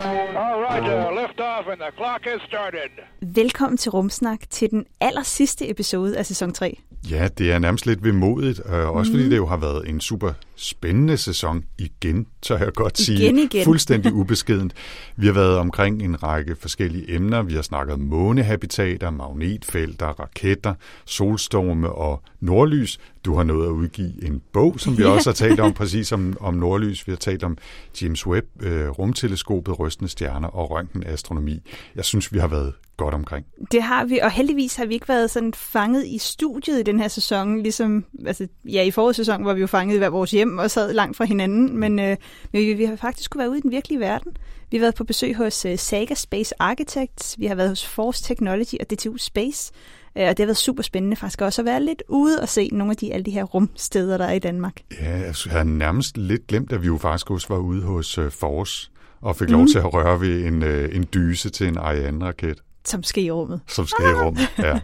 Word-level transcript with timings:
All 0.00 0.60
right, 0.62 0.82
uh, 0.82 1.20
lift 1.22 1.40
off 1.40 1.66
and 1.72 1.80
the 1.80 1.90
clock 1.96 2.20
has 2.24 2.40
started. 2.48 2.90
Velkommen 3.34 3.76
til 3.78 3.90
Rumsnak 3.90 4.38
til 4.50 4.70
den 4.70 4.84
aller 5.00 5.22
sidste 5.22 5.70
episode 5.70 6.18
af 6.18 6.26
sæson 6.26 6.52
3. 6.52 6.78
Ja, 7.10 7.28
det 7.38 7.52
er 7.52 7.58
nærmest 7.58 7.86
lidt 7.86 8.04
vemodigt, 8.04 8.60
øh, 8.66 8.72
også 8.90 9.10
Mhm. 9.12 9.18
fordi 9.18 9.30
det 9.30 9.36
jo 9.36 9.46
har 9.46 9.56
været 9.56 9.88
en 9.88 10.00
super 10.00 10.32
spændende 10.56 11.16
sæson 11.16 11.64
igen, 11.78 12.26
tør 12.42 12.58
jeg 12.58 12.72
godt 12.74 12.98
sige. 12.98 13.18
Igen, 13.22 13.38
igen. 13.38 13.64
Fuldstændig 13.64 14.12
ubeskedent. 14.20 14.72
Vi 15.16 15.26
har 15.26 15.32
været 15.32 15.58
omkring 15.58 16.02
en 16.02 16.22
række 16.22 16.56
forskellige 16.60 17.14
emner. 17.14 17.42
Vi 17.42 17.54
har 17.54 17.62
snakket 17.62 17.98
månehabitater, 17.98 19.10
magnetfelter, 19.10 20.06
raketter, 20.06 20.74
solstorme 21.04 21.92
og 21.92 22.22
nordlys. 22.40 22.98
Du 23.24 23.34
har 23.36 23.42
nået 23.44 23.66
at 23.66 23.70
udgive 23.70 24.24
en 24.26 24.42
bog, 24.52 24.74
som 24.80 24.98
vi 24.98 25.02
Ja. 25.02 25.08
også 25.08 25.30
har 25.30 25.34
talt 25.34 25.60
om, 25.60 25.72
præcis 25.72 26.12
om, 26.12 26.36
om 26.40 26.54
nordlys. 26.54 27.06
Vi 27.06 27.12
har 27.12 27.16
talt 27.16 27.44
om 27.44 27.58
James 28.02 28.26
Webb, 28.26 28.46
øh, 28.60 28.88
rumteleskopet, 28.88 29.78
rystende 29.78 30.10
stjerner 30.10 30.48
og 30.48 30.70
røntgenastronomi. 30.70 31.62
Jeg 31.96 32.04
synes, 32.04 32.32
vi 32.32 32.38
har 32.38 32.48
været 32.48 32.72
godt 32.96 33.14
omkring. 33.14 33.46
Det 33.72 33.82
har 33.82 34.04
vi, 34.04 34.18
og 34.18 34.30
heldigvis 34.30 34.76
har 34.76 34.86
vi 34.86 34.94
ikke 34.94 35.08
været 35.08 35.30
sådan 35.30 35.54
fanget 35.54 36.06
i 36.06 36.18
studiet 36.18 36.80
i 36.80 36.82
den 36.82 37.00
her 37.00 37.08
sæson, 37.08 37.62
ligesom 37.62 38.04
altså, 38.26 38.48
ja, 38.64 38.82
i 38.82 38.90
forrige 38.90 39.14
sæson 39.14 39.44
var 39.44 39.54
vi 39.54 39.60
jo 39.60 39.66
fanget 39.66 39.94
i 39.94 39.98
hver 39.98 40.08
vores 40.08 40.30
hjem 40.30 40.58
og 40.58 40.70
sad 40.70 40.92
langt 40.92 41.16
fra 41.16 41.24
hinanden, 41.24 41.78
men, 41.78 41.98
øh, 41.98 42.16
men 42.52 42.62
vi, 42.62 42.74
vi 42.74 42.84
har 42.84 42.96
faktisk 42.96 43.30
kunne 43.30 43.38
være 43.38 43.50
ude 43.50 43.58
i 43.58 43.62
den 43.62 43.70
virkelige 43.70 44.00
verden. 44.00 44.32
Vi 44.70 44.76
har 44.76 44.80
været 44.80 44.94
på 44.94 45.04
besøg 45.04 45.36
hos 45.36 45.64
øh, 45.64 45.78
Saga 45.78 46.14
Space 46.14 46.54
Architects, 46.58 47.36
vi 47.38 47.46
har 47.46 47.54
været 47.54 47.68
hos 47.68 47.86
Force 47.86 48.24
Technology 48.24 48.74
og 48.80 48.90
DTU 48.90 49.16
Space, 49.16 49.72
øh, 50.18 50.28
og 50.28 50.28
det 50.28 50.38
har 50.38 50.46
været 50.46 50.56
super 50.56 50.82
spændende 50.82 51.16
faktisk 51.16 51.40
også 51.40 51.62
at 51.62 51.66
være 51.66 51.82
lidt 51.82 52.02
ude 52.08 52.40
og 52.40 52.48
se 52.48 52.68
nogle 52.72 52.90
af 52.90 52.96
de, 52.96 53.12
alle 53.12 53.24
de 53.24 53.30
her 53.30 53.44
rumsteder, 53.44 54.18
der 54.18 54.24
er 54.24 54.32
i 54.32 54.38
Danmark. 54.38 54.80
Ja, 55.00 55.10
jeg 55.10 55.34
havde 55.46 55.78
nærmest 55.78 56.16
lidt 56.16 56.46
glemt, 56.46 56.72
at 56.72 56.82
vi 56.82 56.86
jo 56.86 56.98
faktisk 56.98 57.30
også 57.30 57.46
var 57.48 57.58
ude 57.58 57.82
hos 57.82 58.18
uh, 58.18 58.30
Force 58.30 58.90
og 59.20 59.36
fik 59.36 59.50
lov 59.50 59.66
til 59.66 59.78
at 59.78 59.94
røre 59.94 60.20
ved 60.20 60.44
en, 60.44 60.62
uh, 60.62 60.96
en 60.96 61.06
dyse 61.14 61.50
til 61.50 61.68
en 61.68 61.78
Ariane-raket, 61.78 62.62
som 62.88 63.02
skal 63.02 63.24
i 63.24 63.30
rummet. 63.30 63.60
som 63.66 63.86
skal 63.86 64.04
i 64.04 64.14
rummet. 64.14 64.48
Ja. 64.58 64.80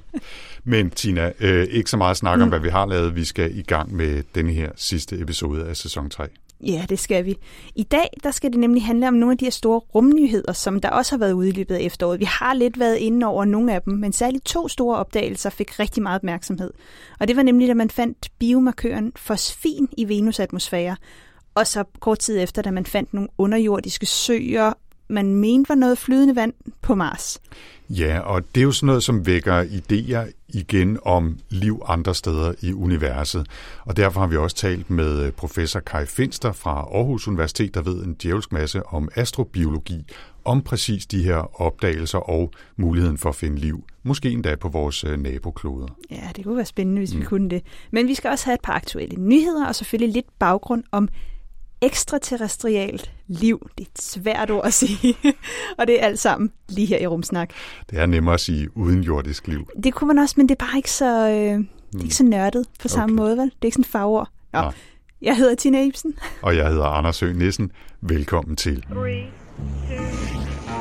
Men 0.64 0.90
Tina, 0.90 1.32
øh, 1.40 1.66
ikke 1.70 1.90
så 1.90 1.96
meget 1.96 2.16
snak 2.16 2.40
om, 2.40 2.48
hvad 2.48 2.60
vi 2.60 2.68
har 2.68 2.86
lavet. 2.86 3.16
Vi 3.16 3.24
skal 3.24 3.58
i 3.58 3.62
gang 3.62 3.94
med 3.94 4.22
denne 4.34 4.52
her 4.52 4.70
sidste 4.76 5.20
episode 5.20 5.64
af 5.66 5.76
sæson 5.76 6.10
3. 6.10 6.26
Ja, 6.66 6.84
det 6.88 6.98
skal 6.98 7.24
vi. 7.24 7.36
I 7.74 7.82
dag 7.82 8.08
der 8.22 8.30
skal 8.30 8.50
det 8.50 8.58
nemlig 8.58 8.84
handle 8.84 9.08
om 9.08 9.14
nogle 9.14 9.32
af 9.32 9.38
de 9.38 9.44
her 9.44 9.50
store 9.50 9.78
rumnyheder, 9.78 10.52
som 10.52 10.80
der 10.80 10.90
også 10.90 11.12
har 11.12 11.18
været 11.18 11.32
ude 11.32 11.48
i 11.48 11.52
løbet 11.52 11.74
af 11.74 11.80
efteråret. 11.80 12.20
Vi 12.20 12.24
har 12.24 12.54
lidt 12.54 12.78
været 12.78 12.96
inde 12.96 13.26
over 13.26 13.44
nogle 13.44 13.74
af 13.74 13.82
dem, 13.82 13.94
men 13.94 14.12
særligt 14.12 14.44
to 14.44 14.68
store 14.68 14.96
opdagelser 14.96 15.50
fik 15.50 15.78
rigtig 15.80 16.02
meget 16.02 16.16
opmærksomhed. 16.16 16.70
Og 17.20 17.28
det 17.28 17.36
var 17.36 17.42
nemlig, 17.42 17.68
da 17.68 17.74
man 17.74 17.90
fandt 17.90 18.28
biomarkøren 18.38 19.12
fosfin 19.16 19.88
i 19.96 20.04
Venus' 20.04 20.42
atmosfære, 20.42 20.96
og 21.54 21.66
så 21.66 21.84
kort 22.00 22.18
tid 22.18 22.40
efter, 22.40 22.62
da 22.62 22.70
man 22.70 22.86
fandt 22.86 23.14
nogle 23.14 23.28
underjordiske 23.38 24.06
søer, 24.06 24.72
man 25.08 25.34
mente 25.36 25.68
var 25.68 25.74
noget 25.74 25.98
flydende 25.98 26.36
vand 26.36 26.52
på 26.82 26.94
Mars. 26.94 27.38
Ja, 27.98 28.20
og 28.20 28.42
det 28.54 28.60
er 28.60 28.64
jo 28.64 28.72
sådan 28.72 28.86
noget, 28.86 29.02
som 29.02 29.26
vækker 29.26 29.64
idéer 29.64 30.32
igen 30.48 30.98
om 31.04 31.38
liv 31.48 31.82
andre 31.86 32.14
steder 32.14 32.52
i 32.60 32.72
universet. 32.72 33.46
Og 33.84 33.96
derfor 33.96 34.20
har 34.20 34.26
vi 34.26 34.36
også 34.36 34.56
talt 34.56 34.90
med 34.90 35.26
øh, 35.26 35.32
professor 35.32 35.80
Kai 35.80 36.06
Finster 36.06 36.52
fra 36.52 36.70
Aarhus 36.70 37.28
Universitet, 37.28 37.74
der 37.74 37.82
ved 37.82 38.04
en 38.04 38.16
djævelsk 38.22 38.52
masse 38.52 38.86
om 38.86 39.08
astrobiologi, 39.16 40.06
om 40.44 40.62
præcis 40.62 41.06
de 41.06 41.22
her 41.22 41.60
opdagelser 41.62 42.18
og 42.18 42.50
muligheden 42.76 43.18
for 43.18 43.28
at 43.28 43.34
finde 43.34 43.56
liv. 43.56 43.84
Måske 44.02 44.30
endda 44.30 44.56
på 44.56 44.68
vores 44.68 45.04
øh, 45.04 45.20
nabokloder. 45.20 45.86
Ja, 46.10 46.30
det 46.36 46.44
kunne 46.44 46.56
være 46.56 46.66
spændende, 46.66 47.00
hvis 47.00 47.14
mm. 47.14 47.20
vi 47.20 47.24
kunne 47.24 47.50
det. 47.50 47.62
Men 47.90 48.08
vi 48.08 48.14
skal 48.14 48.30
også 48.30 48.44
have 48.44 48.54
et 48.54 48.60
par 48.60 48.72
aktuelle 48.72 49.16
nyheder, 49.16 49.66
og 49.66 49.74
selvfølgelig 49.74 50.14
lidt 50.14 50.38
baggrund 50.38 50.84
om 50.92 51.08
ekstraterrestrialt 51.82 53.10
liv. 53.26 53.68
Det 53.78 53.84
er 53.86 53.90
et 53.94 54.02
svært 54.02 54.50
ord 54.50 54.66
at 54.66 54.72
sige, 54.74 55.16
og 55.78 55.86
det 55.86 56.02
er 56.02 56.06
alt 56.06 56.18
sammen 56.18 56.52
lige 56.68 56.86
her 56.86 56.98
i 56.98 57.06
Rumsnak. 57.06 57.50
Det 57.90 57.98
er 57.98 58.06
nemmere 58.06 58.34
at 58.34 58.40
sige 58.40 58.76
uden 58.76 59.00
jordisk 59.00 59.46
liv. 59.48 59.68
Det 59.84 59.94
kunne 59.94 60.08
man 60.08 60.18
også, 60.18 60.34
men 60.36 60.48
det 60.48 60.54
er 60.60 60.66
bare 60.66 60.76
ikke 60.76 60.90
så, 60.90 61.28
øh, 61.28 61.34
det 61.92 61.98
er 61.98 62.02
ikke 62.02 62.14
så 62.14 62.24
nørdet 62.24 62.66
på 62.82 62.88
samme 62.88 63.14
Okay. 63.14 63.22
måde, 63.22 63.36
vel? 63.36 63.44
Det 63.46 63.52
er 63.62 63.64
ikke 63.66 63.74
sådan 63.74 63.82
et 63.84 63.86
fagord. 63.90 64.28
Nå, 64.52 64.60
Nej. 64.60 64.72
jeg 65.22 65.36
hedder 65.36 65.54
Tina 65.54 65.82
Ibsen. 65.84 66.14
Og 66.42 66.56
jeg 66.56 66.68
hedder 66.68 66.84
Anders 66.84 67.20
Høgh 67.20 67.36
Nissen. 67.36 67.72
Velkommen 68.00 68.56
til. 68.56 68.82
Three, 68.92 69.22
two, 69.88 69.96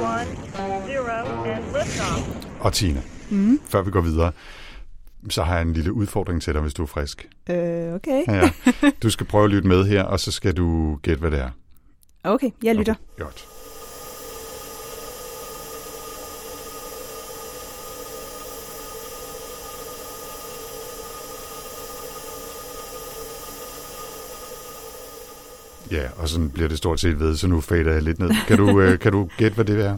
one, 0.03 0.27
zero, 0.87 1.43
and 1.45 1.63
liftoff. 1.63 2.47
Og 2.59 2.73
Tina, 2.73 3.01
mm. 3.29 3.59
før 3.69 3.81
vi 3.81 3.91
går 3.91 4.01
videre, 4.01 4.31
så 5.29 5.43
har 5.43 5.53
jeg 5.53 5.61
en 5.61 5.73
lille 5.73 5.93
udfordring 5.93 6.41
til 6.41 6.53
dig, 6.53 6.61
hvis 6.61 6.73
du 6.73 6.83
er 6.83 6.87
frisk. 6.87 7.29
Øh, 7.49 7.93
okay. 7.93 8.23
Ja, 8.27 8.35
ja. 8.35 8.51
Du 9.03 9.09
skal 9.09 9.25
prøve 9.25 9.43
at 9.43 9.49
lytte 9.49 9.67
med 9.67 9.85
her, 9.85 10.03
og 10.03 10.19
så 10.19 10.31
skal 10.31 10.57
du 10.57 10.95
gætte, 10.95 11.19
hvad 11.19 11.31
det 11.31 11.39
er. 11.39 11.49
Okay, 12.23 12.49
jeg 12.63 12.75
lytter. 12.75 12.93
Okay, 12.93 13.23
godt. 13.23 13.47
Ja, 25.91 26.09
og 26.17 26.29
sådan 26.29 26.49
bliver 26.49 26.69
det 26.69 26.77
stort 26.77 26.99
set 26.99 27.19
ved, 27.19 27.35
så 27.35 27.47
nu 27.47 27.61
fader 27.61 27.93
jeg 27.93 28.01
lidt 28.01 28.19
ned. 28.19 28.31
Kan 28.47 28.57
du, 28.57 28.81
øh, 28.81 28.99
kan 28.99 29.11
du 29.11 29.29
gætte, 29.37 29.55
hvad 29.55 29.65
det 29.65 29.85
er? 29.85 29.97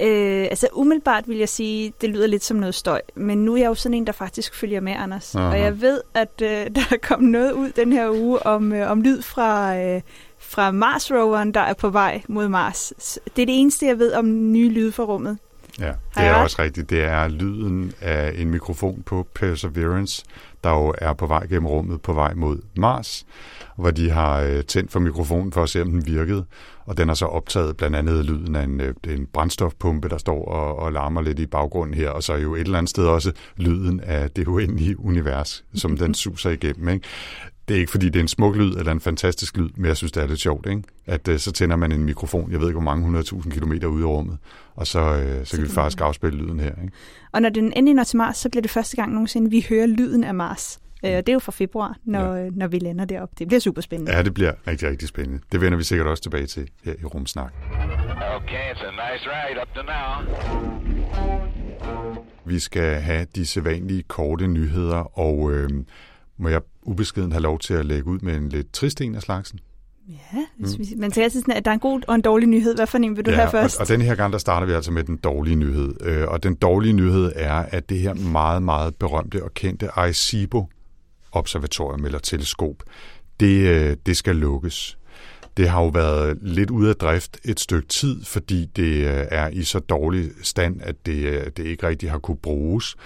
Øh, 0.00 0.42
altså 0.42 0.68
umiddelbart 0.72 1.28
vil 1.28 1.36
jeg 1.36 1.48
sige, 1.48 1.92
det 2.00 2.10
lyder 2.10 2.26
lidt 2.26 2.44
som 2.44 2.56
noget 2.56 2.74
støj, 2.74 3.00
men 3.14 3.44
nu 3.44 3.54
er 3.54 3.58
jeg 3.58 3.66
jo 3.66 3.74
sådan 3.74 3.94
en, 3.94 4.06
der 4.06 4.12
faktisk 4.12 4.54
følger 4.54 4.80
med, 4.80 4.92
Anders. 4.92 5.34
Aha. 5.34 5.48
Og 5.48 5.60
jeg 5.60 5.80
ved, 5.80 6.00
at 6.14 6.42
øh, 6.42 6.48
der 6.76 6.82
er 6.90 6.96
kommet 7.02 7.30
noget 7.30 7.52
ud 7.52 7.70
den 7.70 7.92
her 7.92 8.10
uge 8.10 8.46
om, 8.46 8.72
øh, 8.72 8.90
om 8.90 9.02
lyd 9.02 9.22
fra, 9.22 9.78
øh, 9.78 10.00
fra 10.38 10.70
Mars-roveren, 10.70 11.54
der 11.54 11.60
er 11.60 11.74
på 11.74 11.90
vej 11.90 12.22
mod 12.28 12.48
Mars. 12.48 12.92
Det 13.36 13.42
er 13.42 13.46
det 13.46 13.60
eneste, 13.60 13.86
jeg 13.86 13.98
ved 13.98 14.12
om 14.12 14.52
nye 14.52 14.70
lyde 14.70 14.92
fra 14.92 15.02
rummet. 15.02 15.38
Ja, 15.78 15.92
det 16.14 16.24
er 16.24 16.34
også 16.34 16.62
rigtigt. 16.62 16.90
Det 16.90 17.02
er 17.02 17.28
lyden 17.28 17.92
af 18.00 18.32
en 18.36 18.50
mikrofon 18.50 19.02
på 19.06 19.26
Perseverance, 19.34 20.24
der 20.64 20.70
jo 20.70 20.94
er 20.98 21.12
på 21.12 21.26
vej 21.26 21.46
gennem 21.46 21.66
rummet 21.66 22.02
på 22.02 22.12
vej 22.12 22.34
mod 22.34 22.58
Mars, 22.76 23.26
hvor 23.78 23.90
de 23.90 24.10
har 24.10 24.40
øh, 24.40 24.64
tændt 24.64 24.92
for 24.92 25.00
mikrofonen 25.00 25.52
for 25.52 25.62
at 25.62 25.68
se, 25.68 25.82
om 25.82 25.90
den 25.90 26.06
virkede. 26.06 26.44
Og 26.86 26.96
den 26.96 27.08
har 27.08 27.14
så 27.14 27.26
optaget 27.26 27.76
blandt 27.76 27.96
andet 27.96 28.24
lyden 28.24 28.56
af 28.56 28.62
en, 28.62 28.80
øh, 28.80 28.94
en 29.08 29.26
brændstofpumpe, 29.32 30.08
der 30.08 30.18
står 30.18 30.44
og, 30.44 30.76
og 30.76 30.92
larmer 30.92 31.22
lidt 31.22 31.38
i 31.38 31.46
baggrunden 31.46 31.94
her, 31.94 32.10
og 32.10 32.22
så 32.22 32.34
jo 32.34 32.54
et 32.54 32.60
eller 32.60 32.78
andet 32.78 32.90
sted 32.90 33.06
også 33.06 33.32
lyden 33.56 34.00
af 34.00 34.30
det 34.30 34.48
uendelige 34.48 35.00
univers, 35.00 35.64
som 35.74 35.96
den 35.96 36.14
suser 36.24 36.50
igennem. 36.50 36.88
Ikke? 36.88 37.06
Det 37.68 37.76
er 37.76 37.80
ikke, 37.80 37.90
fordi 37.90 38.06
det 38.06 38.16
er 38.16 38.20
en 38.20 38.28
smuk 38.28 38.56
lyd 38.56 38.74
eller 38.74 38.92
en 38.92 39.00
fantastisk 39.00 39.56
lyd, 39.56 39.68
men 39.76 39.86
jeg 39.86 39.96
synes, 39.96 40.12
det 40.12 40.22
er 40.22 40.26
lidt 40.26 40.40
sjovt, 40.40 40.66
ikke? 40.66 40.82
at 41.06 41.28
øh, 41.28 41.38
så 41.38 41.52
tænder 41.52 41.76
man 41.76 41.92
en 41.92 42.04
mikrofon, 42.04 42.52
jeg 42.52 42.60
ved 42.60 42.68
ikke, 42.68 42.80
hvor 42.80 42.90
mange 42.90 43.04
hundredtusind 43.04 43.52
kilometer 43.52 43.88
ude 43.88 44.00
i 44.00 44.04
rummet, 44.04 44.38
og 44.76 44.86
så, 44.86 45.00
øh, 45.00 45.46
så 45.46 45.56
kan 45.56 45.64
vi 45.64 45.70
faktisk 45.70 46.00
afspille 46.00 46.38
lyden 46.38 46.60
her. 46.60 46.82
Ikke? 46.82 46.92
Og 47.32 47.42
når 47.42 47.48
den 47.48 47.72
endelig 47.76 47.94
når 47.94 48.04
til 48.04 48.16
Mars, 48.16 48.36
så 48.36 48.48
bliver 48.48 48.62
det 48.62 48.70
første 48.70 48.96
gang 48.96 49.12
nogensinde, 49.12 49.50
vi 49.50 49.66
hører 49.68 49.86
lyden 49.86 50.24
af 50.24 50.34
Mars. 50.34 50.80
Øh, 51.04 51.16
og 51.16 51.26
det 51.26 51.28
er 51.28 51.32
jo 51.32 51.38
fra 51.38 51.52
februar, 51.52 51.96
når, 52.04 52.34
ja. 52.34 52.50
når 52.50 52.66
vi 52.66 52.78
lander 52.78 53.04
derop. 53.04 53.28
Det 53.38 53.48
bliver 53.48 53.60
super 53.60 53.80
spændende. 53.80 54.16
Ja, 54.16 54.22
det 54.22 54.34
bliver 54.34 54.52
rigtig, 54.66 54.88
rigtig 54.88 55.08
spændende. 55.08 55.40
Det 55.52 55.60
vender 55.60 55.78
vi 55.78 55.84
sikkert 55.84 56.06
også 56.06 56.22
tilbage 56.22 56.46
til 56.46 56.68
her 56.84 56.92
i 57.00 57.04
Rumsnak. 57.04 57.52
Okay, 58.36 58.72
it's 58.72 58.84
a 58.86 58.90
nice 58.90 59.26
ride 59.26 59.60
up 59.62 59.68
to 59.74 59.82
now. 59.82 60.34
Vi 62.44 62.58
skal 62.58 63.00
have 63.00 63.26
de 63.34 63.46
sædvanlige 63.46 64.02
korte 64.02 64.46
nyheder, 64.46 65.18
og 65.18 65.52
øh, 65.52 65.70
må 66.36 66.48
jeg 66.48 66.60
ubeskeden 66.82 67.32
have 67.32 67.42
lov 67.42 67.58
til 67.58 67.74
at 67.74 67.86
lægge 67.86 68.06
ud 68.06 68.18
med 68.18 68.36
en 68.36 68.48
lidt 68.48 68.72
trist 68.72 69.00
en 69.00 69.14
af 69.14 69.22
slagsen? 69.22 69.60
Ja, 70.08 70.38
hvis 70.58 70.78
vi, 70.78 70.84
man 70.96 71.12
siger 71.12 71.24
altid 71.24 71.40
sådan, 71.40 71.56
at 71.56 71.64
der 71.64 71.70
er 71.70 71.74
en 71.74 71.80
god 71.80 72.00
og 72.08 72.14
en 72.14 72.20
dårlig 72.20 72.48
nyhed. 72.48 72.74
Hvad 72.74 72.86
for 72.86 72.98
en 72.98 73.16
vil 73.16 73.26
du 73.26 73.30
have 73.30 73.50
først? 73.50 73.76
Og, 73.76 73.80
og 73.80 73.88
den 73.88 74.00
her 74.00 74.14
gang, 74.14 74.32
der 74.32 74.38
starter 74.38 74.66
vi 74.66 74.72
altså 74.72 74.92
med 74.92 75.04
den 75.04 75.16
dårlige 75.16 75.56
nyhed. 75.56 75.94
Øh, 76.00 76.28
og 76.28 76.42
den 76.42 76.54
dårlige 76.54 76.92
nyhed 76.92 77.32
er, 77.34 77.54
at 77.54 77.88
det 77.88 77.98
her 77.98 78.14
meget, 78.14 78.62
meget 78.62 78.94
berømte 78.94 79.44
og 79.44 79.54
kendte 79.54 79.90
Arecibo 79.90 80.66
observatorium 81.32 82.04
eller 82.04 82.18
teleskop, 82.18 82.82
det, 83.40 83.68
øh, 83.68 83.96
det 84.06 84.16
skal 84.16 84.36
lukkes. 84.36 84.98
Det 85.56 85.68
har 85.68 85.82
jo 85.82 85.88
været 85.88 86.38
lidt 86.42 86.70
ude 86.70 86.90
af 86.90 86.96
drift 86.96 87.38
et 87.44 87.60
stykke 87.60 87.88
tid, 87.88 88.24
fordi 88.24 88.66
det 88.76 89.06
øh, 89.06 89.26
er 89.30 89.48
i 89.48 89.62
så 89.62 89.78
dårlig 89.78 90.30
stand, 90.42 90.80
at 90.82 91.06
det, 91.06 91.24
øh, 91.24 91.46
det 91.56 91.66
ikke 91.66 91.88
rigtig 91.88 92.10
har 92.10 92.18
kunne 92.18 92.36
bruges. 92.36 92.96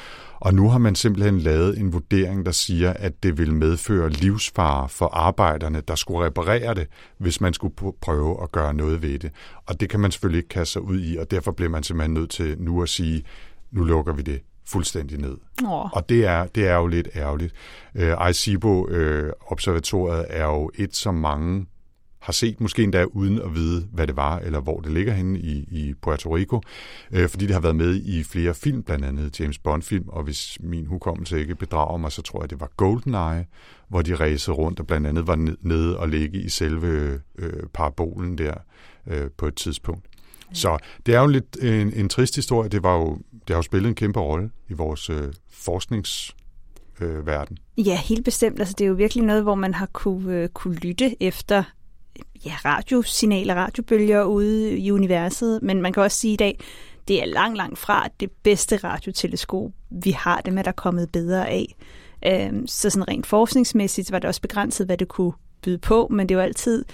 Og 0.40 0.54
nu 0.54 0.69
har 0.69 0.78
man 0.78 0.94
simpelthen 0.94 1.38
lavet 1.38 1.78
en 1.78 1.92
vurdering, 1.92 2.46
der 2.46 2.52
siger, 2.52 2.92
at 2.92 3.22
det 3.22 3.38
vil 3.38 3.54
medføre 3.54 4.10
livsfare 4.10 4.88
for 4.88 5.06
arbejderne, 5.06 5.82
der 5.88 5.94
skulle 5.94 6.26
reparere 6.26 6.75
det, 6.75 6.86
hvis 7.18 7.40
man 7.40 7.54
skulle 7.54 7.75
prøve 8.00 8.42
at 8.42 8.52
gøre 8.52 8.75
noget 8.75 9.02
ved 9.02 9.18
det. 9.18 9.30
Og 9.66 9.80
det 9.80 9.90
kan 9.90 10.00
man 10.00 10.10
selvfølgelig 10.10 10.38
ikke 10.38 10.48
kaste 10.48 10.72
sig 10.72 10.82
ud 10.82 11.00
i, 11.00 11.16
og 11.16 11.30
derfor 11.30 11.52
bliver 11.52 11.70
man 11.70 11.82
simpelthen 11.82 12.14
nødt 12.14 12.30
til 12.30 12.56
nu 12.58 12.82
at 12.82 12.88
sige, 12.88 13.22
nu 13.70 13.84
lukker 13.84 14.12
vi 14.12 14.22
det 14.22 14.40
fuldstændig 14.67 15.19
ned. 15.19 15.37
Oh. 15.64 15.93
Og 15.93 16.09
det 16.09 16.26
er, 16.26 16.47
det 16.47 16.69
er 16.69 16.76
jo 16.76 16.87
lidt 16.87 17.09
ærgerligt. 17.17 17.55
Uh, 17.94 18.03
Arecibo-observatoriet 18.03 20.20
uh, 20.20 20.26
er 20.29 20.44
jo 20.44 20.70
et, 20.75 20.97
som 20.97 21.14
mange 21.14 21.67
har 22.23 22.32
set, 22.32 22.61
måske 22.61 22.82
endda 22.82 23.05
uden 23.05 23.43
at 23.43 23.55
vide, 23.55 23.88
hvad 23.93 24.06
det 24.06 24.17
var, 24.17 24.38
eller 24.38 24.61
hvor 24.61 24.81
det 24.81 24.93
ligger 24.93 25.12
henne 25.12 25.38
i, 25.38 25.69
i 25.70 25.94
Puerto 26.03 26.37
Rico, 26.37 26.61
øh, 27.12 27.29
fordi 27.29 27.47
det 27.47 27.55
har 27.55 27.61
været 27.61 27.76
med 27.76 28.03
i 28.05 28.23
flere 28.23 28.55
film, 28.55 28.82
blandt 28.82 29.05
andet 29.05 29.41
James 29.41 29.59
Bond-film, 29.59 30.09
og 30.09 30.23
hvis 30.23 30.59
min 30.61 30.87
hukommelse 30.87 31.41
ikke 31.41 31.55
bedrager 31.55 31.97
mig, 31.97 32.12
så 32.12 32.23
tror 32.23 32.43
jeg, 32.43 32.50
det 32.50 32.61
var 32.61 32.70
GoldenEye, 32.76 33.44
hvor 33.88 34.03
de 34.03 34.14
racede 34.14 34.56
rundt 34.56 34.81
og 34.81 34.87
blandt 34.87 35.06
andet 35.06 35.26
var 35.26 35.55
nede 35.61 35.99
og 35.99 36.09
ligge 36.09 36.38
i 36.38 36.49
selve 36.49 37.20
øh, 37.38 37.62
parabolen 37.75 38.38
der 38.38 38.55
øh, 39.06 39.31
på 39.37 39.47
et 39.47 39.55
tidspunkt. 39.55 40.06
Mm. 40.52 40.56
Så 40.56 40.78
det 41.06 41.14
er 41.14 41.20
jo 41.20 41.26
lidt 41.26 41.56
en, 41.62 41.93
en 41.93 42.08
trist 42.08 42.37
historie. 42.37 42.69
Det, 42.69 42.82
var 42.82 42.96
jo, 42.96 43.19
det 43.32 43.50
har 43.50 43.56
jo 43.56 43.62
spillet 43.62 43.88
en 43.88 43.94
kæmpe 43.94 44.20
rolle 44.20 44.50
i 44.69 44.72
vores 44.72 45.10
øh, 45.10 45.32
forsknings 45.50 46.37
øh, 47.00 47.26
verden. 47.26 47.58
Ja, 47.78 47.96
helt 47.96 48.25
bestemt. 48.25 48.60
Altså, 48.60 48.75
det 48.78 48.84
er 48.84 48.88
jo 48.88 48.94
virkelig 48.94 49.25
noget, 49.25 49.43
hvor 49.43 49.54
man 49.54 49.75
har 49.75 49.87
kunne, 49.93 50.37
øh, 50.37 50.49
kunne 50.49 50.75
lytte 50.75 51.22
efter 51.22 51.62
ja, 52.46 52.54
radiosignaler, 52.64 53.54
radiobølger 53.54 54.25
ude 54.25 54.78
i 54.78 54.90
universet, 54.90 55.62
men 55.62 55.82
man 55.82 55.93
kan 55.93 56.02
også 56.02 56.16
sige 56.16 56.32
i 56.32 56.37
dag, 56.37 56.60
det 57.08 57.22
er 57.22 57.26
langt, 57.26 57.56
langt 57.56 57.78
fra 57.78 58.08
det 58.20 58.31
bedste 58.43 58.76
radioteleskop, 58.76 59.70
vi 59.90 60.10
har. 60.10 60.40
Dem 60.40 60.58
er 60.58 60.62
der 60.62 60.72
kommet 60.72 61.12
bedre 61.12 61.49
af. 61.49 61.76
Øhm, 62.26 62.66
så 62.66 62.90
sådan 62.90 63.08
rent 63.08 63.26
forskningsmæssigt 63.26 64.12
var 64.12 64.19
det 64.19 64.28
også 64.28 64.40
begrænset, 64.40 64.87
hvad 64.87 64.96
det 64.96 65.08
kunne 65.08 65.32
byde 65.62 65.78
på, 65.78 66.08
men 66.10 66.28
det 66.28 66.37
var 66.37 66.43
altid 66.43 66.84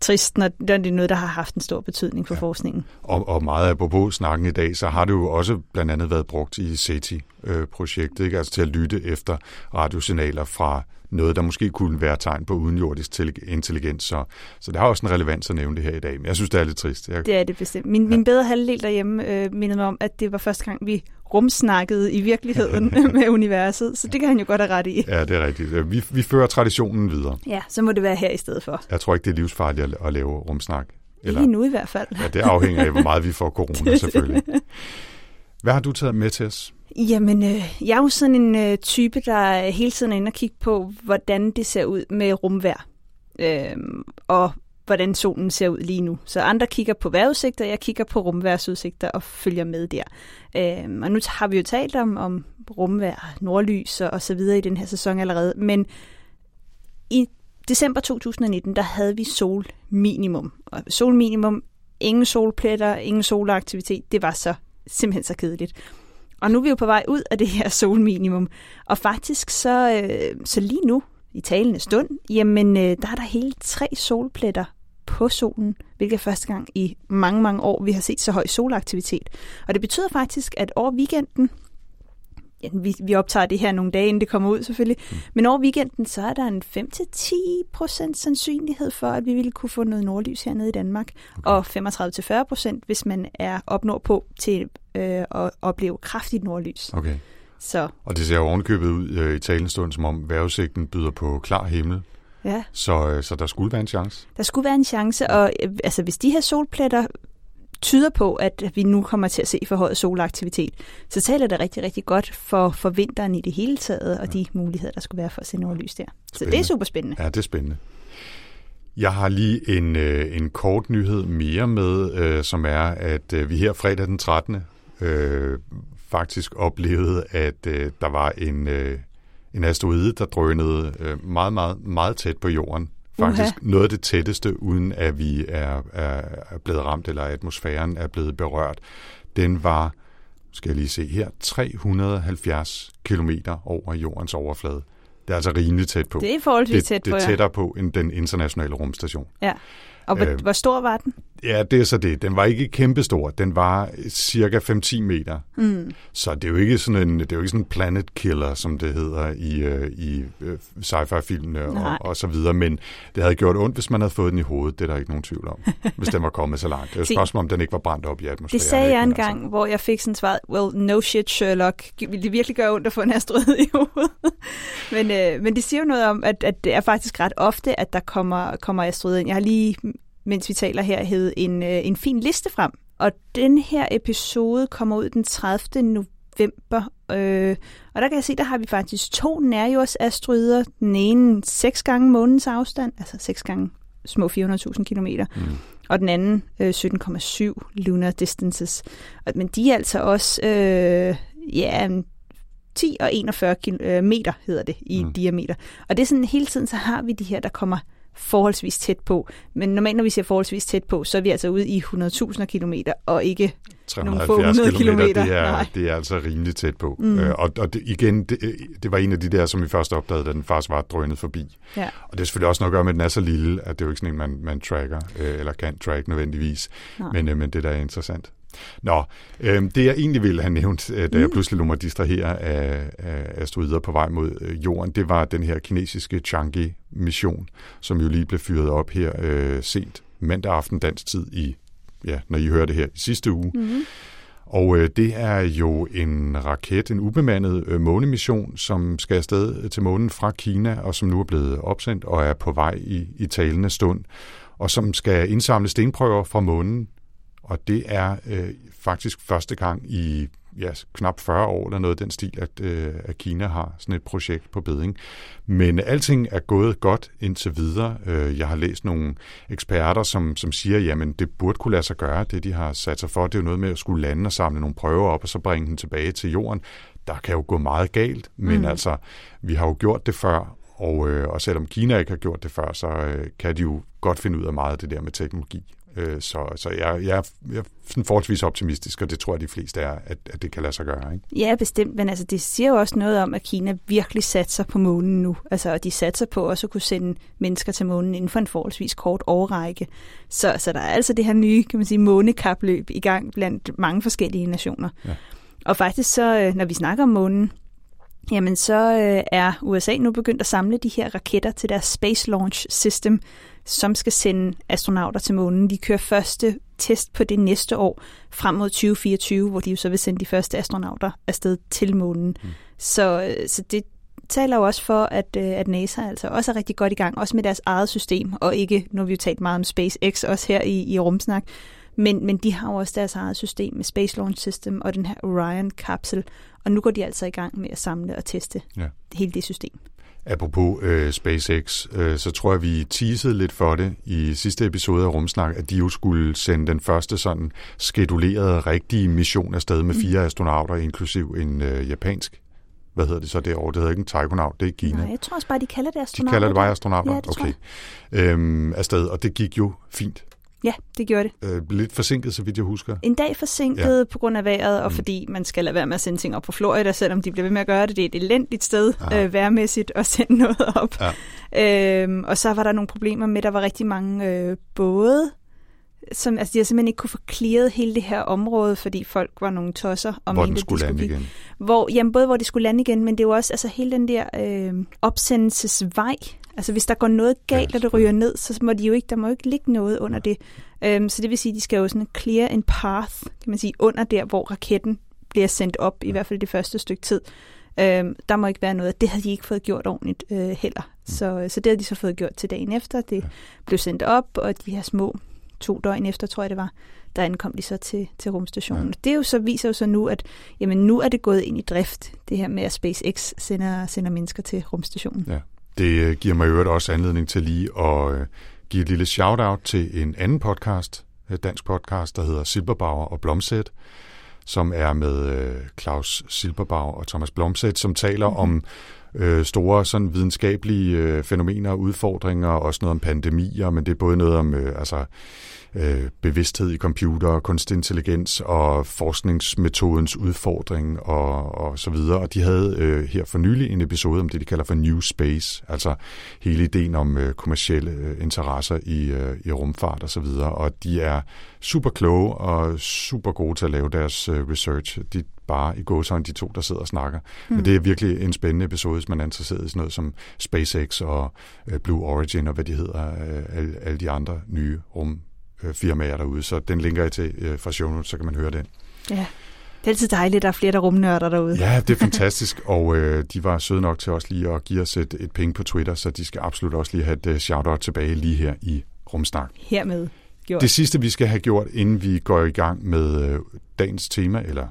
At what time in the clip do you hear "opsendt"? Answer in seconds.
251.58-252.04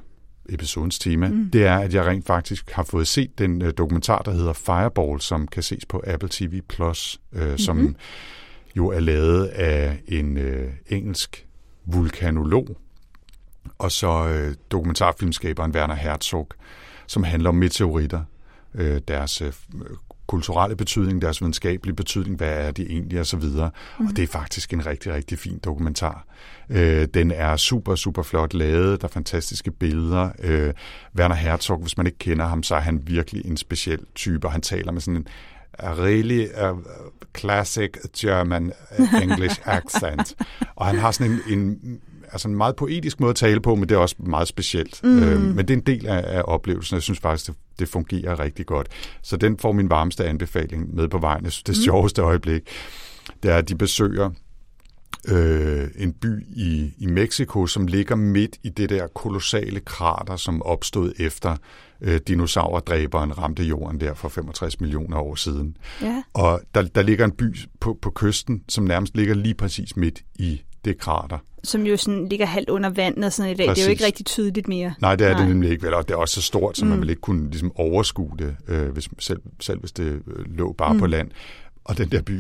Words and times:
episodens 0.50 1.00
tema, 1.00 1.28
mm. 1.28 1.50
det 1.54 1.66
er, 1.66 1.78
at 1.78 1.94
jeg 1.94 2.06
rent 2.06 2.26
faktisk 2.26 2.72
har 2.72 2.84
fået 2.84 3.08
set 3.08 3.40
den 3.40 3.62
øh, 3.62 3.74
dokumentar, 3.78 4.22
der 4.22 4.32
hedder 4.32 4.54
Fireball, 4.54 5.22
som 5.22 5.48
kan 5.48 5.64
ses 5.64 5.86
på 5.86 6.04
Apple 6.08 6.30
TV+, 6.32 6.62
Plus, 6.62 7.22
øh, 7.34 7.42
mm-hmm. 7.42 7.58
som 7.58 7.96
jo 8.78 8.88
er 8.88 9.00
lavet 9.00 9.46
af 9.46 10.00
en 10.08 10.38
øh, 10.38 10.72
engelsk 10.88 11.46
vulkanolog, 11.86 12.78
og 13.78 13.92
så 13.92 14.28
øh, 14.28 14.56
dokumentarfilmskaberen 14.72 15.72
Werner 15.72 15.96
Herzog, 15.96 16.50
som 17.08 17.24
handler 17.24 17.50
om 17.50 17.56
meteoritter, 17.56 18.24
øh, 18.76 19.02
deres 19.08 19.42
øh, 19.42 19.54
kulturelle 20.30 20.76
betydning, 20.76 21.22
deres 21.22 21.42
videnskabelige 21.42 21.96
betydning, 21.96 22.38
hvad 22.38 22.68
er 22.68 22.72
det 22.72 22.88
egentlig, 22.90 23.20
og 23.20 23.26
så 23.26 23.38
videre. 23.38 23.72
Mm. 24.00 24.06
Og 24.06 24.16
det 24.16 24.24
er 24.24 24.28
faktisk 24.28 24.74
en 24.74 24.86
rigtig, 24.86 25.14
rigtig 25.14 25.40
fin 25.40 25.60
dokumentar. 25.64 26.26
Øh, 26.70 27.08
den 27.14 27.32
er 27.32 27.56
super, 27.56 27.96
super 27.96 28.24
flot 28.24 28.54
lavet, 28.54 29.02
der 29.02 29.08
er 29.08 29.12
fantastiske 29.12 29.72
billeder. 29.72 30.30
Øh, 30.44 30.74
Werner 31.18 31.36
Herzog, 31.36 31.78
hvis 31.78 31.98
man 31.98 32.06
ikke 32.06 32.18
kender 32.18 32.46
ham, 32.46 32.64
så 32.64 32.76
er 32.76 32.80
han 32.80 33.02
virkelig 33.08 33.46
en 33.46 33.58
speciel 33.58 34.00
type, 34.16 34.48
og 34.48 34.52
han 34.52 34.62
taler 34.62 34.92
med 34.92 35.02
sådan 35.02 35.18
en 35.18 35.28
really 35.80 36.48
uh, 36.72 36.80
classic 37.38 37.90
German 38.20 38.74
uh, 39.00 39.24
English 39.24 39.62
accent. 39.66 40.36
og 40.76 40.86
han 40.86 40.98
har 40.98 41.12
sådan 41.12 41.32
en, 41.48 41.60
en 41.60 42.00
altså 42.32 42.48
en 42.48 42.56
meget 42.56 42.76
poetisk 42.76 43.20
måde 43.20 43.30
at 43.30 43.36
tale 43.36 43.60
på, 43.60 43.76
men 43.76 43.90
det 43.90 43.96
er 43.96 44.00
også 44.00 44.16
meget 44.20 44.48
specielt. 44.48 45.04
Mm. 45.04 45.24
Øh, 45.24 45.42
men 45.42 45.58
det 45.58 45.70
er 45.70 45.78
en 45.78 45.86
del 45.86 46.08
af, 46.08 46.38
af 46.38 46.42
oplevelsen. 46.46 46.96
Jeg 46.96 47.04
synes 47.04 47.20
faktisk, 47.20 47.48
det, 47.48 47.56
det 47.80 47.90
fungerer 47.90 48.40
rigtig 48.40 48.66
godt. 48.66 48.88
Så 49.22 49.38
den 49.38 49.58
får 49.60 49.72
min 49.72 49.90
varmeste 49.90 50.26
anbefaling 50.26 50.96
med 50.96 51.08
på 51.08 51.18
vejen. 51.18 51.44
Jeg 51.44 51.52
synes, 51.52 51.64
det 51.64 51.78
mm. 51.78 51.84
sjoveste 51.84 52.22
øjeblik, 52.22 52.62
det 53.44 53.52
er, 53.52 53.58
at 53.58 53.70
de 53.70 53.76
besøger 53.76 54.30
øh, 55.28 55.88
en 55.96 56.14
by 56.14 56.46
i, 56.48 56.94
i 56.98 57.06
Mexico, 57.06 57.68
som 57.68 57.88
ligger 57.88 58.16
midt 58.16 58.58
i 58.64 58.70
det 58.70 58.90
der 58.90 59.08
kolossale 59.08 59.80
krater, 59.80 60.36
som 60.36 60.62
opstod 60.62 61.14
efter 61.20 61.56
øh, 62.02 62.20
dinosaurdræberen 62.28 63.38
ramte 63.38 63.64
jorden 63.64 64.00
der 64.00 64.14
for 64.14 64.30
65 64.30 64.80
millioner 64.80 65.18
år 65.18 65.36
siden. 65.36 65.78
Ja. 66.02 66.24
Og 66.34 66.62
der, 66.76 66.82
der 66.82 67.02
ligger 67.02 67.26
en 67.26 67.32
by 67.32 67.58
på, 67.80 67.98
på 68.02 68.12
kysten, 68.16 68.64
som 68.70 68.84
nærmest 68.84 69.16
ligger 69.16 69.36
lige 69.36 69.56
præcis 69.56 69.98
midt 69.98 70.22
i 70.36 70.62
det 70.86 70.98
krater. 70.98 71.38
Som 71.64 71.86
jo 71.86 71.98
sådan 71.98 72.28
ligger 72.30 72.46
halvt 72.46 72.70
under 72.70 72.90
vandet 72.90 73.26
og 73.26 73.34
sådan 73.34 73.52
i 73.52 73.56
dag. 73.56 73.68
Præcis. 73.68 73.84
Det 73.84 73.86
er 73.86 73.90
jo 73.90 73.92
ikke 73.92 74.06
rigtig 74.06 74.26
tydeligt 74.26 74.68
mere. 74.68 74.94
Nej, 75.02 75.16
det 75.16 75.28
er 75.28 75.32
Nej. 75.32 75.40
det 75.40 75.50
nemlig 75.50 75.72
ikke. 75.72 75.84
Vel? 75.84 75.94
Og 75.94 76.08
det 76.08 76.14
er 76.14 76.18
også 76.18 76.36
så 76.36 76.42
stort, 76.42 76.78
så 76.78 76.86
mm. 76.86 76.92
man 76.92 77.02
vil 77.02 77.10
ikke 77.10 77.22
kunne 77.22 77.50
ligesom, 77.50 77.72
overskue 77.76 78.32
det, 78.40 78.56
øh, 78.68 78.90
hvis, 78.90 79.10
selv, 79.20 79.40
selv 79.60 79.80
hvis 79.80 79.92
det 79.92 80.04
øh, 80.06 80.46
lå 80.58 80.74
bare 80.74 80.94
mm. 80.94 81.00
på 81.00 81.06
land. 81.06 81.32
Og 81.84 81.98
den 81.98 82.12
der 82.12 82.22
by, 82.22 82.40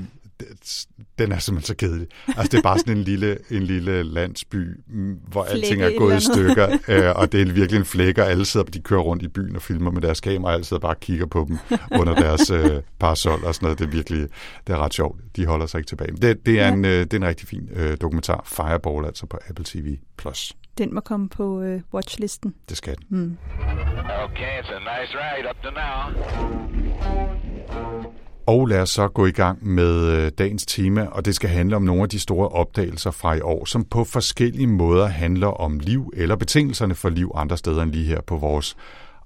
den 1.19 1.31
er 1.31 1.39
simpelthen 1.39 1.67
så 1.67 1.75
kedelig. 1.75 2.08
Altså, 2.27 2.50
det 2.51 2.58
er 2.58 2.62
bare 2.62 2.79
sådan 2.79 2.98
en 2.98 3.03
lille, 3.03 3.38
en 3.51 3.63
lille 3.63 4.03
landsby, 4.03 4.79
mm, 4.88 5.19
hvor 5.27 5.48
Flække 5.51 5.67
alting 5.67 5.81
er 5.81 5.98
gået 5.98 6.17
i 6.17 6.25
stykker, 6.25 6.67
øh, 6.88 7.15
og 7.15 7.31
det 7.31 7.41
er 7.41 7.46
virkelig 7.53 7.79
en 7.79 7.86
flække, 7.86 8.24
og 8.24 8.29
alle 8.29 8.46
sidder, 8.46 8.65
de 8.65 8.79
kører 8.79 9.01
rundt 9.01 9.24
i 9.24 9.27
byen 9.27 9.55
og 9.55 9.62
filmer 9.62 9.91
med 9.91 10.01
deres 10.01 10.22
kamera, 10.22 10.50
og 10.50 10.53
alle 10.53 10.65
sidder 10.65 10.81
bare 10.81 10.91
og 10.91 11.00
kigger 11.00 11.25
på 11.25 11.46
dem 11.48 11.58
under 12.00 12.15
deres 12.15 12.50
øh, 12.50 12.81
parasol 13.00 13.43
og 13.43 13.55
sådan 13.55 13.65
noget. 13.65 13.79
Det 13.79 13.86
er 13.86 13.89
virkelig, 13.89 14.27
det 14.67 14.74
er 14.74 14.77
ret 14.77 14.93
sjovt. 14.93 15.22
De 15.36 15.46
holder 15.46 15.65
sig 15.65 15.77
ikke 15.77 15.88
tilbage. 15.88 16.12
Det, 16.12 16.46
det, 16.46 16.60
er, 16.60 16.67
ja. 16.67 16.74
en, 16.74 16.86
øh, 16.86 16.91
det 16.91 17.13
er 17.13 17.17
en 17.17 17.27
rigtig 17.27 17.48
fin 17.48 17.69
øh, 17.74 17.98
dokumentar. 18.01 18.43
Fireball, 18.46 19.05
altså 19.05 19.25
på 19.25 19.38
Apple 19.50 19.65
TV+. 19.65 19.98
Plus. 20.17 20.53
Den 20.77 20.93
må 20.93 21.01
komme 21.01 21.29
på 21.29 21.62
øh, 21.62 21.81
watchlisten. 21.93 22.55
Det 22.69 22.77
skal 22.77 22.96
den. 22.98 23.05
Mm. 23.10 23.38
Okay, 24.25 24.62
it's 24.62 24.72
a 24.72 24.79
nice 24.79 25.13
ride 25.15 25.50
up 25.50 25.63
to 25.63 25.69
now. 25.72 26.29
Og 28.50 28.68
lad 28.68 28.82
os 28.82 28.89
så 28.89 29.08
gå 29.08 29.25
i 29.25 29.32
gang 29.32 29.68
med 29.68 30.06
øh, 30.06 30.32
dagens 30.38 30.65
tema, 30.65 31.06
og 31.06 31.25
det 31.25 31.36
skal 31.36 31.50
handle 31.50 31.75
om 31.75 31.82
nogle 31.82 32.03
af 32.03 32.10
de 32.10 32.20
store 32.20 32.50
opdagelser 32.50 33.12
fra 33.12 33.34
i 33.34 33.41
år, 33.41 33.65
som 33.65 33.86
på 33.86 34.03
forskellige 34.03 34.68
måder 34.68 35.08
handler 35.08 35.48
om 35.48 35.79
liv 35.79 36.13
eller 36.15 36.36
betingelserne 36.36 36.96
for 36.96 37.10
liv 37.10 37.32
andre 37.36 37.58
steder 37.58 37.82
end 37.84 37.91
lige 37.91 38.06
her 38.06 38.22
på 38.22 38.38
vores 38.38 38.77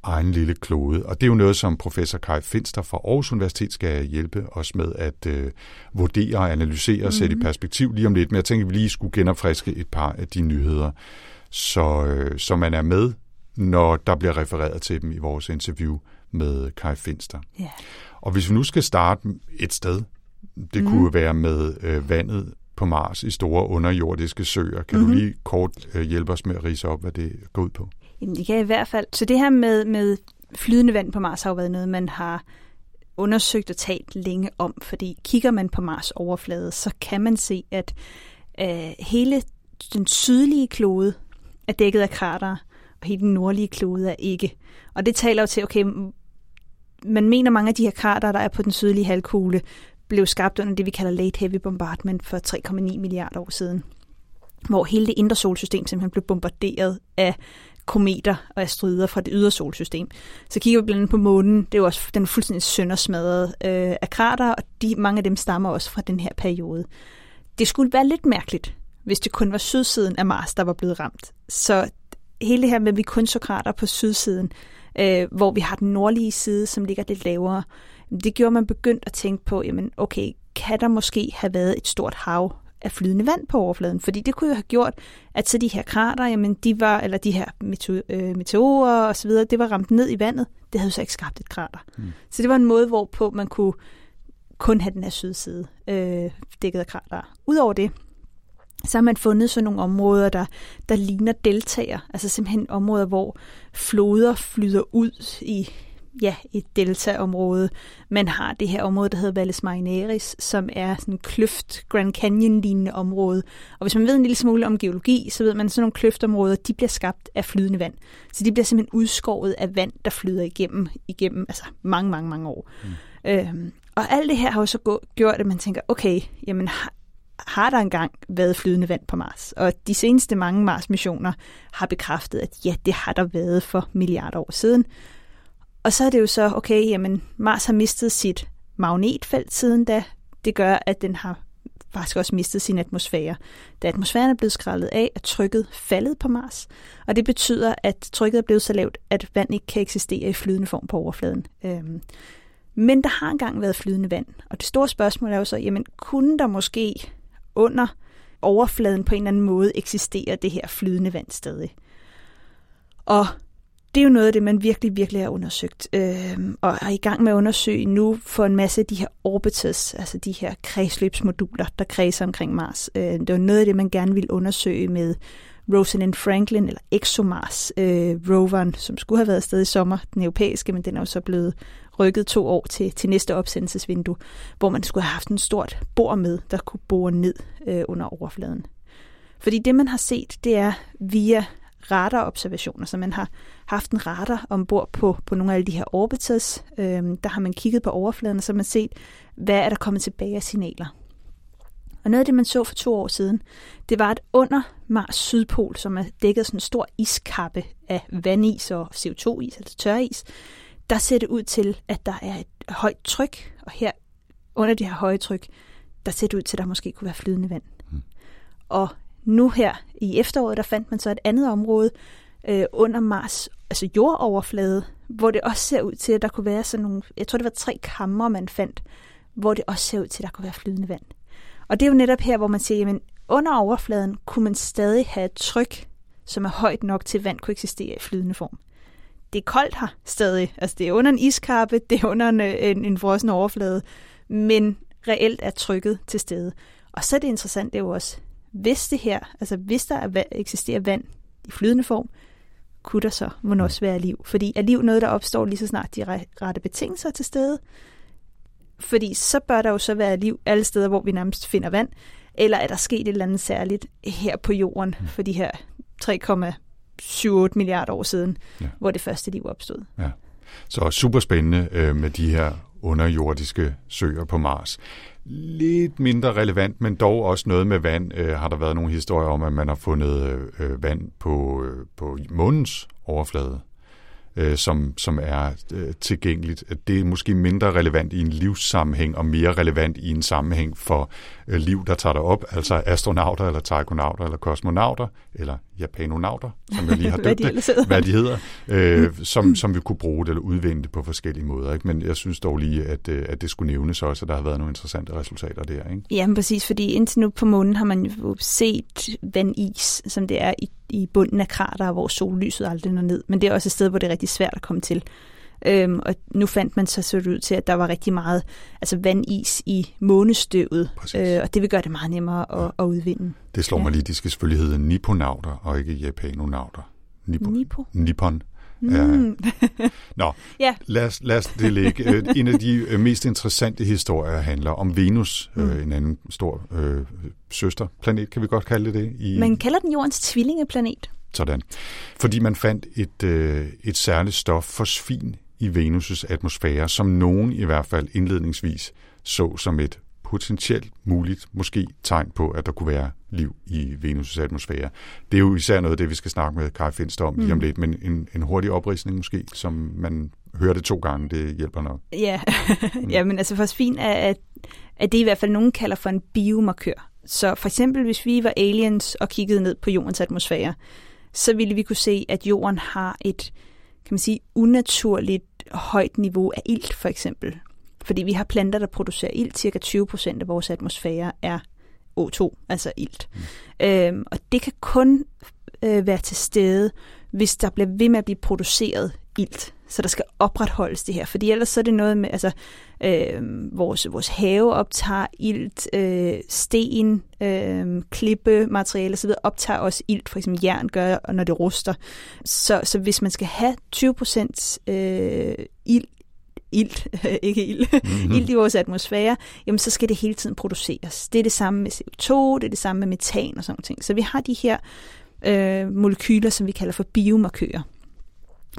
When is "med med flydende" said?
29.49-30.93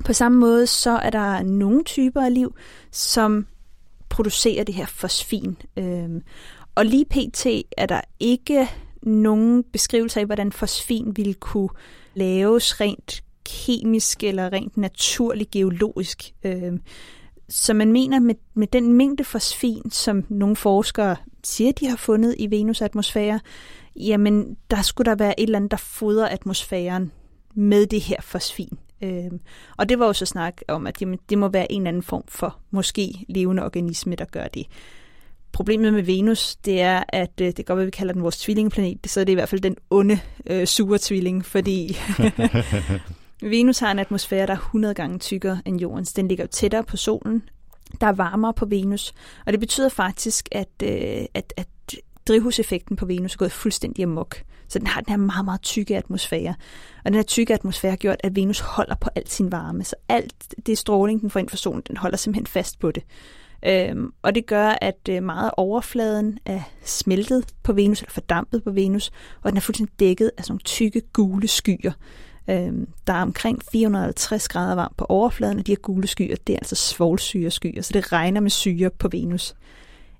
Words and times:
På 0.05 0.13
samme 0.13 0.39
måde 0.39 0.67
så 0.67 0.91
er 0.91 1.11
der 1.11 1.43
nogle 1.43 1.85
typer 1.85 2.23
af 2.23 2.35
liv, 2.35 2.55
som 2.91 3.47
producerer 4.09 4.65
det 4.65 4.75
her 4.75 4.87
fosfin. 4.87 5.57
Øhm, 5.77 6.23
og 6.75 6.87
lige 6.87 7.05
pt. 7.05 7.47
er 7.77 7.87
der 7.87 8.01
ikke 8.21 8.69
nogen 9.03 9.65
beskrivelse 9.73 10.21
af, 10.21 10.27
hvordan 10.27 10.53
fosfin 10.53 11.17
ville 11.17 11.35
kunne 11.35 11.69
laves 12.15 12.81
rent 12.81 13.25
kemisk 13.45 14.25
eller 14.25 14.53
rent 14.53 14.77
naturligt 14.77 15.51
geologisk. 15.51 16.35
Øhm, 16.45 16.81
så 17.49 17.75
man 17.75 17.93
mener, 17.93 18.19
med, 18.19 18.35
med 18.55 18.67
den 18.67 18.93
mængde 18.93 19.25
fosfin, 19.25 19.91
som 19.91 20.25
nogle 20.29 20.57
forskere 20.57 21.17
siger, 21.45 21.73
de 21.73 21.87
har 21.87 21.97
fundet 21.97 22.35
i 22.39 22.47
Venus' 22.47 22.85
atmosfære, 22.85 23.41
jamen 23.97 24.57
der 24.71 24.83
skulle 24.83 25.11
der 25.11 25.17
være 25.17 25.41
et 25.41 25.43
eller 25.43 25.59
andet, 25.59 25.71
der 25.71 25.77
fodrer 25.77 26.29
atmosfæren 26.29 27.13
med 27.55 27.87
det 27.87 28.01
her 28.01 28.21
fosfin. 28.21 28.79
Øhm, 29.05 29.41
og 29.77 29.89
det 29.89 29.99
var 29.99 30.07
jo 30.07 30.13
så 30.13 30.27
snak 30.27 30.61
om, 30.69 30.87
at 30.87 31.01
jamen, 31.01 31.19
det 31.29 31.39
må 31.39 31.49
være 31.49 31.73
en 31.73 31.81
eller 31.81 31.89
anden 31.89 32.03
form 32.03 32.25
for 32.29 32.59
måske 32.71 33.25
levende 33.29 33.65
organisme, 33.65 34.15
der 34.15 34.25
gør 34.25 34.49
det. 34.49 34.67
Problemet 35.53 35.93
med 35.93 36.03
Venus, 36.03 36.57
det 36.57 36.81
er, 36.81 37.03
at 37.09 37.41
øh, 37.41 37.53
det 37.57 37.69
være, 37.69 37.81
at 37.81 37.87
vi 37.87 37.91
kalder 37.91 38.13
den 38.13 38.23
vores 38.23 38.39
tvillingplanet, 38.39 38.99
så 39.07 39.21
er 39.21 39.25
det 39.25 39.33
i 39.33 39.35
hvert 39.35 39.49
fald 39.49 39.61
den 39.61 39.77
onde 39.91 40.19
øh, 40.47 40.67
sure 40.67 40.99
tvilling, 41.01 41.45
fordi 41.45 41.97
Venus 43.43 43.79
har 43.79 43.91
en 43.91 43.99
atmosfære, 43.99 44.47
der 44.47 44.53
er 44.53 44.59
100 44.59 44.95
gange 44.95 45.19
tykkere 45.19 45.63
end 45.67 45.81
Jordens. 45.81 46.13
Den 46.13 46.29
ligger 46.29 46.47
tættere 46.47 46.85
på 46.85 46.97
solen, 46.97 47.43
der 48.01 48.07
er 48.07 48.13
varmere 48.13 48.55
på 48.55 48.67
Venus, 48.67 49.15
og 49.47 49.53
det 49.53 49.61
betyder 49.61 49.89
faktisk, 49.89 50.49
at, 50.53 50.83
øh, 50.83 51.25
at, 51.35 51.53
at 51.57 51.69
drivhuseffekten 52.29 52.97
på 52.97 53.07
Venus 53.07 53.35
er 53.35 53.39
gået 53.39 53.53
fuldstændig 53.53 54.03
amok. 54.03 54.37
Så 54.69 54.79
den 54.79 54.87
har 54.87 55.01
den 55.01 55.11
her 55.11 55.17
meget, 55.17 55.45
meget 55.45 55.63
tykke 55.63 55.97
atmosfære. 55.97 56.55
Og 56.99 57.05
den 57.05 57.15
her 57.15 57.23
tykke 57.23 57.55
atmosfære 57.55 57.91
har 57.91 57.97
gjort, 57.97 58.21
at 58.25 58.37
Venus 58.37 58.61
holder 58.61 58.95
på 58.95 59.11
al 59.15 59.29
sin 59.29 59.53
varme. 59.53 59.85
Så 59.85 59.97
alt 60.09 60.35
det 60.67 60.79
stråling, 60.79 61.21
den 61.21 61.31
får 61.31 61.41
ind 61.41 61.49
fra 61.49 61.57
solen, 61.57 61.83
den 61.89 61.97
holder 61.97 62.17
simpelthen 62.17 62.47
fast 62.47 62.81
på 62.81 62.91
det. 62.91 63.03
Øhm, 63.67 64.13
og 64.23 64.35
det 64.35 64.47
gør, 64.47 64.79
at 64.81 65.09
øh, 65.11 65.23
meget 65.23 65.49
af 65.49 65.55
overfladen 65.57 66.39
er 66.47 66.61
smeltet 66.85 67.45
på 67.63 67.73
Venus, 67.73 68.01
eller 68.01 68.11
fordampet 68.11 68.65
på 68.65 68.71
Venus, 68.71 69.11
og 69.43 69.51
den 69.51 69.57
er 69.57 69.61
fuldstændig 69.61 70.01
dækket 70.01 70.31
af 70.37 70.45
sådan 70.45 70.53
nogle 70.53 70.61
tykke, 70.61 71.03
gule 71.13 71.49
skyer. 71.49 71.93
Øhm, 72.51 72.89
der 73.07 73.13
er 73.13 73.23
omkring 73.23 73.63
450 73.73 74.49
grader 74.49 74.75
varmt 74.75 74.97
på 74.97 75.07
overfladen, 75.09 75.59
og 75.59 75.67
de 75.67 75.73
her 75.73 75.77
gule 75.77 76.07
skyer, 76.07 76.37
det 76.47 76.53
er 76.53 76.59
altså 76.59 76.75
svovlsyreskyer, 76.75 77.83
så 77.83 77.91
det 77.93 78.13
regner 78.13 78.41
med 78.41 78.51
syre 78.51 78.91
på 78.91 79.09
Venus 79.09 79.55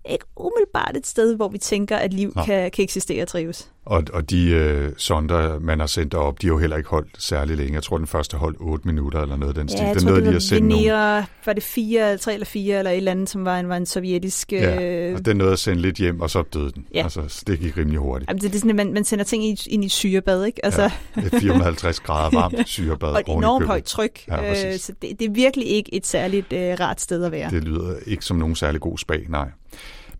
ikke 0.09 0.25
umiddelbart 0.37 0.97
et 0.97 1.07
sted, 1.07 1.37
hvor 1.37 1.49
vi 1.49 1.59
tænker, 1.59 1.97
at 1.97 2.13
liv 2.13 2.35
kan, 2.45 2.71
kan 2.71 2.83
eksistere 2.83 3.23
og 3.23 3.29
trives. 3.29 3.71
Og, 3.87 4.03
og 4.13 4.31
de 4.31 4.51
øh, 4.51 4.93
sonder, 4.97 5.59
man 5.59 5.81
har 5.81 5.87
sendt 5.87 6.15
op, 6.15 6.43
de 6.43 6.47
har 6.47 6.55
jo 6.55 6.59
heller 6.59 6.77
ikke 6.77 6.89
holdt 6.89 7.23
særlig 7.23 7.57
længe. 7.57 7.75
Jeg 7.75 7.83
tror, 7.83 7.99
den 7.99 8.07
første 8.07 8.37
holdt 8.37 8.57
8 8.61 8.89
minutter 8.89 9.21
eller 9.21 9.37
noget 9.37 9.57
den 9.57 9.69
ja, 9.69 9.77
stil. 9.77 9.87
Jeg 9.87 9.95
det 9.95 10.03
tror, 10.03 10.11
noget, 10.11 10.23
det 10.23 10.29
de 10.29 10.33
har 10.33 10.41
sendt 10.41 10.69
nogle... 10.69 11.27
var 11.47 11.53
det 11.53 11.63
fire, 11.63 12.17
tre 12.17 12.35
eller 12.35 12.47
fire, 12.47 12.79
eller 12.79 12.91
et 12.91 12.97
eller 12.97 13.11
andet, 13.11 13.31
som 13.31 13.45
var 13.45 13.59
en, 13.59 13.69
var 13.69 13.77
en 13.77 13.87
sovjetisk... 13.87 14.53
Ja, 14.53 15.09
øh... 15.11 15.15
og 15.15 15.25
den 15.25 15.37
nåede 15.37 15.53
at 15.53 15.59
sende 15.59 15.83
lidt 15.83 15.97
hjem, 15.97 16.21
og 16.21 16.31
så 16.31 16.43
døde 16.43 16.73
den. 16.73 16.87
Ja. 16.95 17.03
Altså, 17.03 17.43
det 17.47 17.59
gik 17.59 17.77
rimelig 17.77 17.99
hurtigt. 17.99 18.29
Jamen, 18.29 18.41
det, 18.41 18.51
det 18.51 18.57
er 18.57 18.61
sådan, 18.61 18.71
at 18.71 18.77
man, 18.77 18.95
man 18.95 19.05
sender 19.05 19.25
ting 19.25 19.45
ind, 19.45 19.59
ind 19.71 19.85
i 19.85 19.87
et 19.87 19.93
syrebad, 19.93 20.45
ikke? 20.45 20.65
Altså... 20.65 20.91
Ja, 21.17 21.23
et 21.23 21.35
450 21.41 22.01
grader 22.01 22.31
varmt 22.41 22.69
syrebad. 22.69 23.09
og 23.09 23.21
et 23.21 23.29
enormt 23.29 23.67
højt 23.67 23.85
tryk. 23.85 24.29
Ja, 24.29 24.73
øh, 24.73 24.79
så 24.79 24.93
det, 25.03 25.19
det 25.19 25.25
er 25.25 25.33
virkelig 25.33 25.67
ikke 25.67 25.95
et 25.95 26.07
særligt 26.07 26.53
øh, 26.53 26.77
rart 26.81 27.01
sted 27.01 27.25
at 27.25 27.33
være. 27.33 27.51
Det 27.51 27.65
lyder 27.65 27.97
ikke 28.07 28.25
som 28.25 28.37
nogen 28.37 28.57
særlig 28.57 28.81
god 28.81 28.99
spag, 28.99 29.27
nej. 29.29 29.49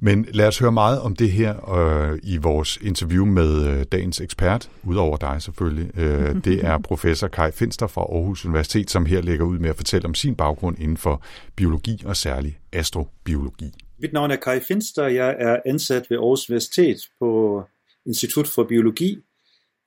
Men 0.01 0.27
lad 0.33 0.49
os 0.49 0.59
høre 0.59 0.73
meget 0.73 1.01
om 1.01 1.17
det 1.17 1.31
her 1.31 1.71
øh, 1.79 2.19
i 2.23 2.37
vores 2.37 2.77
interview 2.83 3.25
med 3.25 3.67
øh, 3.67 3.85
dagens 3.93 4.21
ekspert, 4.21 4.71
udover 4.85 5.17
dig 5.17 5.43
selvfølgelig. 5.43 5.99
Øh, 5.99 6.35
det 6.45 6.65
er 6.65 6.79
professor 6.79 7.29
Kai 7.29 7.53
Finster 7.53 7.87
fra 7.87 8.01
Aarhus 8.01 8.45
Universitet, 8.45 8.91
som 8.91 9.07
her 9.07 9.21
lægger 9.21 9.45
ud 9.45 9.59
med 9.59 9.71
at 9.71 9.77
fortælle 9.77 10.07
om 10.07 10.15
sin 10.15 10.35
baggrund 10.35 10.79
inden 10.79 10.97
for 10.97 11.23
biologi 11.57 12.03
og 12.05 12.17
særlig 12.17 12.59
astrobiologi. 12.73 13.73
Mit 13.99 14.13
navn 14.13 14.31
er 14.31 14.37
Kai 14.37 14.61
Finster. 14.61 15.07
Jeg 15.07 15.37
er 15.39 15.61
ansat 15.67 16.07
ved 16.11 16.17
Aarhus 16.17 16.51
Universitet 16.51 16.97
på 17.19 17.63
Institut 18.07 18.49
for 18.49 18.65
Biologi. 18.65 19.19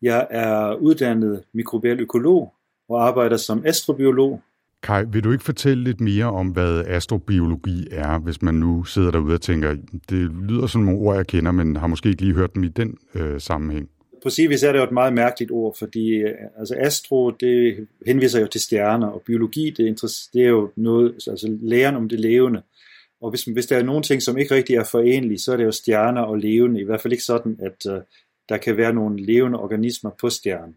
Jeg 0.02 0.28
er 0.30 0.76
uddannet 0.76 1.43
mikrobiel 1.54 2.00
økolog 2.00 2.54
og 2.89 3.08
arbejder 3.08 3.38
som 3.38 3.63
astrobiolog 3.65 4.41
Kai, 4.84 5.04
vil 5.12 5.24
du 5.24 5.32
ikke 5.32 5.44
fortælle 5.44 5.84
lidt 5.84 6.02
mere 6.02 6.26
om, 6.26 6.48
hvad 6.48 6.84
astrobiologi 6.88 7.88
er, 7.92 8.20
hvis 8.20 8.42
man 8.42 8.56
nu 8.56 8.84
sidder 8.84 9.12
derude 9.12 9.34
og 9.34 9.42
tænker, 9.42 9.76
det 10.10 10.32
lyder 10.50 10.68
som 10.68 10.82
nogle 10.82 11.00
ord, 11.00 11.16
jeg 11.16 11.28
kender, 11.28 11.52
men 11.52 11.76
har 11.76 11.88
måske 11.88 12.10
ikke 12.10 12.22
lige 12.22 12.36
hørt 12.36 12.56
dem 12.56 12.63
i 12.63 12.68
den 12.68 12.98
øh, 13.16 13.42
sammenhæng? 13.42 13.90
På 14.24 14.30
vis 14.50 14.63
er 14.63 14.72
det 14.72 14.80
jo 14.80 14.84
et 14.84 14.92
meget 14.92 15.13
mærkeligt 15.13 15.52
ord, 15.52 15.76
fordi 15.80 16.10
øh, 16.10 16.34
altså 16.60 16.76
astro, 16.80 17.30
det 17.30 17.88
henviser 18.06 18.40
jo 18.40 18.48
til 18.48 18.62
stjerner, 18.62 19.08
og 19.08 19.22
biologi, 19.26 19.70
det, 19.70 20.02
det 20.34 20.44
er 20.44 20.50
jo 20.50 20.72
noget, 20.76 21.13
altså 21.28 21.58
læren 21.62 21.96
om 21.96 22.10
det 22.10 22.20
levende. 22.20 22.62
Og 23.22 23.30
hvis, 23.30 23.44
hvis 23.44 23.66
der 23.66 23.78
er 23.78 23.84
nogle 23.84 24.04
ting, 24.04 24.22
som 24.22 24.38
ikke 24.38 24.56
rigtig 24.56 24.76
er 24.76 24.84
forenlige, 24.84 25.40
så 25.40 25.54
er 25.54 25.58
det 25.58 25.63
jo 25.63 25.72
stjerner 25.72 26.22
og 26.22 26.38
levende. 26.38 26.82
I 26.82 26.84
hvert 26.84 27.02
fald 27.02 27.13
ikke 27.13 27.24
sådan, 27.24 27.60
at 27.60 27.94
øh, 27.94 28.02
der 28.50 28.58
kan 28.58 28.78
være 28.78 28.94
nogle 28.94 29.26
levende 29.26 29.60
organismer 29.60 30.12
på 30.22 30.30
stjernen. 30.30 30.76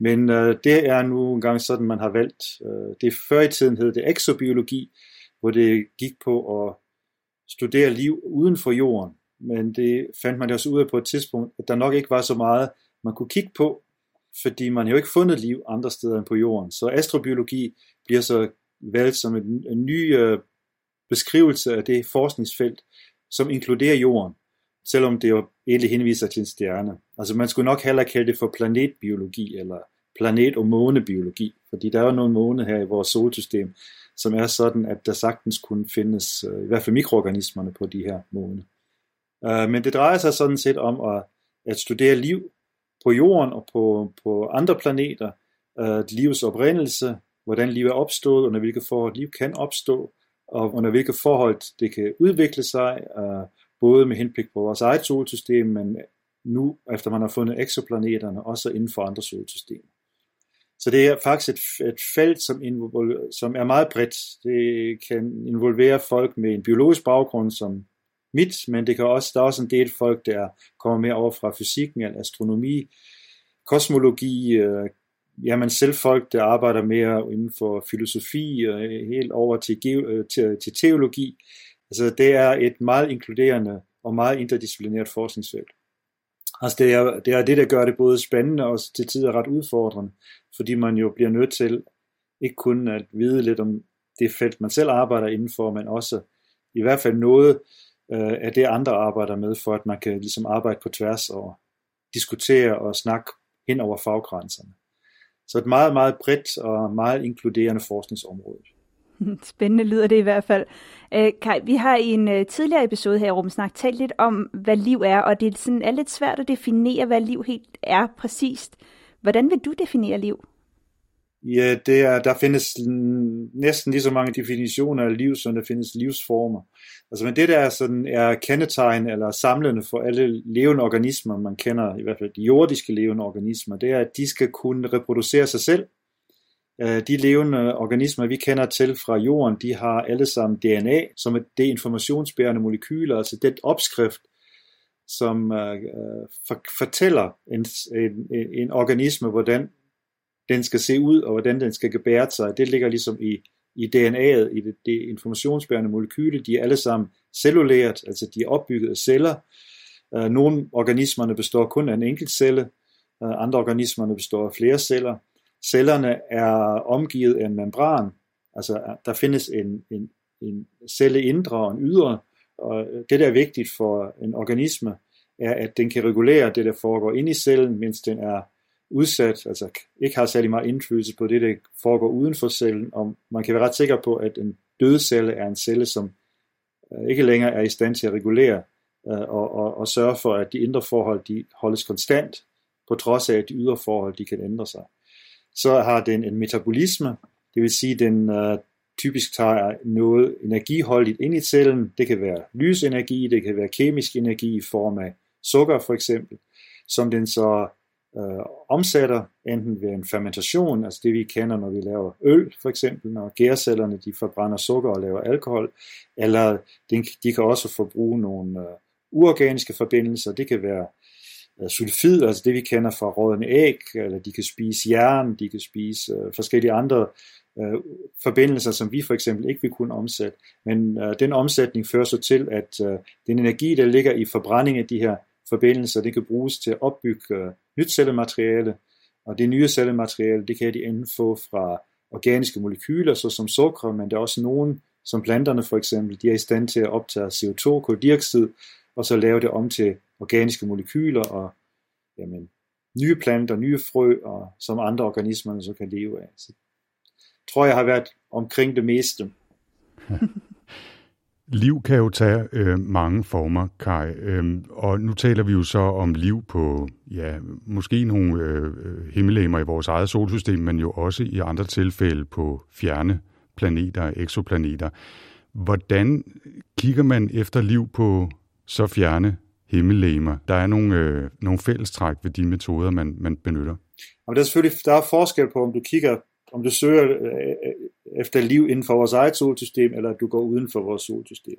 Men 0.00 0.30
øh, 0.30 0.56
det 0.64 0.88
er 0.88 1.02
nu 1.02 1.34
engang 1.34 1.60
sådan, 1.60 1.86
man 1.86 1.98
har 1.98 2.08
valgt. 2.08 2.44
Øh, 2.66 2.96
det 3.00 3.14
før 3.28 3.40
i 3.40 3.48
tiden 3.48 3.76
hed 3.76 3.92
det 3.92 4.10
exobiologi, 4.10 4.92
hvor 5.40 5.50
det 5.50 5.86
gik 5.98 6.12
på 6.24 6.66
at 6.66 6.74
studere 7.48 7.90
liv 7.90 8.20
uden 8.24 8.56
for 8.56 8.72
jorden. 8.72 9.14
Men 9.40 9.74
det 9.74 10.06
fandt 10.22 10.38
man 10.38 10.50
også 10.50 10.70
ud 10.70 10.80
af 10.80 10.88
på 10.90 10.98
et 10.98 11.04
tidspunkt, 11.04 11.54
at 11.58 11.68
der 11.68 11.74
nok 11.74 11.94
ikke 11.94 12.10
var 12.10 12.22
så 12.22 12.34
meget, 12.34 12.70
man 13.04 13.14
kunne 13.14 13.28
kigge 13.28 13.50
på, 13.56 13.82
fordi 14.42 14.68
man 14.68 14.86
har 14.86 14.90
jo 14.90 14.96
ikke 14.96 15.12
fundet 15.14 15.40
liv 15.40 15.62
andre 15.68 15.90
steder 15.90 16.18
end 16.18 16.26
på 16.26 16.34
jorden. 16.34 16.70
Så 16.70 16.88
astrobiologi 16.88 17.74
bliver 18.06 18.20
så 18.20 18.48
valgt 18.80 19.16
som 19.16 19.36
en, 19.36 19.64
en 19.70 19.84
ny 19.84 20.16
øh, 20.16 20.38
beskrivelse 21.08 21.76
af 21.76 21.84
det 21.84 22.06
forskningsfelt, 22.06 22.82
som 23.30 23.50
inkluderer 23.50 23.94
jorden, 23.94 24.34
selvom 24.86 25.20
det 25.20 25.28
jo 25.28 25.46
egentlig 25.66 25.90
henviser 25.90 26.26
til 26.26 26.40
en 26.40 26.46
stjerne. 26.46 26.96
Altså 27.18 27.34
man 27.36 27.48
skulle 27.48 27.64
nok 27.64 27.82
hellere 27.82 28.04
kalde 28.04 28.26
det 28.26 28.38
for 28.38 28.54
planetbiologi 28.56 29.56
eller 29.58 29.78
planet- 30.18 30.56
og 30.56 30.66
månebiologi, 30.66 31.54
fordi 31.70 31.90
der 31.90 32.00
er 32.00 32.04
jo 32.04 32.10
nogle 32.10 32.32
måne 32.32 32.64
her 32.64 32.80
i 32.80 32.84
vores 32.84 33.08
solsystem, 33.08 33.74
som 34.16 34.34
er 34.34 34.46
sådan, 34.46 34.86
at 34.86 35.06
der 35.06 35.12
sagtens 35.12 35.58
kunne 35.58 35.88
findes 35.88 36.44
øh, 36.44 36.64
i 36.64 36.66
hvert 36.66 36.82
fald 36.82 36.94
mikroorganismerne 36.94 37.72
på 37.72 37.86
de 37.86 37.98
her 37.98 38.20
måne. 38.30 38.64
Øh, 39.44 39.70
men 39.70 39.84
det 39.84 39.94
drejer 39.94 40.18
sig 40.18 40.34
sådan 40.34 40.58
set 40.58 40.76
om 40.76 41.00
at, 41.00 41.22
at 41.66 41.78
studere 41.78 42.16
liv 42.16 42.50
på 43.04 43.12
jorden 43.12 43.52
og 43.52 43.68
på, 43.72 44.12
på 44.22 44.46
andre 44.46 44.74
planeter, 44.74 45.30
øh, 45.80 46.04
livets 46.08 46.42
oprindelse, 46.42 47.16
hvordan 47.44 47.70
liv 47.70 47.86
er 47.86 47.92
opstået, 47.92 48.46
under 48.46 48.60
hvilke 48.60 48.80
forhold 48.88 49.14
liv 49.14 49.30
kan 49.38 49.54
opstå, 49.54 50.12
og 50.48 50.74
under 50.74 50.90
hvilke 50.90 51.12
forhold 51.22 51.78
det 51.80 51.94
kan 51.94 52.14
udvikle 52.20 52.62
sig, 52.62 53.00
både 53.80 54.06
med 54.06 54.16
henblik 54.16 54.46
på 54.54 54.60
vores 54.60 54.80
eget 54.80 55.06
solsystem, 55.06 55.66
men 55.66 55.96
nu, 56.44 56.78
efter 56.94 57.10
man 57.10 57.20
har 57.20 57.28
fundet 57.28 57.62
exoplaneterne, 57.62 58.46
også 58.46 58.70
inden 58.70 58.90
for 58.94 59.02
andre 59.02 59.22
solsystemer. 59.22 59.88
Så 60.78 60.90
det 60.90 61.06
er 61.06 61.16
faktisk 61.24 61.48
et, 61.48 61.86
et 61.86 62.00
felt, 62.14 62.42
som, 62.42 62.62
som 63.38 63.56
er 63.56 63.64
meget 63.64 63.88
bredt. 63.92 64.14
Det 64.42 64.98
kan 65.08 65.46
involvere 65.46 66.00
folk 66.08 66.36
med 66.36 66.54
en 66.54 66.62
biologisk 66.62 67.04
baggrund 67.04 67.50
som 67.50 67.84
mit, 68.32 68.54
men 68.68 68.86
det 68.86 68.96
kan 68.96 69.04
også, 69.04 69.30
der 69.34 69.40
er 69.40 69.44
også 69.44 69.62
en 69.62 69.70
del 69.70 69.90
folk, 69.98 70.26
der 70.26 70.48
kommer 70.80 70.98
mere 70.98 71.14
over 71.14 71.30
fra 71.30 71.54
fysikken 71.58 72.02
eller 72.02 72.20
astronomi, 72.20 72.90
kosmologi, 73.66 74.52
øh, 74.52 74.88
jamen 75.44 75.70
selv 75.70 75.94
folk, 75.94 76.32
der 76.32 76.42
arbejder 76.42 76.82
mere 76.82 77.32
inden 77.32 77.52
for 77.58 77.84
filosofi, 77.90 78.60
øh, 78.60 79.08
helt 79.08 79.32
over 79.32 79.56
til, 79.56 79.78
øh, 79.86 80.24
til, 80.34 80.56
til 80.64 80.72
teologi. 80.80 81.38
Altså 81.90 82.14
det 82.18 82.34
er 82.34 82.50
et 82.50 82.80
meget 82.80 83.10
inkluderende 83.10 83.82
og 84.04 84.14
meget 84.14 84.38
interdisciplinært 84.38 85.08
forskningsfelt. 85.08 85.70
Altså 86.62 86.76
det 86.78 86.94
er, 86.94 87.20
det 87.20 87.34
er 87.34 87.44
det, 87.44 87.56
der 87.56 87.64
gør 87.64 87.84
det 87.84 87.96
både 87.96 88.22
spændende 88.22 88.66
og 88.66 88.78
til 88.96 89.06
tider 89.06 89.32
ret 89.32 89.46
udfordrende, 89.46 90.12
fordi 90.56 90.74
man 90.74 90.96
jo 90.96 91.12
bliver 91.16 91.30
nødt 91.30 91.52
til 91.52 91.82
ikke 92.40 92.54
kun 92.54 92.88
at 92.88 93.06
vide 93.12 93.42
lidt 93.42 93.60
om 93.60 93.82
det 94.18 94.30
felt, 94.38 94.60
man 94.60 94.70
selv 94.70 94.90
arbejder 94.90 95.26
indenfor, 95.26 95.72
men 95.72 95.88
også 95.88 96.20
i 96.74 96.82
hvert 96.82 97.00
fald 97.00 97.14
noget 97.14 97.60
øh, 98.12 98.34
af 98.40 98.52
det, 98.52 98.64
andre 98.64 98.92
arbejder 98.92 99.36
med, 99.36 99.54
for 99.64 99.74
at 99.74 99.86
man 99.86 100.00
kan 100.00 100.20
ligesom 100.20 100.46
arbejde 100.46 100.80
på 100.82 100.88
tværs 100.88 101.28
og 101.30 101.54
diskutere 102.14 102.78
og 102.78 102.94
snakke 102.94 103.30
hen 103.68 103.80
over 103.80 103.96
faggrænserne. 103.96 104.72
Så 105.48 105.58
et 105.58 105.66
meget, 105.66 105.92
meget 105.92 106.16
bredt 106.24 106.58
og 106.58 106.94
meget 106.94 107.24
inkluderende 107.24 107.80
forskningsområde. 107.88 108.75
Spændende 109.42 109.84
lyder 109.84 110.06
det 110.06 110.16
i 110.16 110.20
hvert 110.20 110.44
fald. 110.44 110.64
Øh, 111.14 111.32
Kai, 111.42 111.60
vi 111.64 111.76
har 111.76 111.96
i 111.96 112.06
en 112.06 112.28
øh, 112.28 112.46
tidligere 112.46 112.84
episode 112.84 113.18
her 113.18 113.26
i 113.26 113.30
Rumsnak 113.30 113.74
talt 113.74 113.98
lidt 113.98 114.12
om, 114.18 114.50
hvad 114.52 114.76
liv 114.76 115.02
er, 115.06 115.18
og 115.18 115.40
det 115.40 115.54
er, 115.54 115.58
sådan, 115.58 115.82
er 115.82 115.90
lidt 115.90 116.10
svært 116.10 116.40
at 116.40 116.48
definere, 116.48 117.06
hvad 117.06 117.20
liv 117.20 117.44
helt 117.46 117.78
er 117.82 118.06
præcist. 118.18 118.76
Hvordan 119.20 119.50
vil 119.50 119.58
du 119.58 119.72
definere 119.72 120.18
liv? 120.18 120.44
Ja, 121.42 121.76
det 121.86 122.00
er, 122.00 122.18
der 122.18 122.34
findes 122.34 122.64
næsten 123.54 123.92
lige 123.92 124.02
så 124.02 124.10
mange 124.10 124.42
definitioner 124.42 125.04
af 125.04 125.18
liv, 125.18 125.34
som 125.34 125.54
der 125.54 125.62
findes 125.68 125.94
livsformer. 125.94 126.60
Altså, 127.10 127.24
men 127.24 127.36
det 127.36 127.48
der 127.48 127.68
sådan, 127.68 128.06
er 128.06 128.34
kendetegn 128.34 129.10
eller 129.10 129.30
samlende 129.30 129.82
for 129.82 129.98
alle 129.98 130.42
levende 130.44 130.82
organismer, 130.82 131.38
man 131.38 131.56
kender, 131.56 131.96
i 131.96 132.02
hvert 132.02 132.16
fald 132.18 132.30
de 132.36 132.42
jordiske 132.42 132.94
levende 132.94 133.24
organismer, 133.24 133.76
det 133.76 133.90
er, 133.90 133.98
at 133.98 134.10
de 134.16 134.28
skal 134.28 134.48
kunne 134.52 134.88
reproducere 134.88 135.46
sig 135.46 135.60
selv, 135.60 135.86
Øh, 136.82 137.02
de 137.08 137.16
levende 137.16 137.78
organismer, 137.78 138.26
vi 138.26 138.36
kender 138.36 138.66
til 138.66 138.96
fra 138.96 139.16
jorden, 139.16 139.56
de 139.62 139.74
har 139.74 140.00
alle 140.00 140.26
sammen 140.26 140.58
DNA, 140.58 141.00
som 141.16 141.34
er 141.34 141.40
det 141.56 141.64
informationsbærende 141.64 142.60
molekyler, 142.60 143.16
altså 143.16 143.38
den 143.42 143.56
opskrift, 143.62 144.20
som 145.08 145.50
uh, 145.50 145.76
for, 146.48 146.64
fortæller 146.78 147.36
en, 147.52 147.66
en, 147.94 148.52
en 148.62 148.70
organisme, 148.70 149.30
hvordan 149.30 149.70
den 150.48 150.62
skal 150.62 150.80
se 150.80 151.00
ud, 151.00 151.22
og 151.22 151.32
hvordan 151.32 151.60
den 151.60 151.72
skal 151.72 151.90
gebære 151.90 152.30
sig. 152.30 152.52
Det 152.56 152.68
ligger 152.68 152.88
ligesom 152.88 153.16
i, 153.20 153.36
i 153.76 153.86
DNA'et, 153.96 154.56
i 154.56 154.60
det, 154.60 154.76
det 154.86 155.02
informationsbærende 155.08 155.90
molekyle. 155.90 156.40
De 156.40 156.56
er 156.56 156.62
alle 156.62 156.76
sammen 156.76 157.08
cellulært, 157.42 158.00
altså 158.06 158.30
de 158.34 158.42
er 158.42 158.48
opbygget 158.48 158.90
af 158.90 158.96
celler. 158.96 159.34
Uh, 160.16 160.24
nogle 160.24 160.68
organismerne 160.72 161.36
består 161.36 161.66
kun 161.66 161.88
af 161.88 161.94
en 161.94 162.02
enkelt 162.02 162.30
celle, 162.30 162.62
uh, 163.20 163.42
andre 163.42 163.58
organismerne 163.58 164.16
består 164.16 164.46
af 164.46 164.54
flere 164.54 164.78
celler. 164.78 165.16
Cellerne 165.64 166.20
er 166.30 166.46
omgivet 166.86 167.34
af 167.34 167.46
en 167.46 167.56
membran, 167.56 168.10
altså 168.54 168.96
der 169.06 169.12
findes 169.12 169.48
en, 169.48 169.84
en, 169.90 170.10
en 170.40 170.66
celle 170.90 171.22
indre 171.22 171.56
og 171.56 171.72
en 171.72 171.80
ydre, 171.80 172.18
og 172.58 172.86
det 173.10 173.20
der 173.20 173.26
er 173.26 173.30
vigtigt 173.30 173.68
for 173.76 174.14
en 174.22 174.34
organisme, 174.34 174.96
er 175.38 175.54
at 175.54 175.76
den 175.76 175.90
kan 175.90 176.04
regulere 176.04 176.52
det, 176.52 176.64
der 176.64 176.72
foregår 176.80 177.12
inde 177.12 177.30
i 177.30 177.34
cellen, 177.34 177.80
mens 177.80 178.00
den 178.00 178.18
er 178.18 178.42
udsat, 178.90 179.46
altså 179.46 179.68
ikke 180.02 180.16
har 180.16 180.26
særlig 180.26 180.50
meget 180.50 180.66
indflydelse 180.66 181.16
på 181.16 181.26
det, 181.26 181.42
der 181.42 181.54
foregår 181.82 182.08
uden 182.08 182.34
for 182.34 182.48
cellen, 182.48 182.90
og 182.92 183.16
man 183.30 183.44
kan 183.44 183.54
være 183.54 183.64
ret 183.64 183.74
sikker 183.74 183.96
på, 184.02 184.16
at 184.16 184.38
en 184.38 184.58
død 184.80 184.98
celle 184.98 185.32
er 185.32 185.46
en 185.46 185.56
celle, 185.56 185.86
som 185.86 186.10
øh, 186.92 187.10
ikke 187.10 187.22
længere 187.22 187.52
er 187.52 187.62
i 187.62 187.68
stand 187.68 187.94
til 187.94 188.06
at 188.06 188.12
regulere 188.12 188.62
øh, 189.08 189.20
og, 189.20 189.54
og, 189.54 189.76
og 189.76 189.88
sørge 189.88 190.16
for, 190.22 190.34
at 190.34 190.52
de 190.52 190.58
indre 190.58 190.82
forhold 190.82 191.24
de 191.24 191.44
holdes 191.54 191.84
konstant, 191.84 192.44
på 192.88 192.94
trods 192.94 193.30
af, 193.30 193.38
at 193.38 193.48
de 193.48 193.54
ydre 193.54 193.76
forhold 193.76 194.14
de 194.14 194.24
kan 194.24 194.44
ændre 194.44 194.66
sig 194.66 194.84
så 195.56 195.82
har 195.82 196.04
den 196.04 196.24
en 196.24 196.36
metabolisme, 196.36 197.16
det 197.54 197.62
vil 197.62 197.70
sige, 197.70 197.94
den 197.94 198.30
øh, 198.30 198.58
typisk 198.98 199.36
tager 199.36 199.72
noget 199.84 200.36
energiholdigt 200.42 201.20
ind 201.20 201.34
i 201.34 201.40
cellen. 201.40 201.92
Det 201.98 202.06
kan 202.06 202.20
være 202.20 202.42
lysenergi, 202.52 203.28
det 203.28 203.42
kan 203.42 203.56
være 203.56 203.68
kemisk 203.68 204.16
energi 204.16 204.56
i 204.56 204.60
form 204.60 204.98
af 204.98 205.14
sukker 205.42 205.78
for 205.78 205.94
eksempel, 205.94 206.38
som 206.88 207.10
den 207.10 207.26
så 207.26 207.68
øh, 208.16 208.44
omsætter, 208.68 209.22
enten 209.48 209.82
ved 209.82 209.88
en 209.88 210.04
fermentation, 210.04 210.84
altså 210.84 211.00
det 211.02 211.12
vi 211.12 211.24
kender, 211.24 211.56
når 211.56 211.70
vi 211.70 211.80
laver 211.80 212.12
øl 212.22 212.54
for 212.62 212.68
eksempel, 212.68 213.12
når 213.12 213.32
gærcellerne 213.36 213.98
de 214.04 214.12
forbrænder 214.12 214.56
sukker 214.56 214.90
og 214.90 215.00
laver 215.00 215.20
alkohol, 215.20 215.72
eller 216.16 216.58
den, 216.90 217.04
de 217.22 217.32
kan 217.32 217.44
også 217.44 217.74
forbruge 217.74 218.20
nogle 218.20 218.60
øh, 218.60 218.66
uorganiske 219.12 219.72
forbindelser, 219.72 220.32
det 220.32 220.48
kan 220.48 220.62
være 220.62 220.80
øh, 220.80 221.05
Øh, 221.62 221.68
sulfid, 221.68 222.22
altså 222.22 222.42
det 222.44 222.54
vi 222.54 222.60
kender 222.60 222.90
fra 222.90 223.10
rådende 223.10 223.48
æg, 223.48 223.78
eller 223.94 224.18
de 224.18 224.32
kan 224.32 224.44
spise 224.44 224.90
jern, 224.90 225.34
de 225.34 225.48
kan 225.48 225.60
spise 225.60 226.12
øh, 226.12 226.32
forskellige 226.34 226.72
andre 226.72 227.06
øh, 227.58 227.80
forbindelser, 228.22 228.70
som 228.70 228.92
vi 228.92 229.02
for 229.02 229.14
eksempel 229.14 229.48
ikke 229.48 229.62
vil 229.62 229.70
kunne 229.70 229.94
omsætte. 229.94 230.38
Men 230.64 230.98
øh, 230.98 231.14
den 231.18 231.32
omsætning 231.32 231.86
fører 231.86 232.04
så 232.04 232.18
til, 232.18 232.48
at 232.52 232.80
øh, 232.80 232.98
den 233.26 233.38
energi, 233.38 233.74
der 233.74 233.86
ligger 233.86 234.12
i 234.12 234.24
forbrænding 234.24 234.78
af 234.78 234.86
de 234.86 234.98
her 234.98 235.16
forbindelser, 235.48 236.00
det 236.02 236.12
kan 236.12 236.24
bruges 236.24 236.58
til 236.58 236.70
at 236.70 236.78
opbygge 236.80 237.34
øh, 237.34 237.50
nyt 237.78 237.92
cellemateriale, 237.92 238.74
og 239.26 239.38
det 239.38 239.48
nye 239.48 239.68
cellemateriale, 239.68 240.46
det 240.46 240.58
kan 240.58 240.74
de 240.74 240.84
enten 240.84 241.06
få 241.16 241.38
fra 241.50 241.82
organiske 242.10 242.60
molekyler, 242.60 243.14
såsom 243.14 243.48
sukker, 243.48 243.92
men 243.92 244.10
der 244.10 244.16
er 244.16 244.20
også 244.20 244.42
nogen, 244.42 244.82
som 245.04 245.22
planterne 245.22 245.62
for 245.62 245.76
eksempel, 245.76 246.22
de 246.22 246.28
er 246.28 246.34
i 246.34 246.38
stand 246.38 246.68
til 246.68 246.80
at 246.80 246.90
optage 246.90 247.26
CO2, 247.26 247.80
koldioxid, 247.80 248.48
og 248.96 249.04
så 249.04 249.16
lave 249.16 249.40
det 249.40 249.50
om 249.50 249.70
til 249.70 249.96
organiske 250.20 250.66
molekyler 250.66 251.22
og 251.22 251.50
jamen, 252.18 252.50
nye 253.02 253.16
planter, 253.16 253.56
nye 253.56 253.78
frø, 253.92 254.14
og 254.24 254.52
som 254.58 254.78
andre 254.78 255.04
organismer 255.04 255.60
så 255.60 255.72
kan 255.72 255.88
leve 255.88 256.22
af. 256.22 256.28
Så 256.36 256.52
tror 257.52 257.66
jeg 257.66 257.74
har 257.74 257.84
været 257.84 258.08
omkring 258.30 258.76
det 258.76 258.84
meste. 258.84 259.32
Liv 261.52 261.82
kan 261.82 261.96
jo 261.96 262.08
tage 262.08 262.48
øh, 262.52 262.78
mange 262.78 263.24
former, 263.24 263.68
Kai. 263.80 264.12
Øhm, 264.12 264.64
og 264.70 265.00
nu 265.00 265.14
taler 265.14 265.42
vi 265.42 265.52
jo 265.52 265.62
så 265.62 265.78
om 265.78 266.14
liv 266.14 266.44
på, 266.48 266.88
ja, 267.10 267.38
måske 267.66 268.04
nogle 268.04 268.42
øh, 268.42 269.06
himmellegemer 269.14 269.58
i 269.58 269.62
vores 269.62 269.88
eget 269.88 270.08
solsystem, 270.08 270.58
men 270.58 270.78
jo 270.78 270.90
også 270.90 271.22
i 271.22 271.38
andre 271.38 271.64
tilfælde 271.64 272.24
på 272.24 272.62
fjerne 272.72 273.20
planeter, 273.56 274.12
eksoplaneter. 274.16 274.90
Hvordan 275.52 276.24
kigger 276.78 277.02
man 277.02 277.30
efter 277.32 277.62
liv 277.62 277.88
på 277.88 278.30
så 278.66 278.86
fjerne 278.86 279.36
himmellegemer? 279.68 280.36
Der 280.48 280.54
er 280.54 280.66
nogle, 280.66 280.96
øh, 280.96 281.30
nogle 281.42 281.58
fællestræk 281.58 282.16
ved 282.22 282.30
de 282.30 282.46
metoder, 282.46 282.90
man, 282.90 283.14
man 283.18 283.36
benytter. 283.36 283.76
Jamen, 284.26 284.36
der 284.36 284.40
er 284.40 284.44
selvfølgelig 284.44 284.78
der 284.84 284.92
er 284.92 285.02
forskel 285.10 285.50
på, 285.52 285.62
om 285.62 285.72
du 285.72 285.80
kigger, 285.80 286.16
om 286.52 286.62
du 286.62 286.70
søger 286.70 287.04
øh, 287.04 287.48
øh 287.66 287.88
efter 288.20 288.40
liv 288.40 288.68
inden 288.68 288.84
for 288.84 288.94
vores 288.94 289.12
eget 289.12 289.36
solsystem, 289.36 289.94
eller 289.94 290.10
at 290.10 290.16
du 290.20 290.26
går 290.26 290.40
uden 290.40 290.68
for 290.72 290.80
vores 290.82 291.02
solsystem. 291.02 291.58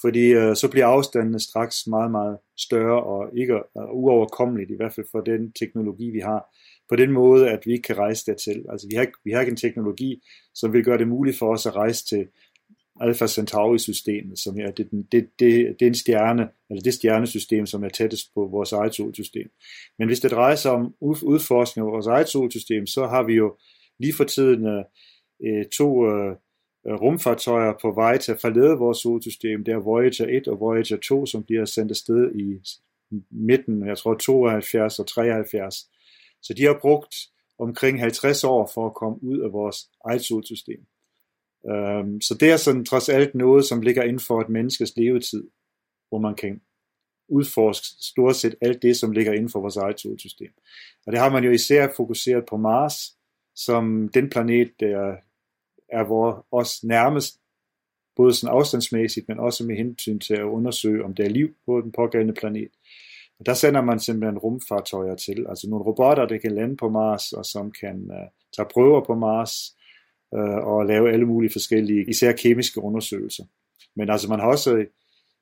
Fordi 0.00 0.26
øh, 0.32 0.56
så 0.56 0.68
bliver 0.70 0.86
afstandene 0.86 1.40
straks 1.40 1.86
meget, 1.86 2.10
meget 2.10 2.38
større 2.58 3.02
og 3.02 3.30
ikke 3.36 3.54
uh, 3.54 3.90
uoverkommeligt, 3.92 4.70
i 4.70 4.76
hvert 4.76 4.92
fald 4.92 5.06
for 5.10 5.20
den 5.20 5.52
teknologi, 5.52 6.10
vi 6.10 6.18
har. 6.18 6.56
På 6.88 6.96
den 6.96 7.10
måde, 7.12 7.50
at 7.50 7.60
vi 7.66 7.72
ikke 7.72 7.82
kan 7.82 7.98
rejse 7.98 8.26
dertil. 8.26 8.64
Altså 8.70 8.86
vi 8.90 8.94
har, 8.94 9.06
vi 9.24 9.30
har 9.30 9.40
ikke 9.40 9.50
en 9.50 9.56
teknologi, 9.56 10.22
som 10.54 10.72
vil 10.72 10.84
gøre 10.84 10.98
det 10.98 11.08
muligt 11.08 11.38
for 11.38 11.52
os 11.52 11.66
at 11.66 11.76
rejse 11.76 12.06
til 12.06 12.26
Alpha 13.00 13.26
Centauri-systemet, 13.26 14.38
som 14.38 14.58
er 14.60 14.70
det, 14.70 14.90
det, 14.90 15.12
det, 15.12 15.76
det 15.78 15.82
er 15.82 15.86
en 15.86 15.94
stjerne, 15.94 16.48
eller 16.70 16.82
det 16.82 16.94
stjernesystem, 16.94 17.66
som 17.66 17.84
er 17.84 17.88
tættest 17.88 18.34
på 18.34 18.46
vores 18.46 18.72
eget 18.72 18.94
solsystem. 18.94 19.50
Men 19.98 20.08
hvis 20.08 20.20
det 20.20 20.30
drejer 20.30 20.56
sig 20.56 20.70
om 20.70 20.94
udforskning 21.00 21.86
af 21.86 21.92
vores 21.92 22.06
eget 22.06 22.28
solsystem, 22.28 22.86
så 22.86 23.06
har 23.06 23.22
vi 23.22 23.34
jo 23.34 23.56
lige 23.98 24.14
for 24.14 24.24
tiden 24.24 24.66
øh, 24.66 24.84
øh 25.46 25.64
to 25.66 26.06
øh, 26.06 26.36
øh, 26.86 26.94
rumfartøjer 26.94 27.72
på 27.82 27.92
vej 27.92 28.18
til 28.18 28.32
at 28.32 28.40
forlade 28.40 28.78
vores 28.78 28.98
solsystem. 28.98 29.64
Det 29.64 29.74
er 29.74 29.78
Voyager 29.78 30.26
1 30.28 30.48
og 30.48 30.60
Voyager 30.60 30.96
2, 30.96 31.26
som 31.26 31.44
bliver 31.44 31.64
sendt 31.64 31.90
afsted 31.90 32.34
i 32.34 32.60
midten, 33.30 33.86
jeg 33.86 33.98
tror 33.98 34.14
72 34.14 34.98
og 34.98 35.06
73. 35.06 35.90
Så 36.42 36.54
de 36.54 36.62
har 36.64 36.78
brugt 36.80 37.14
omkring 37.58 38.00
50 38.00 38.44
år 38.44 38.70
for 38.74 38.86
at 38.86 38.94
komme 38.94 39.18
ud 39.22 39.38
af 39.38 39.52
vores 39.52 39.76
eget 40.04 40.24
solsystem. 40.24 40.86
Øhm, 41.70 42.20
så 42.20 42.36
det 42.40 42.50
er 42.50 42.56
sådan 42.56 42.84
trods 42.84 43.08
alt 43.08 43.34
noget, 43.34 43.64
som 43.64 43.80
ligger 43.80 44.02
inden 44.02 44.20
for 44.20 44.40
et 44.40 44.48
menneskes 44.48 44.96
levetid, 44.96 45.44
hvor 46.08 46.18
man 46.18 46.34
kan 46.34 46.60
udforske 47.28 47.86
stort 48.00 48.36
set 48.36 48.54
alt 48.60 48.82
det, 48.82 48.96
som 48.96 49.12
ligger 49.12 49.32
inden 49.32 49.50
for 49.50 49.60
vores 49.60 49.76
eget 49.76 50.00
solsystem. 50.00 50.52
Og 51.06 51.12
det 51.12 51.20
har 51.20 51.30
man 51.30 51.44
jo 51.44 51.50
især 51.50 51.88
fokuseret 51.96 52.44
på 52.48 52.56
Mars, 52.56 53.16
som 53.54 54.08
den 54.14 54.30
planet, 54.30 54.80
der 54.80 55.16
er 55.88 56.04
vores 56.08 56.44
os 56.52 56.84
nærmest, 56.84 57.40
både 58.16 58.34
sådan 58.34 58.56
afstandsmæssigt, 58.56 59.28
men 59.28 59.38
også 59.38 59.64
med 59.64 59.76
hensyn 59.76 60.18
til 60.18 60.34
at 60.34 60.42
undersøge, 60.42 61.04
om 61.04 61.14
der 61.14 61.24
er 61.24 61.28
liv 61.28 61.54
på 61.66 61.80
den 61.80 61.92
pågældende 61.92 62.34
planet. 62.34 62.70
Og 63.38 63.46
der 63.46 63.54
sender 63.54 63.82
man 63.82 64.00
simpelthen 64.00 64.38
rumfartøjer 64.38 65.14
til, 65.14 65.46
altså 65.48 65.70
nogle 65.70 65.84
robotter, 65.84 66.26
der 66.26 66.38
kan 66.38 66.52
lande 66.52 66.76
på 66.76 66.88
Mars, 66.88 67.32
og 67.32 67.44
som 67.44 67.72
kan 67.80 67.96
uh, 68.10 68.28
tage 68.56 68.68
prøver 68.74 69.04
på 69.04 69.14
Mars, 69.14 69.76
Øh, 70.36 70.66
og 70.66 70.86
lave 70.86 71.12
alle 71.12 71.26
mulige 71.26 71.52
forskellige, 71.52 72.04
især 72.08 72.32
kemiske 72.32 72.80
undersøgelser. 72.80 73.44
Men 73.96 74.10
altså 74.10 74.28
man 74.28 74.40
har 74.40 74.46
også 74.46 74.76
øh, 74.76 74.86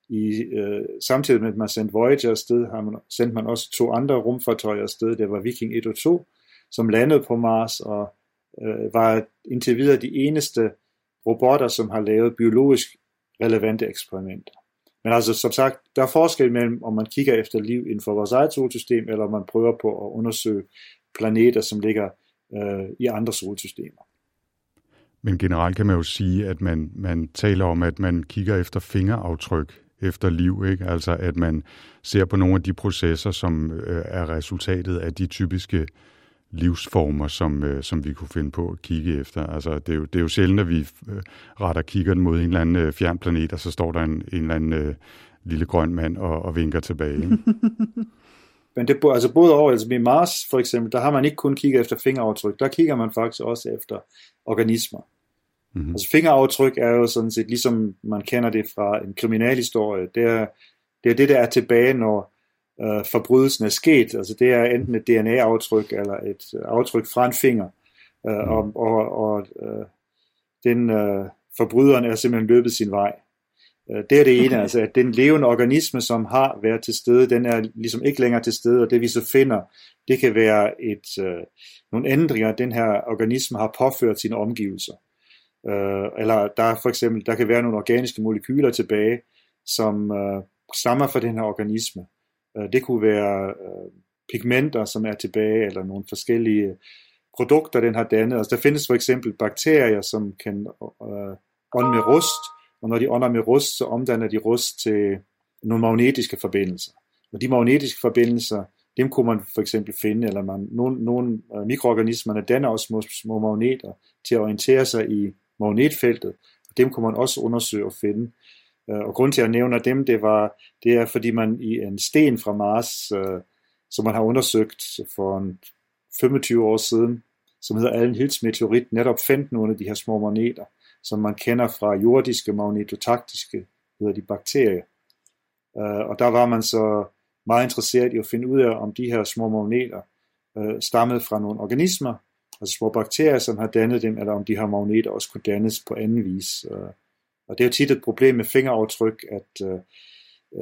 i, 0.09 0.45
uh, 0.61 0.85
samtidig 1.01 1.41
med 1.41 1.49
at 1.49 1.57
man 1.57 1.69
sendte 1.69 1.93
Voyager 1.93 2.31
afsted, 2.31 2.67
har 2.67 2.81
man, 2.81 2.95
sendt 3.11 3.35
man 3.35 3.47
også 3.47 3.71
to 3.71 3.93
andre 3.93 4.15
rumfartøjer 4.15 4.83
afsted, 4.83 5.17
det 5.17 5.31
var 5.31 5.41
Viking 5.41 5.77
1 5.77 5.87
og 5.87 5.95
2, 5.97 6.27
som 6.71 6.89
landede 6.89 7.25
på 7.29 7.37
Mars 7.37 7.81
og 7.81 8.15
øh, 8.63 8.95
var 8.95 9.27
indtil 9.45 9.77
videre 9.77 9.97
de 9.97 10.15
eneste 10.15 10.71
robotter, 11.27 11.69
som 11.69 11.91
har 11.91 12.01
lavet 12.01 12.37
biologisk 12.37 12.89
relevante 13.43 13.87
eksperimenter. 13.87 14.53
Men 15.05 15.13
altså, 15.13 15.35
som 15.35 15.53
sagt, 15.53 15.79
der 15.97 16.03
er 16.03 16.07
forskel 16.07 16.53
mellem, 16.53 16.83
om 16.83 16.95
man 16.95 17.07
kigger 17.07 17.35
efter 17.35 17.61
liv 17.61 17.87
inden 17.87 18.01
for 18.01 18.15
vores 18.15 18.33
eget 18.33 18.53
solsystem, 18.53 19.09
eller 19.09 19.25
om 19.25 19.31
man 19.31 19.45
prøver 19.49 19.73
på 19.83 20.07
at 20.07 20.11
undersøge 20.11 20.63
planeter, 21.19 21.61
som 21.61 21.81
ligger 21.81 22.09
øh, 22.57 22.89
i 23.01 23.07
andre 23.07 23.33
solsystemer. 23.33 24.03
Men 25.23 25.39
generelt 25.39 25.77
kan 25.77 25.87
man 25.87 25.97
jo 25.97 26.03
sige, 26.03 26.47
at 26.47 26.61
man, 26.61 26.91
man 26.95 27.29
taler 27.35 27.65
om, 27.65 27.83
at 27.83 27.99
man 27.99 28.23
kigger 28.23 28.57
efter 28.57 28.81
fingeraftryk 28.81 29.83
efter 30.01 30.31
liv, 30.31 30.65
ikke? 30.67 30.85
Altså 30.85 31.17
at 31.21 31.37
man 31.37 31.63
ser 32.03 32.25
på 32.25 32.37
nogle 32.37 32.55
af 32.55 32.63
de 32.63 32.73
processer, 32.73 33.31
som 33.31 33.71
øh, 33.71 34.05
er 34.09 34.31
resultatet 34.31 34.99
af 34.99 35.15
de 35.15 35.27
typiske 35.27 35.87
livsformer, 36.51 37.29
som, 37.29 37.65
øh, 37.65 37.83
som 37.83 38.05
vi 38.05 38.13
kunne 38.13 38.29
finde 38.29 38.51
på 38.51 38.71
at 38.71 38.83
kigge 38.83 39.21
efter. 39.21 39.47
Altså, 39.47 39.79
det, 39.79 39.89
er 39.89 39.97
jo, 39.97 40.05
det 40.05 40.17
er 40.17 40.21
jo 40.21 40.29
sjældent, 40.29 40.61
at 40.61 40.69
vi 40.69 40.89
øh, 41.09 41.23
retter 41.61 41.83
kigger 41.83 42.15
mod 42.15 42.39
en 42.39 42.45
eller 42.45 42.61
anden 42.61 42.77
øh, 42.77 42.93
fjern 42.93 43.19
planet, 43.19 43.53
og 43.53 43.61
så 43.61 43.71
står 43.71 43.93
der 43.93 44.01
en, 44.01 44.11
en 44.11 44.43
eller 44.43 44.55
anden 44.55 44.73
øh, 44.73 44.95
lille 45.45 45.67
grøn 45.67 45.95
mand 45.95 46.17
og, 46.17 46.43
og 46.43 46.57
vinker 46.57 46.81
tilbage. 46.81 47.15
Ikke? 47.15 47.39
Men 48.77 48.89
det, 48.89 49.01
altså 49.13 49.33
både 49.33 49.55
over, 49.55 49.71
altså 49.71 49.89
med 49.89 49.99
Mars 49.99 50.47
for 50.51 50.59
eksempel, 50.59 50.93
der 50.93 51.01
har 51.01 51.11
man 51.11 51.25
ikke 51.25 51.37
kun 51.37 51.57
kigget 51.57 51.81
efter 51.81 51.99
fingeraftryk, 51.99 52.59
der 52.59 52.69
kigger 52.69 52.97
man 52.97 53.13
faktisk 53.13 53.43
også 53.43 53.69
efter 53.69 53.99
organismer. 54.45 55.01
Mm-hmm. 55.75 55.91
Altså 55.91 56.09
fingeraftryk 56.11 56.79
er 56.79 56.91
jo 56.91 57.07
sådan 57.07 57.31
set, 57.31 57.49
ligesom 57.49 57.95
man 58.03 58.21
kender 58.21 58.51
det 58.51 58.67
fra 58.75 59.05
en 59.05 59.15
kriminalhistorie, 59.15 60.09
det 60.15 60.23
er, 60.23 60.47
det 61.05 61.11
er 61.11 61.15
det, 61.15 61.29
der 61.29 61.39
er 61.39 61.47
tilbage, 61.47 61.95
når 61.95 62.33
øh, 62.81 63.05
forbrydelsen 63.13 63.65
er 63.65 63.69
sket. 63.69 64.15
Altså 64.15 64.37
det 64.39 64.53
er 64.53 64.65
enten 64.65 64.95
et 64.95 65.07
DNA-aftryk 65.07 65.93
eller 65.93 66.15
et 66.15 66.45
øh, 66.55 66.61
aftryk 66.65 67.07
fra 67.15 67.27
en 67.27 67.33
finger. 67.33 67.69
Øh, 68.29 68.45
mm. 68.45 68.51
Og, 68.51 68.73
og, 68.77 69.13
og 69.19 69.47
øh, 69.63 69.87
den 70.65 70.91
øh, 70.91 71.27
forbryderen 71.57 72.05
er 72.05 72.15
simpelthen 72.15 72.49
løbet 72.49 72.73
sin 72.73 72.91
vej. 72.91 73.13
Øh, 73.91 74.05
det 74.11 74.21
er 74.21 74.25
det 74.25 74.45
ene, 74.45 74.61
altså 74.61 74.81
at 74.81 74.95
den 74.95 75.13
levende 75.13 75.47
organisme, 75.47 76.01
som 76.01 76.25
har 76.25 76.59
været 76.63 76.83
til 76.83 76.95
stede, 76.95 77.31
den 77.31 77.47
er 77.47 77.63
ligesom 77.75 78.03
ikke 78.05 78.21
længere 78.21 78.43
til 78.43 78.53
stede, 78.53 78.83
og 78.83 78.91
det 78.91 79.01
vi 79.01 79.09
så 79.09 79.29
finder, 79.33 79.61
det 80.09 80.19
kan 80.19 80.35
være 80.35 80.83
et, 80.83 81.25
øh, 81.25 81.43
nogle 81.93 82.11
ændringer, 82.11 82.53
den 82.53 82.73
her 82.73 82.89
organisme 83.13 83.59
har 83.59 83.75
påført 83.79 84.21
sine 84.21 84.37
omgivelser. 84.37 84.93
Øh, 85.71 86.09
eller 86.19 86.49
der 86.57 86.63
er 86.63 86.77
for 86.83 86.89
eksempel, 86.89 87.27
der 87.27 87.35
kan 87.35 87.49
være 87.49 87.63
nogle 87.63 87.77
organiske 87.77 88.23
molekyler 88.23 88.71
tilbage, 88.71 89.21
som 89.67 90.11
øh, 90.13 90.43
stammer 90.77 91.07
fra 91.07 91.21
den 91.21 91.35
her 91.35 91.43
organisme. 91.43 92.03
Øh, 92.57 92.73
det 92.73 92.83
kunne 92.83 93.03
være 93.03 93.49
øh, 93.49 93.91
pigmenter, 94.33 94.85
som 94.85 95.07
er 95.07 95.15
tilbage, 95.15 95.67
eller 95.67 95.85
nogle 95.85 96.05
forskellige 96.09 96.77
produkter, 97.37 97.81
den 97.81 97.95
har 97.95 98.05
dannet. 98.05 98.37
Altså, 98.37 98.57
der 98.57 98.63
findes 98.63 98.87
for 98.87 98.95
eksempel 98.95 99.33
bakterier, 99.33 100.01
som 100.01 100.33
kan 100.45 100.67
øh, 100.83 101.35
ånde 101.75 101.91
med 101.91 102.07
rust, 102.07 102.45
og 102.83 102.89
når 102.89 102.99
de 102.99 103.11
ånder 103.11 103.29
med 103.29 103.47
rust, 103.47 103.77
så 103.79 103.85
omdanner 103.85 104.29
de 104.29 104.39
rust 104.39 104.81
til 104.81 105.19
nogle 105.63 105.81
magnetiske 105.81 106.37
forbindelser. 106.37 106.93
Og 107.33 107.41
de 107.41 107.49
magnetiske 107.49 108.01
forbindelser, 108.01 108.65
dem 108.97 109.11
kunne 109.11 109.27
man 109.27 109.41
for 109.55 109.61
eksempel 109.61 109.95
finde, 110.03 110.27
eller 110.29 110.43
man, 110.43 110.69
nogle, 110.71 111.05
nogle 111.05 111.27
mikroorganismer 111.29 111.61
øh, 111.61 111.67
mikroorganismerne 111.67 112.43
danner 112.43 112.69
også 112.69 112.87
små, 112.87 113.03
små 113.23 113.39
magneter 113.39 113.93
til 114.29 114.35
at 114.35 114.41
orientere 114.41 114.85
sig 114.85 115.11
i 115.11 115.33
magnetfeltet, 115.61 116.35
og 116.71 116.77
dem 116.77 116.91
kunne 116.91 117.07
man 117.07 117.15
også 117.15 117.41
undersøge 117.41 117.85
og 117.85 117.93
finde. 117.93 118.31
Øh, 118.91 118.99
og 118.99 119.15
grund 119.15 119.33
til 119.33 119.41
at 119.41 119.45
jeg 119.45 119.53
nævner 119.53 119.79
dem, 119.79 120.05
det, 120.05 120.23
var, 120.23 120.63
det 120.83 120.93
er 120.93 121.07
fordi 121.07 121.31
man 121.31 121.61
i 121.61 121.79
en 121.79 121.99
sten 121.99 122.39
fra 122.39 122.53
Mars, 122.53 123.13
øh, 123.13 123.41
som 123.91 124.05
man 124.05 124.15
har 124.15 124.23
undersøgt 124.23 124.83
for 125.17 125.53
25 126.21 126.65
år 126.65 126.77
siden, 126.77 127.23
som 127.61 127.77
hedder 127.77 127.91
Allen 127.93 128.15
Hills 128.15 128.43
meteorit, 128.43 128.93
netop 128.93 129.19
fandt 129.27 129.53
nogle 129.53 129.73
af 129.73 129.79
de 129.79 129.85
her 129.85 129.95
små 129.95 130.19
magneter, 130.19 130.65
som 131.03 131.19
man 131.19 131.35
kender 131.35 131.69
fra 131.69 131.95
jordiske 131.95 132.53
magnetotaktiske, 132.53 133.67
hedder 134.01 134.15
de 134.15 134.23
bakterier. 134.23 134.83
Øh, 135.79 136.07
og 136.11 136.19
der 136.19 136.27
var 136.27 136.47
man 136.47 136.63
så 136.63 137.05
meget 137.47 137.65
interesseret 137.65 138.13
i 138.13 138.19
at 138.19 138.27
finde 138.27 138.49
ud 138.49 138.61
af, 138.61 138.71
om 138.81 138.95
de 138.95 139.07
her 139.07 139.25
små 139.25 139.49
magneter 139.49 140.01
øh, 140.59 140.83
stammede 140.83 141.21
fra 141.21 141.39
nogle 141.39 141.61
organismer, 141.61 142.15
altså 142.61 142.77
små 142.79 142.89
bakterier, 142.89 143.39
som 143.39 143.59
har 143.59 143.67
dannet 143.67 144.03
dem, 144.03 144.19
eller 144.19 144.33
om 144.33 144.45
de 144.45 144.57
her 144.57 144.67
magneter 144.67 145.11
også 145.11 145.31
kunne 145.33 145.43
dannes 145.47 145.85
på 145.89 145.95
anden 145.95 146.25
vis. 146.25 146.67
Øh, 146.71 146.91
og 147.49 147.59
det 147.59 147.65
er 147.65 147.69
jo 147.69 147.73
tit 147.73 147.91
et 147.91 148.03
problem 148.05 148.35
med 148.35 148.45
fingeraftryk, 148.45 149.25
at 149.31 149.67
øh, 149.67 149.79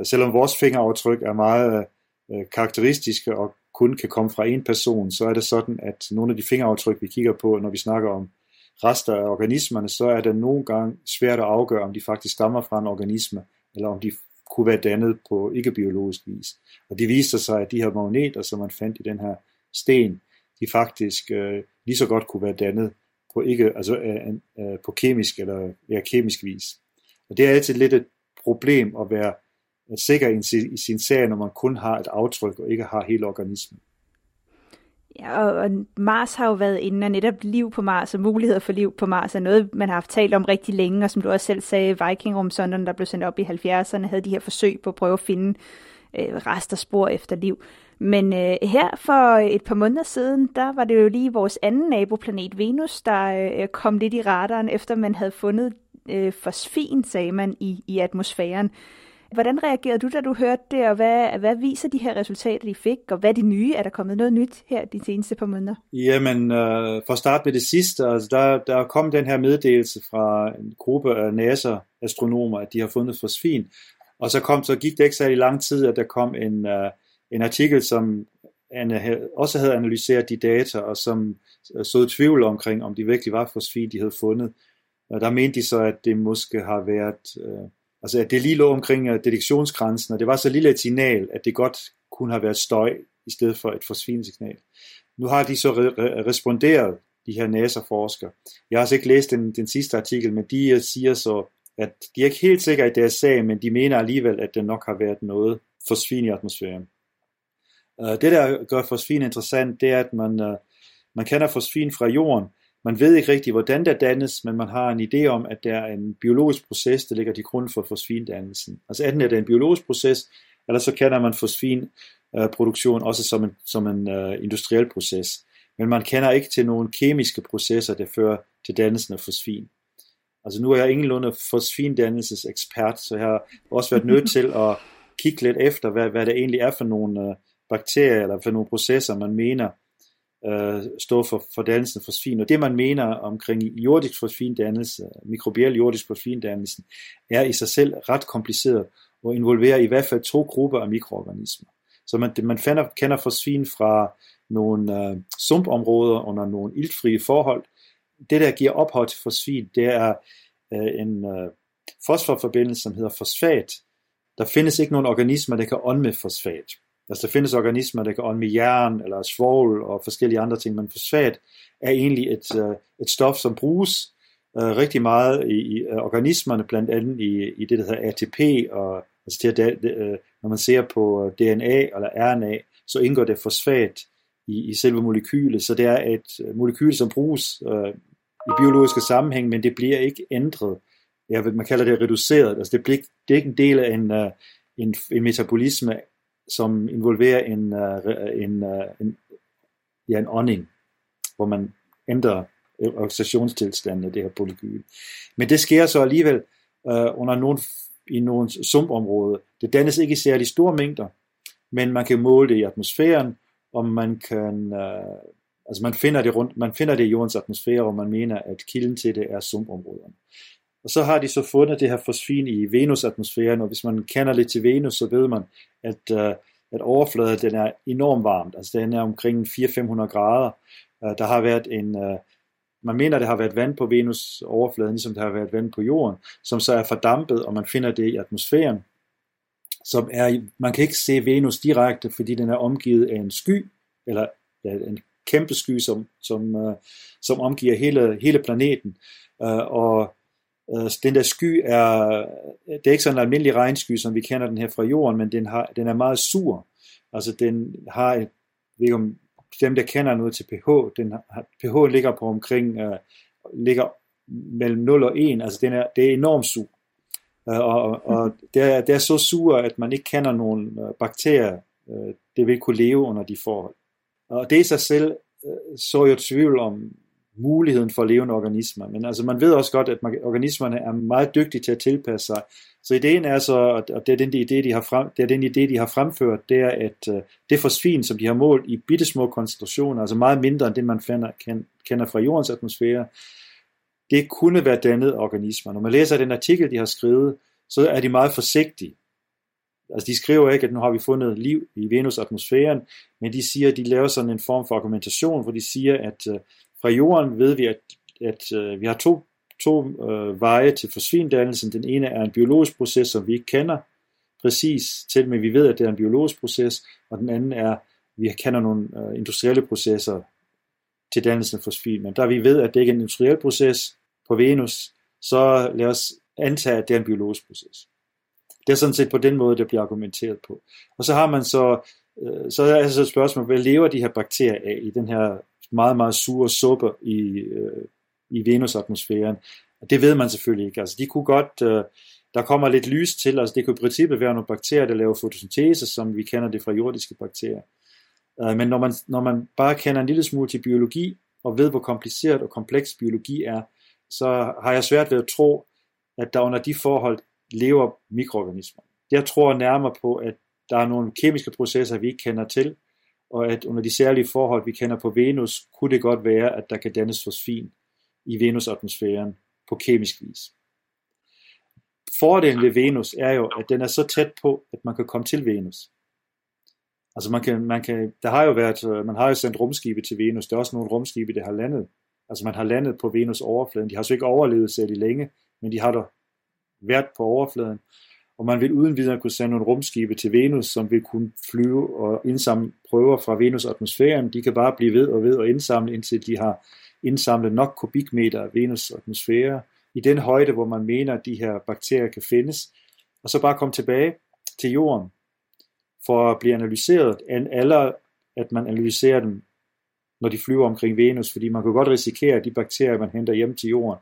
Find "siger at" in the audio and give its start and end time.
303.53-303.77, 305.73-306.27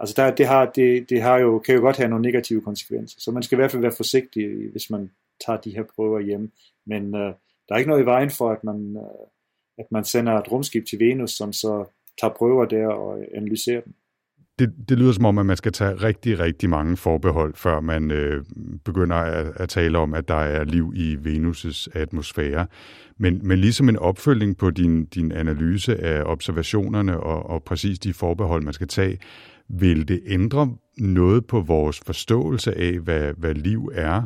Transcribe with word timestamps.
Altså 0.00 0.14
der, 0.16 0.34
det, 0.34 0.46
har, 0.46 0.66
det, 0.74 1.10
det 1.10 1.22
har 1.22 1.38
jo, 1.38 1.58
kan 1.58 1.74
jo 1.74 1.80
godt 1.80 1.96
have 1.96 2.08
nogle 2.08 2.22
negative 2.22 2.60
konsekvenser, 2.60 3.20
så 3.20 3.30
man 3.30 3.42
skal 3.42 3.56
i 3.56 3.60
hvert 3.60 3.70
fald 3.70 3.82
være 3.82 3.92
forsigtig, 3.96 4.70
hvis 4.72 4.90
man 4.90 5.10
tager 5.46 5.60
de 5.60 5.70
her 5.70 5.84
prøver 5.94 6.20
hjem. 6.20 6.52
Men 6.86 7.14
øh, 7.14 7.32
der 7.68 7.74
er 7.74 7.76
ikke 7.76 7.90
noget 7.90 8.02
i 8.02 8.06
vejen 8.06 8.30
for, 8.30 8.50
at 8.50 8.64
man, 8.64 8.96
øh, 8.96 9.26
at 9.78 9.92
man 9.92 10.04
sender 10.04 10.32
et 10.32 10.52
rumskib 10.52 10.86
til 10.86 11.00
Venus, 11.00 11.30
som 11.30 11.52
så 11.52 11.84
tager 12.20 12.34
prøver 12.34 12.64
der 12.64 12.86
og 12.86 13.18
analyserer 13.34 13.80
dem. 13.80 13.94
Det, 14.58 14.74
det 14.88 14.98
lyder 14.98 15.12
som 15.12 15.24
om, 15.24 15.38
at 15.38 15.46
man 15.46 15.56
skal 15.56 15.72
tage 15.72 15.94
rigtig, 15.94 16.38
rigtig 16.38 16.70
mange 16.70 16.96
forbehold, 16.96 17.54
før 17.54 17.80
man 17.80 18.10
øh, 18.10 18.44
begynder 18.84 19.16
at, 19.16 19.52
at 19.56 19.68
tale 19.68 19.98
om, 19.98 20.14
at 20.14 20.28
der 20.28 20.34
er 20.34 20.64
liv 20.64 20.92
i 20.96 21.14
Venus' 21.14 21.86
atmosfære. 21.94 22.66
Men, 23.18 23.40
men 23.48 23.58
ligesom 23.58 23.88
en 23.88 23.96
opfølging 23.96 24.56
på 24.56 24.70
din, 24.70 25.04
din 25.04 25.32
analyse 25.32 25.96
af 25.96 26.22
observationerne 26.24 27.20
og, 27.20 27.50
og 27.50 27.62
præcis 27.62 27.98
de 27.98 28.14
forbehold, 28.14 28.62
man 28.62 28.72
skal 28.72 28.88
tage, 28.88 29.18
vil 29.68 30.08
det 30.08 30.22
ændre 30.26 30.76
noget 30.98 31.46
på 31.46 31.60
vores 31.60 32.00
forståelse 32.06 32.78
af, 32.78 32.98
hvad, 32.98 33.34
hvad 33.36 33.54
liv 33.54 33.90
er 33.94 34.22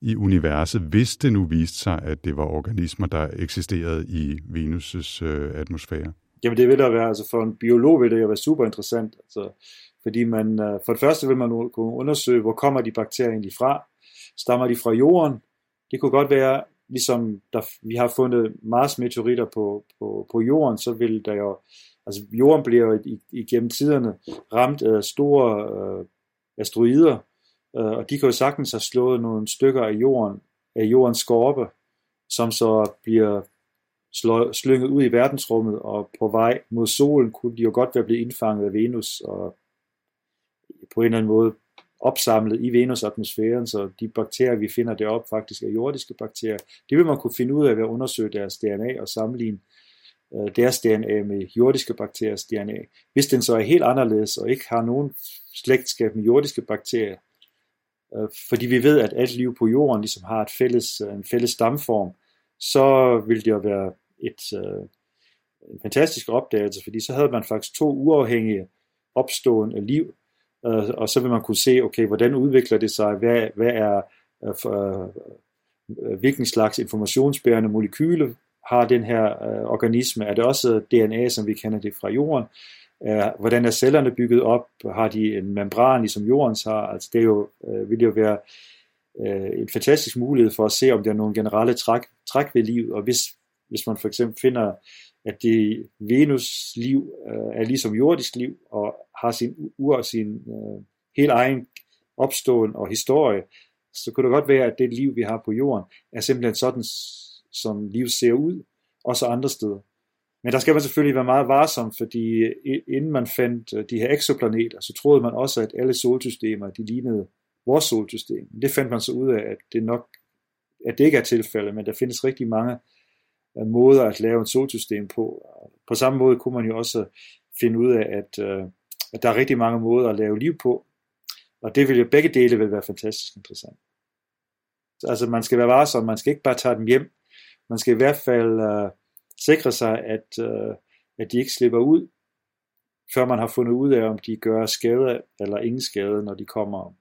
i 0.00 0.16
universet, 0.16 0.80
hvis 0.80 1.16
det 1.16 1.32
nu 1.32 1.44
viste 1.44 1.78
sig, 1.78 2.02
at 2.02 2.24
det 2.24 2.36
var 2.36 2.44
organismer, 2.44 3.06
der 3.06 3.28
eksisterede 3.36 4.06
i 4.08 4.32
Venus' 4.32 5.24
øh, 5.24 5.50
atmosfære? 5.54 6.12
Jamen 6.44 6.56
det 6.56 6.68
vil 6.68 6.78
da 6.78 6.88
være, 6.88 7.08
altså 7.08 7.28
for 7.30 7.42
en 7.42 7.56
biolog 7.56 8.00
vil 8.00 8.10
det 8.10 8.20
jo 8.20 8.26
være 8.26 8.36
super 8.36 8.64
interessant, 8.64 9.16
altså, 9.18 9.50
fordi 10.02 10.24
man, 10.24 10.60
øh, 10.60 10.80
for 10.84 10.92
det 10.92 11.00
første 11.00 11.28
vil 11.28 11.36
man 11.36 11.48
kunne 11.48 11.94
undersøge, 11.94 12.40
hvor 12.40 12.52
kommer 12.52 12.80
de 12.80 12.92
bakterier 12.92 13.30
egentlig 13.30 13.52
fra? 13.58 13.82
Stammer 14.36 14.66
de 14.66 14.76
fra 14.76 14.92
jorden? 14.92 15.38
Det 15.90 16.00
kunne 16.00 16.10
godt 16.10 16.30
være, 16.30 16.62
ligesom 16.88 17.40
der, 17.52 17.60
vi 17.82 17.94
har 17.94 18.12
fundet 18.16 18.52
Mars-meteoritter 18.62 19.44
på, 19.54 19.84
på, 19.98 20.26
på 20.32 20.40
jorden, 20.40 20.78
så 20.78 20.92
vil 20.92 21.24
der 21.24 21.34
jo 21.34 21.58
Altså 22.06 22.22
jorden 22.32 22.64
bliver 22.64 22.86
jo 22.86 23.18
igennem 23.32 23.70
tiderne 23.70 24.18
ramt 24.52 24.82
af 24.82 25.04
store 25.04 25.48
øh, 25.72 26.06
asteroider, 26.58 27.18
øh, 27.76 27.84
og 27.84 28.10
de 28.10 28.18
kan 28.18 28.26
jo 28.26 28.32
sagtens 28.32 28.72
have 28.72 28.80
slået 28.80 29.20
nogle 29.20 29.48
stykker 29.48 29.82
af 29.82 29.92
jorden, 29.92 30.40
af 30.76 30.84
jordens 30.84 31.18
skorpe, 31.18 31.66
som 32.28 32.50
så 32.50 32.92
bliver 33.02 33.42
slå, 34.12 34.52
slynget 34.52 34.88
ud 34.88 35.02
i 35.02 35.12
verdensrummet, 35.12 35.78
og 35.78 36.10
på 36.18 36.28
vej 36.28 36.62
mod 36.70 36.86
solen 36.86 37.32
kunne 37.32 37.56
de 37.56 37.62
jo 37.62 37.70
godt 37.74 37.94
være 37.94 38.04
blevet 38.04 38.20
indfanget 38.20 38.66
af 38.66 38.72
Venus, 38.72 39.20
og 39.20 39.56
på 40.94 41.00
en 41.00 41.04
eller 41.04 41.18
anden 41.18 41.32
måde 41.32 41.54
opsamlet 42.00 42.60
i 42.60 42.70
Venus-atmosfæren, 42.70 43.66
så 43.66 43.90
de 44.00 44.08
bakterier, 44.08 44.54
vi 44.54 44.68
finder 44.68 44.94
deroppe, 44.94 45.28
faktisk 45.28 45.62
er 45.62 45.68
jordiske 45.68 46.14
bakterier. 46.14 46.58
Det 46.90 46.98
vil 46.98 47.06
man 47.06 47.18
kunne 47.18 47.34
finde 47.36 47.54
ud 47.54 47.66
af 47.66 47.76
ved 47.76 47.82
at 47.82 47.88
undersøge 47.88 48.28
deres 48.28 48.58
DNA 48.58 49.00
og 49.00 49.08
sammenligne 49.08 49.58
øh, 50.34 50.56
deres 50.56 50.80
DNA 50.80 51.22
med 51.22 51.46
jordiske 51.56 51.94
bakteriers 51.94 52.44
DNA. 52.44 52.78
Hvis 53.12 53.26
den 53.26 53.42
så 53.42 53.56
er 53.56 53.60
helt 53.60 53.82
anderledes 53.82 54.36
og 54.36 54.50
ikke 54.50 54.64
har 54.68 54.82
nogen 54.82 55.14
slægtskab 55.54 56.16
med 56.16 56.24
jordiske 56.24 56.62
bakterier, 56.62 57.16
øh, 58.16 58.28
fordi 58.48 58.66
vi 58.66 58.82
ved, 58.82 59.00
at 59.00 59.12
alt 59.16 59.36
liv 59.36 59.56
på 59.56 59.66
jorden 59.66 60.00
ligesom 60.00 60.24
har 60.24 60.42
et 60.42 60.50
fælles, 60.50 61.00
øh, 61.00 61.14
en 61.14 61.24
fælles 61.24 61.50
stamform, 61.50 62.12
så 62.60 63.18
ville 63.26 63.42
det 63.42 63.50
jo 63.50 63.58
være 63.58 63.92
et, 64.18 64.52
øh, 64.52 64.82
en 65.72 65.80
fantastisk 65.82 66.28
opdagelse, 66.28 66.80
fordi 66.84 67.00
så 67.00 67.12
havde 67.12 67.30
man 67.30 67.44
faktisk 67.44 67.74
to 67.74 67.90
uafhængige 67.90 68.68
opstående 69.14 69.86
liv, 69.86 70.14
øh, 70.66 70.88
og 70.88 71.08
så 71.08 71.20
vil 71.20 71.30
man 71.30 71.42
kunne 71.42 71.56
se, 71.56 71.80
okay, 71.82 72.06
hvordan 72.06 72.34
udvikler 72.34 72.78
det 72.78 72.90
sig, 72.90 73.14
hvad, 73.14 73.48
hvad 73.54 73.72
er 73.72 74.02
øh, 74.44 75.08
øh, 76.02 76.18
hvilken 76.18 76.46
slags 76.46 76.78
informationsbærende 76.78 77.68
molekyle 77.68 78.36
har 78.70 78.84
den 78.88 79.04
her 79.04 79.24
øh, 79.24 79.64
organisme? 79.64 80.24
Er 80.24 80.34
det 80.34 80.44
også 80.44 80.80
DNA, 80.90 81.28
som 81.28 81.46
vi 81.46 81.54
kender 81.54 81.78
det 81.78 81.94
fra 82.00 82.08
jorden? 82.08 82.44
Øh, 83.06 83.40
hvordan 83.40 83.64
er 83.64 83.70
cellerne 83.70 84.10
bygget 84.10 84.42
op? 84.42 84.66
Har 84.94 85.08
de 85.08 85.36
en 85.36 85.54
membran, 85.54 86.00
ligesom 86.00 86.22
jordens 86.22 86.62
har? 86.62 86.86
Altså 86.86 87.10
det 87.12 87.18
er 87.18 87.24
jo, 87.24 87.48
øh, 87.68 87.90
vil 87.90 88.00
jo 88.00 88.10
være 88.10 88.38
øh, 89.20 89.60
en 89.60 89.68
fantastisk 89.72 90.16
mulighed 90.16 90.50
for 90.50 90.64
at 90.64 90.72
se, 90.72 90.90
om 90.90 91.02
der 91.02 91.10
er 91.10 91.14
nogle 91.14 91.34
generelle 91.34 91.74
træk, 91.74 92.02
træk 92.32 92.46
ved 92.54 92.62
livet, 92.62 92.92
og 92.92 93.02
hvis, 93.02 93.18
hvis 93.68 93.86
man 93.86 93.96
for 93.96 94.08
eksempel 94.08 94.40
finder, 94.40 94.72
at 95.24 95.42
det 95.42 95.86
Venus 95.98 96.72
liv 96.76 97.12
øh, 97.28 97.60
er 97.60 97.64
ligesom 97.64 97.94
jordisk 97.94 98.36
liv, 98.36 98.56
og 98.70 98.96
har 99.20 99.30
sin 99.30 99.54
ur, 99.78 100.02
sin 100.02 100.34
øh, 100.34 100.84
helt 101.16 101.30
egen 101.30 101.66
opståen 102.16 102.76
og 102.76 102.88
historie, 102.88 103.42
så 103.92 104.12
kunne 104.12 104.24
det 104.24 104.34
godt 104.34 104.48
være, 104.48 104.66
at 104.66 104.74
det 104.78 104.94
liv, 104.94 105.16
vi 105.16 105.22
har 105.22 105.42
på 105.44 105.52
jorden, 105.52 105.84
er 106.12 106.20
simpelthen 106.20 106.54
sådan, 106.54 106.84
som 107.54 107.88
liv 107.88 108.08
ser 108.08 108.32
ud, 108.32 108.62
også 109.04 109.26
andre 109.26 109.48
steder. 109.48 109.78
Men 110.42 110.52
der 110.52 110.58
skal 110.58 110.74
man 110.74 110.82
selvfølgelig 110.82 111.14
være 111.14 111.24
meget 111.24 111.48
varsom, 111.48 111.92
fordi 111.98 112.44
inden 112.88 113.10
man 113.10 113.26
fandt 113.26 113.72
øh, 113.76 113.84
de 113.90 113.98
her 113.98 114.12
eksoplaneter, 114.12 114.80
så 114.80 114.92
troede 115.02 115.22
man 115.22 115.32
også, 115.32 115.60
at 115.60 115.74
alle 115.78 115.94
solsystemer, 115.94 116.70
de 116.70 116.84
lignede 116.84 117.26
vores 117.66 117.84
solsystem. 117.84 118.48
Det 118.62 118.70
fandt 118.70 118.90
man 118.90 119.00
så 119.00 119.12
ud 119.12 119.32
af, 119.32 119.42
at 119.50 119.58
det 119.72 119.82
nok 119.82 120.08
at 120.86 120.98
det 120.98 121.04
ikke 121.04 121.18
er 121.18 121.22
tilfældet, 121.22 121.74
men 121.74 121.86
der 121.86 121.92
findes 121.92 122.24
rigtig 122.24 122.48
mange 122.48 122.78
øh, 123.58 123.66
måder 123.66 124.04
at 124.04 124.20
lave 124.20 124.42
et 124.42 124.48
solsystem 124.48 125.08
på. 125.08 125.48
På 125.88 125.94
samme 125.94 126.18
måde 126.18 126.38
kunne 126.38 126.54
man 126.54 126.64
jo 126.64 126.78
også 126.78 127.04
finde 127.60 127.78
ud 127.78 127.92
af, 127.92 128.06
at, 128.18 128.44
øh, 128.44 128.64
at 129.12 129.22
der 129.22 129.28
er 129.28 129.36
rigtig 129.36 129.58
mange 129.58 129.80
måder 129.80 130.08
at 130.08 130.16
lave 130.16 130.38
liv 130.38 130.58
på, 130.58 130.86
og 131.62 131.74
det 131.74 131.88
vil 131.88 131.98
jo 131.98 132.08
begge 132.10 132.28
dele 132.28 132.58
vil 132.58 132.72
være 132.72 132.82
fantastisk 132.82 133.36
interessant. 133.36 133.78
Altså 135.08 135.26
man 135.26 135.42
skal 135.42 135.58
være 135.58 135.66
varsom, 135.66 136.04
man 136.04 136.16
skal 136.16 136.30
ikke 136.30 136.42
bare 136.42 136.54
tage 136.54 136.74
dem 136.74 136.86
hjem, 136.86 137.10
man 137.70 137.78
skal 137.78 137.94
i 137.94 137.96
hvert 137.96 138.16
fald 138.24 138.60
øh, 138.60 138.90
sikre 139.46 139.72
sig, 139.72 139.98
at, 139.98 140.38
øh, 140.40 140.74
at 141.18 141.32
de 141.32 141.38
ikke 141.38 141.52
slipper 141.58 141.78
ud, 141.78 142.08
før 143.14 143.26
man 143.26 143.38
har 143.38 143.46
fundet 143.46 143.72
ud 143.72 143.92
af, 143.92 144.08
om 144.08 144.18
de 144.18 144.36
gør 144.36 144.66
skade 144.66 145.22
eller 145.40 145.58
ingen 145.58 145.80
skade, 145.80 146.22
når 146.22 146.34
de 146.34 146.46
kommer 146.46 146.94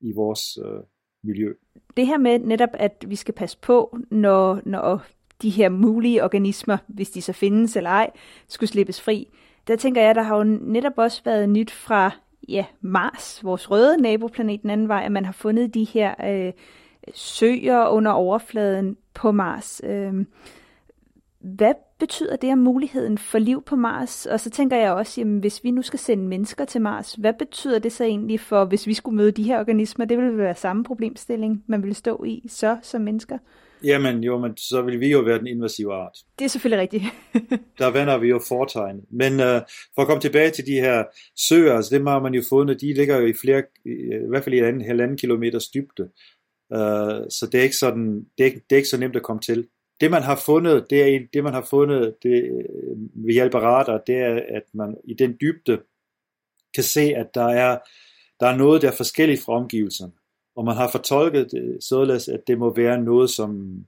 i 0.00 0.12
vores 0.12 0.58
øh, 0.64 0.82
miljø. 1.24 1.54
Det 1.96 2.06
her 2.06 2.18
med 2.18 2.38
netop, 2.38 2.70
at 2.72 3.04
vi 3.06 3.16
skal 3.16 3.34
passe 3.34 3.58
på, 3.60 3.98
når, 4.10 4.60
når 4.64 5.06
de 5.42 5.50
her 5.50 5.68
mulige 5.68 6.24
organismer, 6.24 6.76
hvis 6.86 7.10
de 7.10 7.22
så 7.22 7.32
findes 7.32 7.76
eller 7.76 7.90
ej, 7.90 8.10
skulle 8.48 8.70
slippes 8.70 9.00
fri. 9.00 9.28
Der 9.66 9.76
tænker 9.76 10.02
jeg, 10.02 10.14
der 10.14 10.22
har 10.22 10.36
jo 10.36 10.44
netop 10.44 10.92
også 10.96 11.22
været 11.24 11.48
nyt 11.48 11.70
fra 11.70 12.10
ja, 12.48 12.64
Mars, 12.80 13.44
vores 13.44 13.70
røde 13.70 14.02
naboplanet 14.02 14.62
den 14.62 14.70
anden 14.70 14.88
vej, 14.88 15.02
at 15.04 15.12
man 15.12 15.24
har 15.24 15.32
fundet 15.32 15.74
de 15.74 15.84
her 15.84 16.14
øh, 16.24 16.52
søer 17.14 17.88
under 17.88 18.10
overfladen 18.10 18.96
på 19.14 19.32
Mars. 19.32 19.80
Øh, 19.84 20.12
hvad 21.40 21.74
betyder 21.98 22.36
det 22.36 22.52
om 22.52 22.58
muligheden 22.58 23.18
for 23.18 23.38
liv 23.38 23.62
på 23.62 23.76
Mars? 23.76 24.26
Og 24.26 24.40
så 24.40 24.50
tænker 24.50 24.76
jeg 24.76 24.92
også, 24.92 25.20
jamen, 25.20 25.38
hvis 25.38 25.64
vi 25.64 25.70
nu 25.70 25.82
skal 25.82 25.98
sende 25.98 26.24
mennesker 26.28 26.64
til 26.64 26.80
Mars, 26.80 27.14
hvad 27.14 27.32
betyder 27.38 27.78
det 27.78 27.92
så 27.92 28.04
egentlig 28.04 28.40
for, 28.40 28.64
hvis 28.64 28.86
vi 28.86 28.94
skulle 28.94 29.16
møde 29.16 29.32
de 29.32 29.42
her 29.42 29.60
organismer? 29.60 30.04
Det 30.04 30.18
ville 30.18 30.38
være 30.38 30.54
samme 30.54 30.84
problemstilling, 30.84 31.64
man 31.66 31.82
ville 31.82 31.94
stå 31.94 32.24
i 32.24 32.42
så 32.48 32.76
som 32.82 33.00
mennesker. 33.00 33.38
Jamen 33.84 34.24
jo, 34.24 34.38
men 34.38 34.56
så 34.56 34.82
vil 34.82 35.00
vi 35.00 35.10
jo 35.10 35.20
være 35.20 35.38
den 35.38 35.46
invasive 35.46 35.94
art. 35.94 36.18
Det 36.38 36.44
er 36.44 36.48
selvfølgelig 36.48 36.80
rigtigt. 36.80 37.04
der 37.78 37.90
vender 37.90 38.18
vi 38.18 38.28
jo 38.28 38.40
foretegn. 38.48 39.00
Men 39.10 39.32
uh, 39.32 39.60
for 39.94 40.00
at 40.00 40.06
komme 40.06 40.20
tilbage 40.20 40.50
til 40.50 40.66
de 40.66 40.72
her 40.72 41.04
søer, 41.36 41.76
altså 41.76 41.94
dem 41.94 42.06
har 42.06 42.22
man 42.22 42.34
jo 42.34 42.42
fundet, 42.48 42.80
de 42.80 42.94
ligger 42.94 43.18
jo 43.18 43.26
i 43.26 43.32
flere, 43.40 43.62
i 43.84 44.28
hvert 44.28 44.44
fald 44.44 44.54
i 44.54 44.58
en 44.58 44.80
halvanden 44.80 45.16
kilometers 45.16 45.68
dybde. 45.68 46.08
Øh, 46.72 47.30
så 47.30 47.48
det 47.52 47.58
er 47.58 47.62
ikke 47.62 47.76
sådan, 47.76 48.26
det 48.38 48.46
er 48.46 48.50
det 48.50 48.72
er 48.72 48.76
ikke 48.76 48.88
så 48.88 48.96
nemt 48.98 49.16
at 49.16 49.22
komme 49.22 49.40
til 49.40 49.68
det 50.00 50.10
man 50.10 50.22
har 50.22 50.42
fundet, 50.46 50.86
det 50.90 51.02
er 51.02 51.20
det 51.32 51.44
man 51.44 51.52
har 51.52 51.66
fundet 51.70 52.16
det, 52.22 52.44
øh, 52.44 52.96
ved 53.26 53.32
hjælp 53.32 53.54
af 53.54 53.60
radar, 53.60 54.02
det 54.06 54.16
er, 54.16 54.34
at 54.34 54.62
man 54.74 54.96
i 55.04 55.14
den 55.14 55.36
dybde 55.40 55.82
kan 56.74 56.84
se, 56.84 57.00
at 57.00 57.34
der 57.34 57.48
er, 57.48 57.78
der 58.40 58.46
er 58.46 58.56
noget, 58.56 58.82
der 58.82 58.88
er 58.88 58.96
forskelligt 58.96 59.42
fra 59.42 59.52
omgivelserne. 59.52 60.12
Og 60.56 60.64
man 60.64 60.76
har 60.76 60.88
fortolket 60.90 61.50
det 61.50 61.84
således, 61.84 62.28
at 62.28 62.40
det 62.46 62.58
må 62.58 62.74
være 62.74 63.02
noget, 63.02 63.30
som 63.30 63.84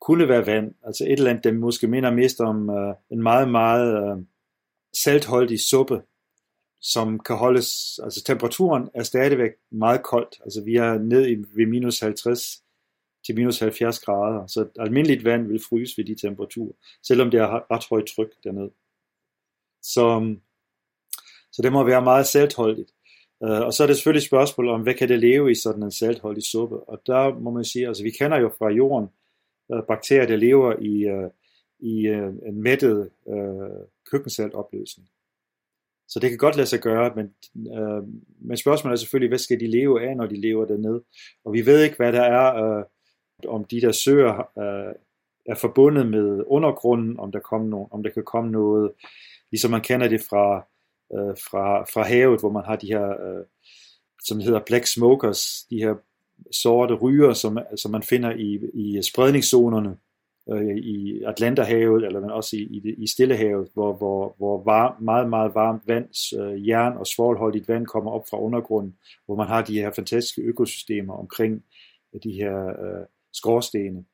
kunne 0.00 0.28
være 0.28 0.46
vand. 0.46 0.74
Altså 0.84 1.04
et 1.04 1.12
eller 1.12 1.30
andet, 1.30 1.44
der 1.44 1.52
måske 1.52 1.86
minder 1.86 2.10
mest 2.10 2.40
om 2.40 2.68
uh, 2.68 2.94
en 3.10 3.22
meget, 3.22 3.50
meget 3.50 4.12
uh, 4.12 4.22
saltholdig 5.04 5.60
suppe, 5.60 6.02
som 6.80 7.18
kan 7.18 7.36
holdes, 7.36 8.00
altså 8.02 8.24
temperaturen 8.24 8.88
er 8.94 9.02
stadigvæk 9.02 9.50
meget 9.70 10.02
koldt. 10.02 10.40
Altså 10.44 10.64
vi 10.64 10.76
er 10.76 10.98
ned 10.98 11.26
i, 11.28 11.34
ved 11.34 11.66
minus 11.66 12.00
50 12.00 12.62
til 13.26 13.34
minus 13.34 13.58
70 13.58 13.98
grader, 14.00 14.46
så 14.46 14.68
almindeligt 14.78 15.24
vand 15.24 15.46
vil 15.46 15.62
fryse 15.68 15.96
ved 15.96 16.04
de 16.04 16.14
temperaturer, 16.14 16.72
selvom 17.06 17.30
det 17.30 17.40
er 17.40 17.72
ret 17.72 17.84
højt 17.90 18.06
tryk 18.06 18.44
dernede. 18.44 18.70
Så, 19.82 20.36
så 21.52 21.62
det 21.62 21.72
må 21.72 21.84
være 21.84 22.02
meget 22.02 22.26
saltholdigt. 22.26 22.90
Øh, 23.42 23.60
og 23.60 23.72
så 23.72 23.82
er 23.82 23.86
det 23.86 23.96
selvfølgelig 23.96 24.20
et 24.20 24.26
spørgsmål 24.26 24.68
om, 24.68 24.82
hvad 24.82 24.94
kan 24.94 25.08
det 25.08 25.18
leve 25.18 25.50
i 25.50 25.54
sådan 25.54 25.82
en 25.82 25.90
saltholdig 25.90 26.42
suppe? 26.42 26.76
Og 26.88 27.02
der 27.06 27.38
må 27.38 27.50
man 27.50 27.64
sige, 27.64 27.86
altså 27.86 28.02
vi 28.02 28.10
kender 28.10 28.38
jo 28.38 28.52
fra 28.58 28.70
jorden 28.70 29.08
øh, 29.72 29.82
bakterier, 29.88 30.26
der 30.26 30.36
lever 30.36 30.74
i, 30.80 31.06
øh, 31.06 31.30
i 31.78 32.06
en 32.48 32.62
mættet 32.62 33.10
køkkensaltopløsning. 34.10 35.08
Så 36.10 36.18
det 36.18 36.30
kan 36.30 36.38
godt 36.38 36.56
lade 36.56 36.66
sig 36.66 36.80
gøre, 36.80 37.12
men, 37.16 37.26
øh, 37.78 38.02
men 38.40 38.56
spørgsmålet 38.56 38.96
er 38.96 38.98
selvfølgelig, 38.98 39.30
hvad 39.30 39.38
skal 39.38 39.60
de 39.60 39.70
leve 39.70 40.08
af, 40.08 40.16
når 40.16 40.26
de 40.26 40.40
lever 40.40 40.64
dernede? 40.64 41.02
Og 41.44 41.52
vi 41.52 41.66
ved 41.66 41.82
ikke, 41.82 41.96
hvad 41.96 42.12
der 42.12 42.22
er 42.22 42.64
øh, 42.64 42.84
om 43.48 43.64
de 43.64 43.80
der 43.80 43.92
søer 43.92 44.58
øh, 44.58 44.94
er 45.46 45.54
forbundet 45.54 46.06
med 46.06 46.44
undergrunden, 46.46 47.20
om 47.20 47.32
der, 47.32 47.40
kommer 47.40 47.68
no, 47.68 47.86
om 47.90 48.02
der 48.02 48.10
kan 48.10 48.24
komme 48.24 48.50
noget, 48.50 48.92
ligesom 49.50 49.70
man 49.70 49.80
kender 49.80 50.08
det 50.08 50.20
fra, 50.20 50.56
øh, 51.14 51.36
fra, 51.50 51.84
fra 51.84 52.02
havet, 52.02 52.40
hvor 52.40 52.50
man 52.50 52.64
har 52.64 52.76
de 52.76 52.86
her, 52.86 53.08
øh, 53.08 53.44
som 54.24 54.40
hedder 54.40 54.60
black 54.66 54.86
smokers, 54.86 55.66
de 55.70 55.76
her 55.76 55.94
sorte 56.52 56.94
ryger, 56.94 57.32
som, 57.32 57.58
som 57.76 57.90
man 57.90 58.02
finder 58.02 58.30
i, 58.30 58.60
i 58.74 59.02
spredningszonerne 59.02 59.96
øh, 60.48 60.76
i 60.76 61.22
Atlanterhavet, 61.22 62.04
eller 62.04 62.20
men 62.20 62.30
også 62.30 62.56
i, 62.56 62.60
i, 62.60 62.94
i 62.98 63.06
Stillehavet, 63.06 63.68
hvor, 63.74 63.92
hvor, 63.92 64.34
hvor 64.38 64.64
var, 64.64 64.96
meget, 65.00 65.28
meget 65.28 65.54
varmt 65.54 65.82
vand, 65.86 66.08
øh, 66.40 66.68
jern 66.68 66.96
og 66.96 67.06
svovlholdigt 67.06 67.68
vand 67.68 67.86
kommer 67.86 68.10
op 68.10 68.28
fra 68.30 68.40
undergrunden, 68.40 68.96
hvor 69.26 69.36
man 69.36 69.46
har 69.46 69.62
de 69.64 69.80
her 69.80 69.90
fantastiske 69.90 70.42
økosystemer 70.42 71.14
omkring 71.14 71.64
øh, 72.14 72.20
de 72.22 72.32
her 72.32 72.66
øh, 72.66 73.06
skorstene. 73.32 74.04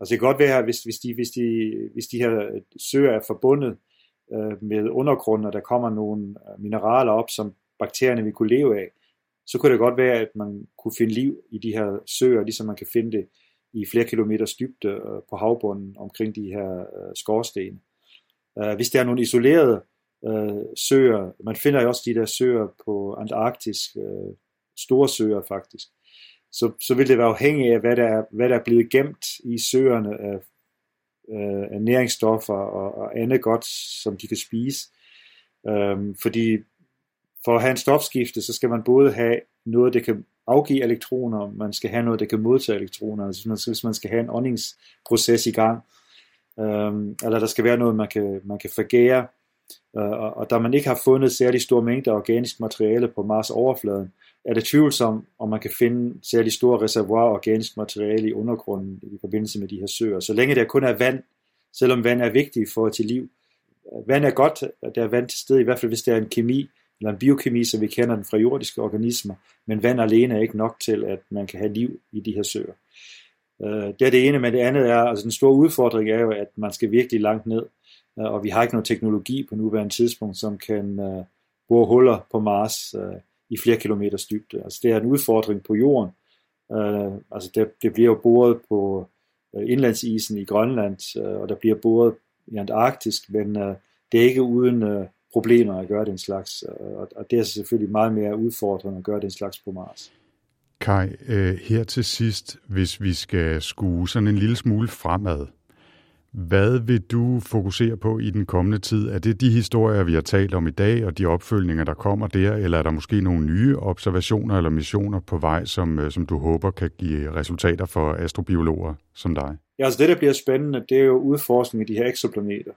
Altså 0.00 0.14
det 0.14 0.20
kan 0.20 0.28
godt 0.28 0.38
være, 0.38 0.62
hvis, 0.62 0.82
hvis, 0.82 0.98
de, 0.98 1.14
hvis, 1.14 1.30
de, 1.30 1.72
hvis 1.92 2.06
de 2.06 2.18
her 2.18 2.38
øh, 2.38 2.60
søer 2.78 3.12
er 3.12 3.20
forbundet 3.26 3.76
øh, 4.34 4.62
med 4.62 4.90
undergrunden, 4.90 5.46
og 5.46 5.52
der 5.52 5.60
kommer 5.60 5.90
nogle 5.90 6.22
øh, 6.28 6.62
mineraler 6.62 7.12
op, 7.12 7.30
som 7.30 7.54
bakterierne 7.78 8.24
vil 8.24 8.32
kunne 8.32 8.56
leve 8.56 8.80
af, 8.80 8.88
så 9.46 9.58
kunne 9.58 9.72
det 9.72 9.78
godt 9.78 9.96
være, 9.96 10.20
at 10.20 10.28
man 10.34 10.66
kunne 10.78 10.92
finde 10.98 11.12
liv 11.12 11.40
i 11.50 11.58
de 11.58 11.72
her 11.72 11.98
søer, 12.06 12.42
ligesom 12.44 12.66
man 12.66 12.76
kan 12.76 12.86
finde 12.92 13.12
det 13.12 13.28
i 13.72 13.86
flere 13.90 14.04
kilometers 14.04 14.54
dybde 14.54 14.88
øh, 14.88 15.22
på 15.30 15.36
havbunden 15.36 15.96
omkring 15.98 16.34
de 16.34 16.46
her 16.46 16.80
øh, 16.80 17.12
skorstene. 17.14 17.78
Øh, 18.58 18.74
hvis 18.74 18.90
der 18.90 19.00
er 19.00 19.04
nogle 19.04 19.22
isolerede 19.22 19.82
øh, 20.26 20.64
søer, 20.76 21.32
man 21.44 21.56
finder 21.56 21.82
jo 21.82 21.88
også 21.88 22.02
de 22.06 22.14
der 22.14 22.26
søer 22.26 22.68
på 22.84 23.14
Antarktis, 23.14 23.96
øh, 23.96 24.34
store 24.78 25.08
søer 25.08 25.42
faktisk, 25.48 25.88
så, 26.52 26.72
så 26.80 26.94
vil 26.94 27.08
det 27.08 27.18
være 27.18 27.26
afhængigt 27.26 27.74
af, 27.74 27.80
hvad 27.80 27.96
der 27.96 28.04
er, 28.04 28.24
hvad 28.30 28.48
der 28.48 28.58
er 28.58 28.64
blevet 28.64 28.90
gemt 28.90 29.26
i 29.44 29.58
søerne 29.58 30.20
af, 30.20 30.38
øh, 31.34 31.66
af 31.74 31.82
næringsstoffer 31.82 32.54
og, 32.54 32.94
og 32.94 33.20
andet 33.20 33.42
godt, 33.42 33.64
som 34.02 34.16
de 34.16 34.28
kan 34.28 34.36
spise. 34.36 34.88
Øhm, 35.68 36.14
fordi 36.22 36.58
for 37.44 37.54
at 37.54 37.60
have 37.62 37.70
en 37.70 37.76
stofskifte, 37.76 38.42
så 38.42 38.52
skal 38.52 38.68
man 38.68 38.82
både 38.84 39.12
have 39.12 39.40
noget, 39.66 39.94
der 39.94 40.00
kan 40.00 40.24
afgive 40.46 40.82
elektroner, 40.82 41.50
man 41.50 41.72
skal 41.72 41.90
have 41.90 42.02
noget, 42.02 42.20
der 42.20 42.26
kan 42.26 42.40
modtage 42.40 42.78
elektroner, 42.78 43.26
altså 43.26 43.48
man, 43.48 43.58
hvis 43.66 43.84
man 43.84 43.94
skal 43.94 44.10
have 44.10 44.20
en 44.20 44.30
åndingsproces 44.30 45.46
i 45.46 45.50
gang, 45.50 45.80
øhm, 46.60 47.16
eller 47.24 47.38
der 47.38 47.46
skal 47.46 47.64
være 47.64 47.76
noget, 47.76 47.96
man 47.96 48.08
kan, 48.08 48.40
man 48.44 48.58
kan 48.58 48.70
forgære, 48.70 49.26
øh, 49.96 50.10
og, 50.10 50.36
og 50.36 50.50
da 50.50 50.58
man 50.58 50.74
ikke 50.74 50.88
har 50.88 51.00
fundet 51.04 51.32
særlig 51.32 51.60
store 51.62 51.82
mængder 51.82 52.12
organisk 52.12 52.60
materiale 52.60 53.08
på 53.08 53.22
Mars 53.22 53.50
overfladen, 53.50 54.12
er 54.44 54.54
det 54.54 54.64
tvivlsomt, 54.64 55.24
om 55.38 55.48
man 55.48 55.60
kan 55.60 55.70
finde 55.78 56.18
særlig 56.22 56.52
store 56.52 56.82
reservoirer 56.82 57.30
organisk 57.30 57.76
materiale 57.76 58.28
i 58.28 58.32
undergrunden 58.32 59.00
i 59.02 59.18
forbindelse 59.20 59.60
med 59.60 59.68
de 59.68 59.80
her 59.80 59.86
søer. 59.86 60.20
Så 60.20 60.32
længe 60.32 60.54
der 60.54 60.64
kun 60.64 60.84
er 60.84 60.92
vand, 60.92 61.22
selvom 61.72 62.04
vand 62.04 62.22
er 62.22 62.30
vigtigt 62.30 62.72
for 62.72 62.88
til 62.88 63.04
liv. 63.04 63.28
Vand 64.06 64.24
er 64.24 64.30
godt, 64.30 64.62
at 64.82 64.94
der 64.94 65.02
er 65.02 65.08
vand 65.08 65.28
til 65.28 65.38
stede, 65.38 65.60
i 65.60 65.64
hvert 65.64 65.78
fald 65.78 65.90
hvis 65.90 66.02
der 66.02 66.12
er 66.12 66.18
en 66.18 66.28
kemi, 66.28 66.68
eller 67.02 67.12
en 67.12 67.18
biokemi, 67.18 67.64
som 67.64 67.80
vi 67.80 67.86
kender 67.86 68.14
den 68.14 68.24
fra 68.24 68.38
jordiske 68.38 68.82
organismer, 68.82 69.34
men 69.66 69.82
vand 69.82 70.00
alene 70.00 70.34
er 70.34 70.40
ikke 70.40 70.56
nok 70.56 70.76
til, 70.80 71.04
at 71.04 71.18
man 71.30 71.46
kan 71.46 71.58
have 71.58 71.72
liv 71.72 72.00
i 72.12 72.20
de 72.20 72.34
her 72.34 72.42
søer. 72.42 72.72
Øh, 73.62 73.94
det 73.98 74.06
er 74.06 74.10
det 74.10 74.28
ene, 74.28 74.38
men 74.38 74.52
det 74.52 74.58
andet 74.58 74.90
er, 74.90 74.98
altså 74.98 75.22
den 75.22 75.32
store 75.32 75.52
udfordring 75.52 76.10
er 76.10 76.20
jo, 76.20 76.30
at 76.30 76.48
man 76.56 76.72
skal 76.72 76.90
virkelig 76.90 77.20
langt 77.20 77.46
ned, 77.46 77.62
øh, 78.18 78.24
og 78.24 78.44
vi 78.44 78.48
har 78.48 78.62
ikke 78.62 78.74
noget 78.74 78.86
teknologi 78.86 79.46
på 79.48 79.54
nuværende 79.54 79.94
tidspunkt, 79.94 80.36
som 80.36 80.58
kan 80.58 81.00
øh, 81.00 81.24
bore 81.68 81.86
huller 81.86 82.26
på 82.32 82.40
Mars, 82.40 82.94
i 83.50 83.58
flere 83.58 83.76
kilometers 83.76 84.26
dybde. 84.26 84.62
Altså 84.64 84.80
det 84.82 84.90
er 84.90 85.00
en 85.00 85.06
udfordring 85.06 85.62
på 85.62 85.74
jorden. 85.74 86.10
Altså 87.30 87.50
det, 87.54 87.82
det 87.82 87.92
bliver 87.92 88.06
jo 88.06 88.20
boret 88.22 88.60
på 88.68 89.08
indlandsisen 89.54 90.38
i 90.38 90.44
Grønland, 90.44 91.18
og 91.40 91.48
der 91.48 91.54
bliver 91.54 91.74
boret 91.74 92.14
i 92.46 92.56
Antarktis, 92.56 93.28
men 93.28 93.54
det 94.12 94.20
er 94.20 94.24
ikke 94.24 94.42
uden 94.42 95.08
problemer 95.32 95.74
at 95.74 95.88
gøre 95.88 96.04
den 96.04 96.18
slags, 96.18 96.64
uh, 96.68 97.00
og, 97.00 97.08
og 97.16 97.26
det 97.30 97.38
er 97.38 97.42
selvfølgelig 97.42 97.92
meget 97.92 98.12
mere 98.12 98.36
udfordrende 98.36 98.98
at 98.98 99.04
gøre 99.04 99.20
den 99.20 99.30
slags 99.30 99.58
på 99.58 99.72
Mars. 99.72 100.12
Kai, 100.80 101.06
uh, 101.28 101.58
her 101.68 101.84
til 101.84 102.04
sidst, 102.04 102.58
hvis 102.68 103.02
vi 103.02 103.12
skal 103.12 103.62
skue 103.62 104.08
sådan 104.08 104.28
en 104.28 104.38
lille 104.38 104.56
smule 104.56 104.88
fremad, 104.88 105.46
hvad 106.32 106.78
vil 106.78 107.00
du 107.00 107.40
fokusere 107.40 107.96
på 107.96 108.18
i 108.18 108.30
den 108.30 108.46
kommende 108.46 108.78
tid? 108.78 109.08
Er 109.08 109.18
det 109.18 109.40
de 109.40 109.50
historier, 109.50 110.04
vi 110.04 110.14
har 110.14 110.20
talt 110.20 110.54
om 110.54 110.66
i 110.66 110.70
dag, 110.70 111.04
og 111.06 111.18
de 111.18 111.26
opfølgninger, 111.26 111.84
der 111.84 111.94
kommer 111.94 112.26
der, 112.26 112.54
eller 112.54 112.78
er 112.78 112.82
der 112.82 112.90
måske 112.90 113.20
nogle 113.20 113.46
nye 113.46 113.78
observationer 113.78 114.56
eller 114.56 114.70
missioner 114.70 115.20
på 115.20 115.38
vej, 115.38 115.64
som, 115.64 115.98
øh, 115.98 116.10
som 116.10 116.26
du 116.26 116.38
håber 116.38 116.70
kan 116.70 116.90
give 116.98 117.34
resultater 117.34 117.86
for 117.86 118.12
astrobiologer 118.12 118.94
som 119.14 119.34
dig? 119.34 119.56
Ja, 119.78 119.84
altså 119.84 119.98
det, 119.98 120.08
der 120.08 120.16
bliver 120.16 120.32
spændende, 120.32 120.84
det 120.88 120.98
er 120.98 121.04
jo 121.04 121.18
udforskning 121.18 121.80
af 121.80 121.86
de 121.86 121.94
her 121.94 122.06
eksoplaneter. 122.06 122.72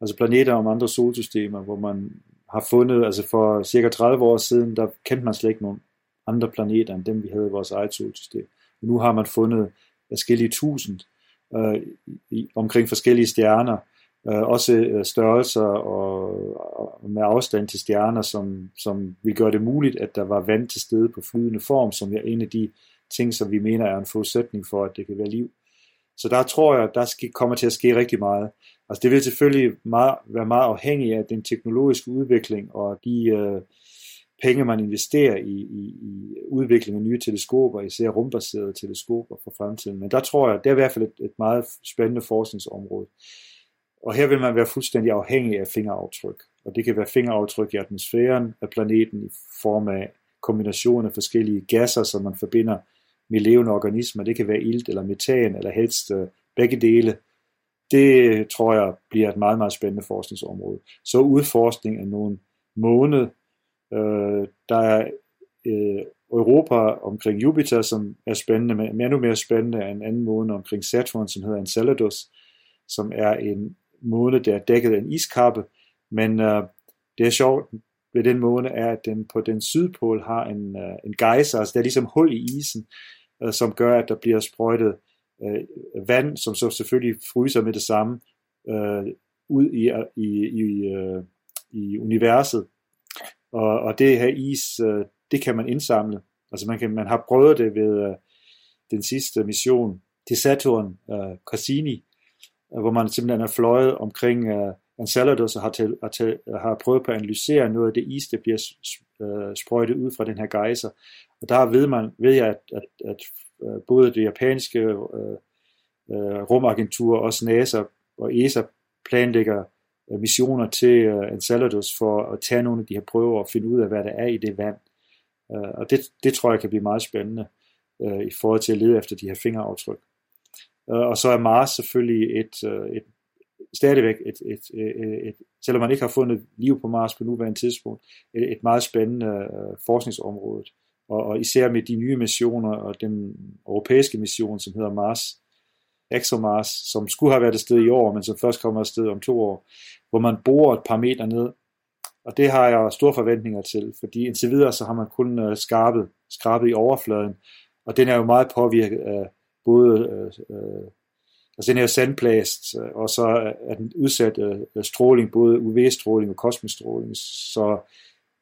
Altså 0.00 0.16
planeter 0.16 0.52
om 0.52 0.66
andre 0.66 0.88
solsystemer, 0.88 1.60
hvor 1.60 1.76
man 1.76 2.12
har 2.50 2.66
fundet, 2.70 3.04
altså 3.04 3.28
for 3.28 3.62
cirka 3.62 3.88
30 3.88 4.24
år 4.24 4.36
siden, 4.36 4.76
der 4.76 4.86
kendte 5.04 5.24
man 5.24 5.34
slet 5.34 5.50
ikke 5.50 5.62
nogen 5.62 5.80
andre 6.26 6.48
planeter 6.48 6.94
end 6.94 7.04
dem, 7.04 7.22
vi 7.22 7.28
havde 7.28 7.46
i 7.46 7.50
vores 7.50 7.70
eget 7.70 7.94
solsystem. 7.94 8.48
Men 8.80 8.90
nu 8.90 8.98
har 8.98 9.12
man 9.12 9.26
fundet 9.26 9.72
forskellige 10.08 10.48
tusind 10.48 11.00
øh, 11.56 11.82
i, 12.30 12.48
omkring 12.54 12.88
forskellige 12.88 13.26
stjerner, 13.26 13.76
øh, 14.28 14.42
også 14.42 14.74
øh, 14.74 15.04
størrelser 15.04 15.64
og, 15.64 17.00
og 17.02 17.10
med 17.10 17.22
afstand 17.22 17.68
til 17.68 17.80
stjerner, 17.80 18.22
som, 18.22 18.70
som 18.78 19.16
vil 19.22 19.34
gøre 19.34 19.50
det 19.50 19.62
muligt, 19.62 19.96
at 19.96 20.16
der 20.16 20.22
var 20.22 20.40
vand 20.40 20.68
til 20.68 20.80
stede 20.80 21.08
på 21.08 21.20
flydende 21.20 21.60
form, 21.60 21.92
som 21.92 22.14
er 22.14 22.20
en 22.20 22.42
af 22.42 22.50
de 22.50 22.70
ting, 23.10 23.34
som 23.34 23.50
vi 23.50 23.58
mener 23.58 23.86
er 23.86 23.98
en 23.98 24.06
forudsætning 24.06 24.66
for, 24.66 24.84
at 24.84 24.96
det 24.96 25.06
kan 25.06 25.18
være 25.18 25.28
liv. 25.30 25.50
Så 26.16 26.28
der 26.28 26.42
tror 26.42 26.78
jeg, 26.78 26.88
der 26.94 27.04
skal, 27.04 27.32
kommer 27.32 27.56
til 27.56 27.66
at 27.66 27.72
ske 27.72 27.96
rigtig 27.96 28.18
meget. 28.18 28.50
Altså 28.88 29.00
det 29.02 29.10
vil 29.10 29.22
selvfølgelig 29.22 29.76
meget, 29.84 30.14
være 30.26 30.46
meget 30.46 30.64
afhængigt 30.64 31.18
af 31.18 31.24
den 31.28 31.42
teknologiske 31.42 32.10
udvikling 32.10 32.74
og 32.74 33.00
de 33.04 33.28
øh, 33.28 33.60
penge, 34.42 34.64
man 34.64 34.80
investerer 34.80 35.36
i, 35.36 35.56
i, 35.80 35.82
i 36.02 36.34
udvikling 36.48 36.96
af 36.96 37.02
nye 37.02 37.18
teleskoper, 37.18 37.80
især 37.80 38.08
rumbaserede 38.08 38.72
teleskoper 38.72 39.36
for 39.44 39.54
fremtiden. 39.56 40.00
Men 40.00 40.10
der 40.10 40.20
tror 40.20 40.50
jeg, 40.50 40.60
det 40.64 40.70
er 40.70 40.74
i 40.74 40.80
hvert 40.82 40.92
fald 40.92 41.04
et, 41.04 41.24
et 41.24 41.32
meget 41.38 41.64
spændende 41.84 42.22
forskningsområde. 42.22 43.06
Og 44.06 44.14
her 44.14 44.26
vil 44.26 44.40
man 44.40 44.54
være 44.54 44.66
fuldstændig 44.66 45.12
afhængig 45.12 45.60
af 45.60 45.68
fingeraftryk. 45.68 46.42
Og 46.64 46.72
det 46.74 46.84
kan 46.84 46.96
være 46.96 47.06
fingeraftryk 47.06 47.74
i 47.74 47.76
atmosfæren 47.76 48.54
af 48.62 48.70
planeten 48.70 49.24
i 49.24 49.30
form 49.62 49.88
af 49.88 50.12
kombination 50.42 51.06
af 51.06 51.12
forskellige 51.14 51.60
gasser, 51.60 52.02
som 52.02 52.22
man 52.22 52.36
forbinder 52.40 52.78
med 53.34 53.40
levende 53.40 53.72
organismer. 53.72 54.24
Det 54.24 54.36
kan 54.36 54.48
være 54.48 54.62
ilt 54.62 54.88
eller 54.88 55.02
metan, 55.02 55.56
eller 55.56 55.70
helst 55.70 56.10
øh, 56.10 56.28
begge 56.56 56.76
dele. 56.76 57.16
Det 57.90 58.24
øh, 58.24 58.46
tror 58.46 58.74
jeg 58.74 58.94
bliver 59.10 59.30
et 59.30 59.36
meget, 59.36 59.58
meget 59.58 59.72
spændende 59.72 60.02
forskningsområde. 60.02 60.80
Så 61.04 61.18
udforskning 61.18 62.00
af 62.00 62.08
nogle 62.08 62.38
måne. 62.76 63.30
Øh, 63.92 64.48
der 64.68 64.78
er 64.78 65.10
øh, 65.66 66.02
Europa 66.32 66.74
omkring 67.02 67.42
Jupiter, 67.42 67.82
som 67.82 68.16
er 68.26 68.34
spændende, 68.34 68.74
men 68.74 69.00
endnu 69.00 69.18
mere 69.18 69.36
spændende 69.36 69.78
er 69.78 69.88
en 69.88 70.02
anden 70.02 70.24
måne 70.24 70.54
omkring 70.54 70.84
Saturn, 70.84 71.28
som 71.28 71.42
hedder 71.42 71.58
Enceladus, 71.58 72.14
som 72.88 73.12
er 73.14 73.34
en 73.34 73.76
måne, 74.02 74.38
der 74.38 74.54
er 74.54 74.64
dækket 74.64 74.94
af 74.94 74.98
en 74.98 75.12
iskappe, 75.12 75.64
men 76.10 76.40
øh, 76.40 76.62
det 77.18 77.26
er 77.26 77.30
sjovt 77.30 77.70
ved 78.14 78.24
den 78.24 78.38
måne 78.38 78.68
er, 78.68 78.92
at 78.92 79.04
den 79.04 79.28
på 79.32 79.40
den 79.40 79.60
sydpol 79.60 80.22
har 80.22 80.44
en, 80.44 80.76
øh, 80.76 80.96
en 81.04 81.14
gejser, 81.18 81.58
altså 81.58 81.72
der 81.72 81.80
er 81.80 81.82
ligesom 81.82 82.08
hul 82.14 82.32
i 82.32 82.58
isen, 82.58 82.86
øh, 83.42 83.52
som 83.52 83.72
gør, 83.72 83.98
at 83.98 84.08
der 84.08 84.14
bliver 84.14 84.40
sprøjtet 84.40 84.96
øh, 85.42 86.08
vand, 86.08 86.36
som 86.36 86.54
så 86.54 86.70
selvfølgelig 86.70 87.20
fryser 87.32 87.62
med 87.62 87.72
det 87.72 87.82
samme, 87.82 88.20
øh, 88.68 89.04
ud 89.48 89.70
i, 89.70 89.92
i, 90.16 90.28
i, 90.62 90.94
øh, 90.94 91.22
i 91.70 91.98
universet. 91.98 92.66
Og, 93.52 93.80
og 93.80 93.98
det 93.98 94.18
her 94.18 94.28
is, 94.28 94.80
øh, 94.80 95.04
det 95.30 95.42
kan 95.42 95.56
man 95.56 95.68
indsamle. 95.68 96.20
Altså 96.52 96.66
man, 96.66 96.78
kan, 96.78 96.90
man 96.90 97.06
har 97.06 97.24
prøvet 97.28 97.58
det 97.58 97.74
ved 97.74 98.08
øh, 98.08 98.14
den 98.90 99.02
sidste 99.02 99.44
mission 99.44 100.02
til 100.28 100.36
Saturn, 100.36 100.98
øh, 101.10 101.36
Cassini, 101.50 102.04
øh, 102.74 102.80
hvor 102.80 102.90
man 102.90 103.08
simpelthen 103.08 103.40
har 103.40 103.52
fløjet 103.56 103.94
omkring 103.94 104.46
øh, 104.46 104.72
Enceladus 104.98 105.56
og 105.56 105.62
har, 105.62 105.70
til, 105.70 105.96
har, 106.02 106.10
til, 106.10 106.38
har 106.48 106.80
prøvet 106.84 107.02
på 107.04 107.12
at 107.12 107.16
analysere 107.16 107.68
noget 107.68 107.86
af 107.86 107.94
det 107.94 108.04
is, 108.12 108.28
der 108.28 108.38
bliver 108.38 108.60
øh, 109.22 109.56
sprøjtet 109.56 109.96
ud 109.96 110.10
fra 110.16 110.24
den 110.24 110.38
her 110.38 110.46
gejser. 110.46 110.90
Og 111.44 111.48
der 111.48 111.66
ved, 111.66 111.86
man, 111.86 112.10
ved 112.18 112.34
jeg, 112.34 112.46
at, 112.48 112.60
at, 112.72 113.10
at 113.10 113.16
øh, 113.64 113.82
både 113.88 114.14
det 114.14 114.22
japanske 114.22 114.78
øh, 114.78 114.96
øh, 116.10 116.42
rumagentur, 116.50 117.18
også 117.18 117.44
NASA 117.44 117.82
og 118.18 118.38
ESA 118.38 118.62
planlægger 119.08 119.64
øh, 120.12 120.20
missioner 120.20 120.70
til 120.70 121.04
øh, 121.04 121.32
Enceladus 121.32 121.98
for 121.98 122.22
at 122.32 122.40
tage 122.40 122.62
nogle 122.62 122.80
af 122.80 122.86
de 122.86 122.94
her 122.94 123.00
prøver 123.00 123.40
og 123.40 123.48
finde 123.52 123.68
ud 123.68 123.80
af, 123.80 123.88
hvad 123.88 124.04
der 124.04 124.10
er 124.10 124.26
i 124.26 124.36
det 124.36 124.58
vand. 124.58 124.76
Øh, 125.52 125.70
og 125.74 125.90
det, 125.90 126.00
det 126.22 126.34
tror 126.34 126.52
jeg 126.52 126.60
kan 126.60 126.70
blive 126.70 126.82
meget 126.82 127.02
spændende 127.02 127.46
øh, 128.02 128.20
i 128.26 128.30
forhold 128.40 128.60
til 128.60 128.72
at 128.72 128.78
lede 128.78 128.98
efter 128.98 129.16
de 129.16 129.26
her 129.26 129.34
fingeraftryk. 129.42 130.00
Øh, 130.90 130.96
og 131.10 131.16
så 131.16 131.28
er 131.28 131.38
Mars 131.38 131.70
selvfølgelig 131.70 132.40
et, 132.40 132.64
øh, 132.64 132.96
et 132.96 133.04
stadigvæk, 133.74 134.16
et, 134.26 134.38
et, 134.52 134.60
et, 134.80 135.28
et, 135.28 135.34
selvom 135.64 135.80
man 135.80 135.90
ikke 135.90 136.02
har 136.02 136.08
fundet 136.14 136.46
liv 136.56 136.80
på 136.80 136.88
Mars 136.88 137.14
på 137.14 137.24
nuværende 137.24 137.60
tidspunkt, 137.60 138.04
et, 138.34 138.52
et 138.52 138.62
meget 138.62 138.82
spændende 138.82 139.26
øh, 139.26 139.76
forskningsområde. 139.86 140.64
Og, 141.08 141.24
og 141.24 141.40
især 141.40 141.70
med 141.70 141.82
de 141.82 141.96
nye 141.96 142.16
missioner 142.16 142.76
og 142.76 143.00
den 143.00 143.36
europæiske 143.68 144.18
mission, 144.18 144.60
som 144.60 144.72
hedder 144.72 144.92
Mars, 144.92 145.40
ExoMars, 146.10 146.68
som 146.92 147.08
skulle 147.08 147.32
have 147.32 147.42
været 147.42 147.54
afsted 147.54 147.78
i 147.78 147.88
år, 147.88 148.12
men 148.12 148.22
som 148.22 148.38
først 148.40 148.62
kommer 148.62 148.80
afsted 148.80 149.08
om 149.08 149.20
to 149.20 149.40
år, 149.40 149.66
hvor 150.10 150.18
man 150.18 150.36
borer 150.44 150.76
et 150.76 150.82
par 150.88 150.96
meter 150.96 151.26
ned. 151.26 151.48
Og 152.24 152.36
det 152.36 152.50
har 152.50 152.68
jeg 152.68 152.92
store 152.92 153.14
forventninger 153.14 153.62
til, 153.62 153.94
fordi 154.00 154.26
indtil 154.26 154.50
videre 154.50 154.72
så 154.72 154.84
har 154.84 154.92
man 154.92 155.06
kun 155.06 155.38
øh, 155.38 155.56
skrabet, 155.56 156.08
skrabet 156.30 156.70
i 156.70 156.74
overfladen, 156.74 157.34
og 157.86 157.96
den 157.96 158.08
er 158.08 158.16
jo 158.16 158.24
meget 158.24 158.52
påvirket 158.54 158.98
af 158.98 159.30
både 159.64 160.08
øh, 160.50 160.56
øh 160.56 160.88
Altså 161.58 161.72
den 161.72 161.78
her 161.78 161.86
sandplast, 161.86 162.74
øh, 162.74 162.90
og 162.94 163.08
så 163.08 163.54
er 163.68 163.74
den 163.74 163.92
udsat 163.96 164.38
af 164.76 164.84
stråling, 164.84 165.32
både 165.32 165.58
UV-stråling 165.60 166.30
og 166.30 166.36
kosmisk 166.36 166.74
stråling. 166.74 167.16
Så 167.16 167.78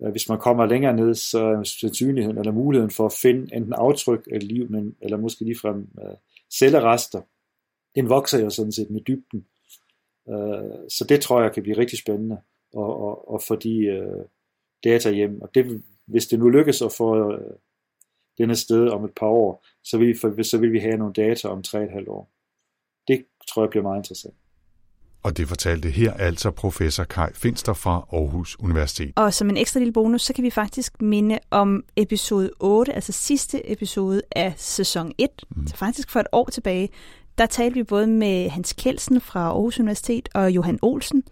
Øh, 0.05 0.11
hvis 0.11 0.29
man 0.29 0.39
kommer 0.39 0.67
længere 0.67 0.97
ned, 0.97 1.15
så 1.15 1.39
er 1.39 1.63
sandsynligheden 1.63 2.39
eller 2.39 2.53
muligheden 2.53 2.91
for 2.91 3.07
at 3.07 3.13
finde 3.23 3.57
enten 3.57 3.73
aftryk 3.73 4.29
af 4.33 4.49
liv, 4.49 4.71
men, 4.71 4.97
eller 5.01 5.17
måske 5.17 5.45
ligefrem 5.45 5.89
uh, 6.03 6.15
cellerester, 6.51 7.21
den 7.95 8.09
vokser 8.09 8.41
jo 8.41 8.51
sådan 8.51 8.73
set 8.73 8.91
med 8.91 9.01
dybden. 9.01 9.47
Uh, 10.25 10.89
så 10.89 11.07
det 11.09 11.21
tror 11.21 11.43
jeg 11.43 11.53
kan 11.53 11.63
blive 11.63 11.79
rigtig 11.79 11.99
spændende 11.99 12.41
at, 12.77 12.91
at, 13.09 13.17
at 13.35 13.43
få 13.43 13.57
de 13.57 14.03
uh, 14.03 14.25
data 14.85 15.11
hjem. 15.11 15.43
Og 15.43 15.55
det, 15.55 15.83
hvis 16.07 16.27
det 16.27 16.39
nu 16.39 16.49
lykkes 16.49 16.83
at 16.83 16.93
få 16.93 17.35
uh, 17.35 17.41
denne 18.39 18.57
sted 18.57 18.89
om 18.89 19.05
et 19.05 19.15
par 19.17 19.27
år, 19.27 19.67
så 19.85 19.99
vil, 19.99 20.09
vi, 20.37 20.45
så 20.45 20.59
vil 20.59 20.73
vi 20.73 20.79
have 20.79 20.97
nogle 20.97 21.15
data 21.15 21.49
om 21.49 21.63
3,5 21.67 22.11
år 22.11 22.33
det 23.09 23.25
tror 23.49 23.63
jeg 23.63 23.71
bliver 23.71 23.83
meget 23.83 23.99
interessant. 23.99 24.35
Og 25.23 25.37
det 25.37 25.49
fortalte 25.49 25.91
her 25.91 26.13
altså 26.13 26.51
professor 26.51 27.05
Kai 27.05 27.29
Finster 27.35 27.73
fra 27.73 28.07
Aarhus 28.13 28.57
Universitet. 28.61 29.13
Og 29.17 29.35
som 29.35 29.51
en 29.51 29.57
ekstra 29.57 29.81
lille 29.81 29.93
bonus, 29.93 30.23
så 30.23 30.33
kan 30.33 30.45
vi 30.45 30.51
faktisk 30.51 31.03
minde 31.03 31.39
om 31.51 31.85
episode 31.97 32.51
8, 32.61 32.93
altså 32.93 33.13
sidste 33.13 33.73
episode 33.73 34.23
af 34.31 34.55
sæson 34.57 35.13
1, 35.19 35.29
mm. 35.51 35.67
så 35.67 35.77
faktisk 35.77 36.11
for 36.11 36.21
et 36.21 36.27
år 36.33 36.49
tilbage. 36.53 36.89
Der 37.39 37.47
talte 37.47 37.75
vi 37.75 37.83
både 37.83 38.07
med 38.07 38.49
Hans 38.49 38.73
Kelsen 38.73 39.21
fra 39.21 39.41
Aarhus 39.41 39.81
Universitet 39.81 40.29
og 40.35 40.51
Johan 40.51 40.79
Olsen 40.83 41.23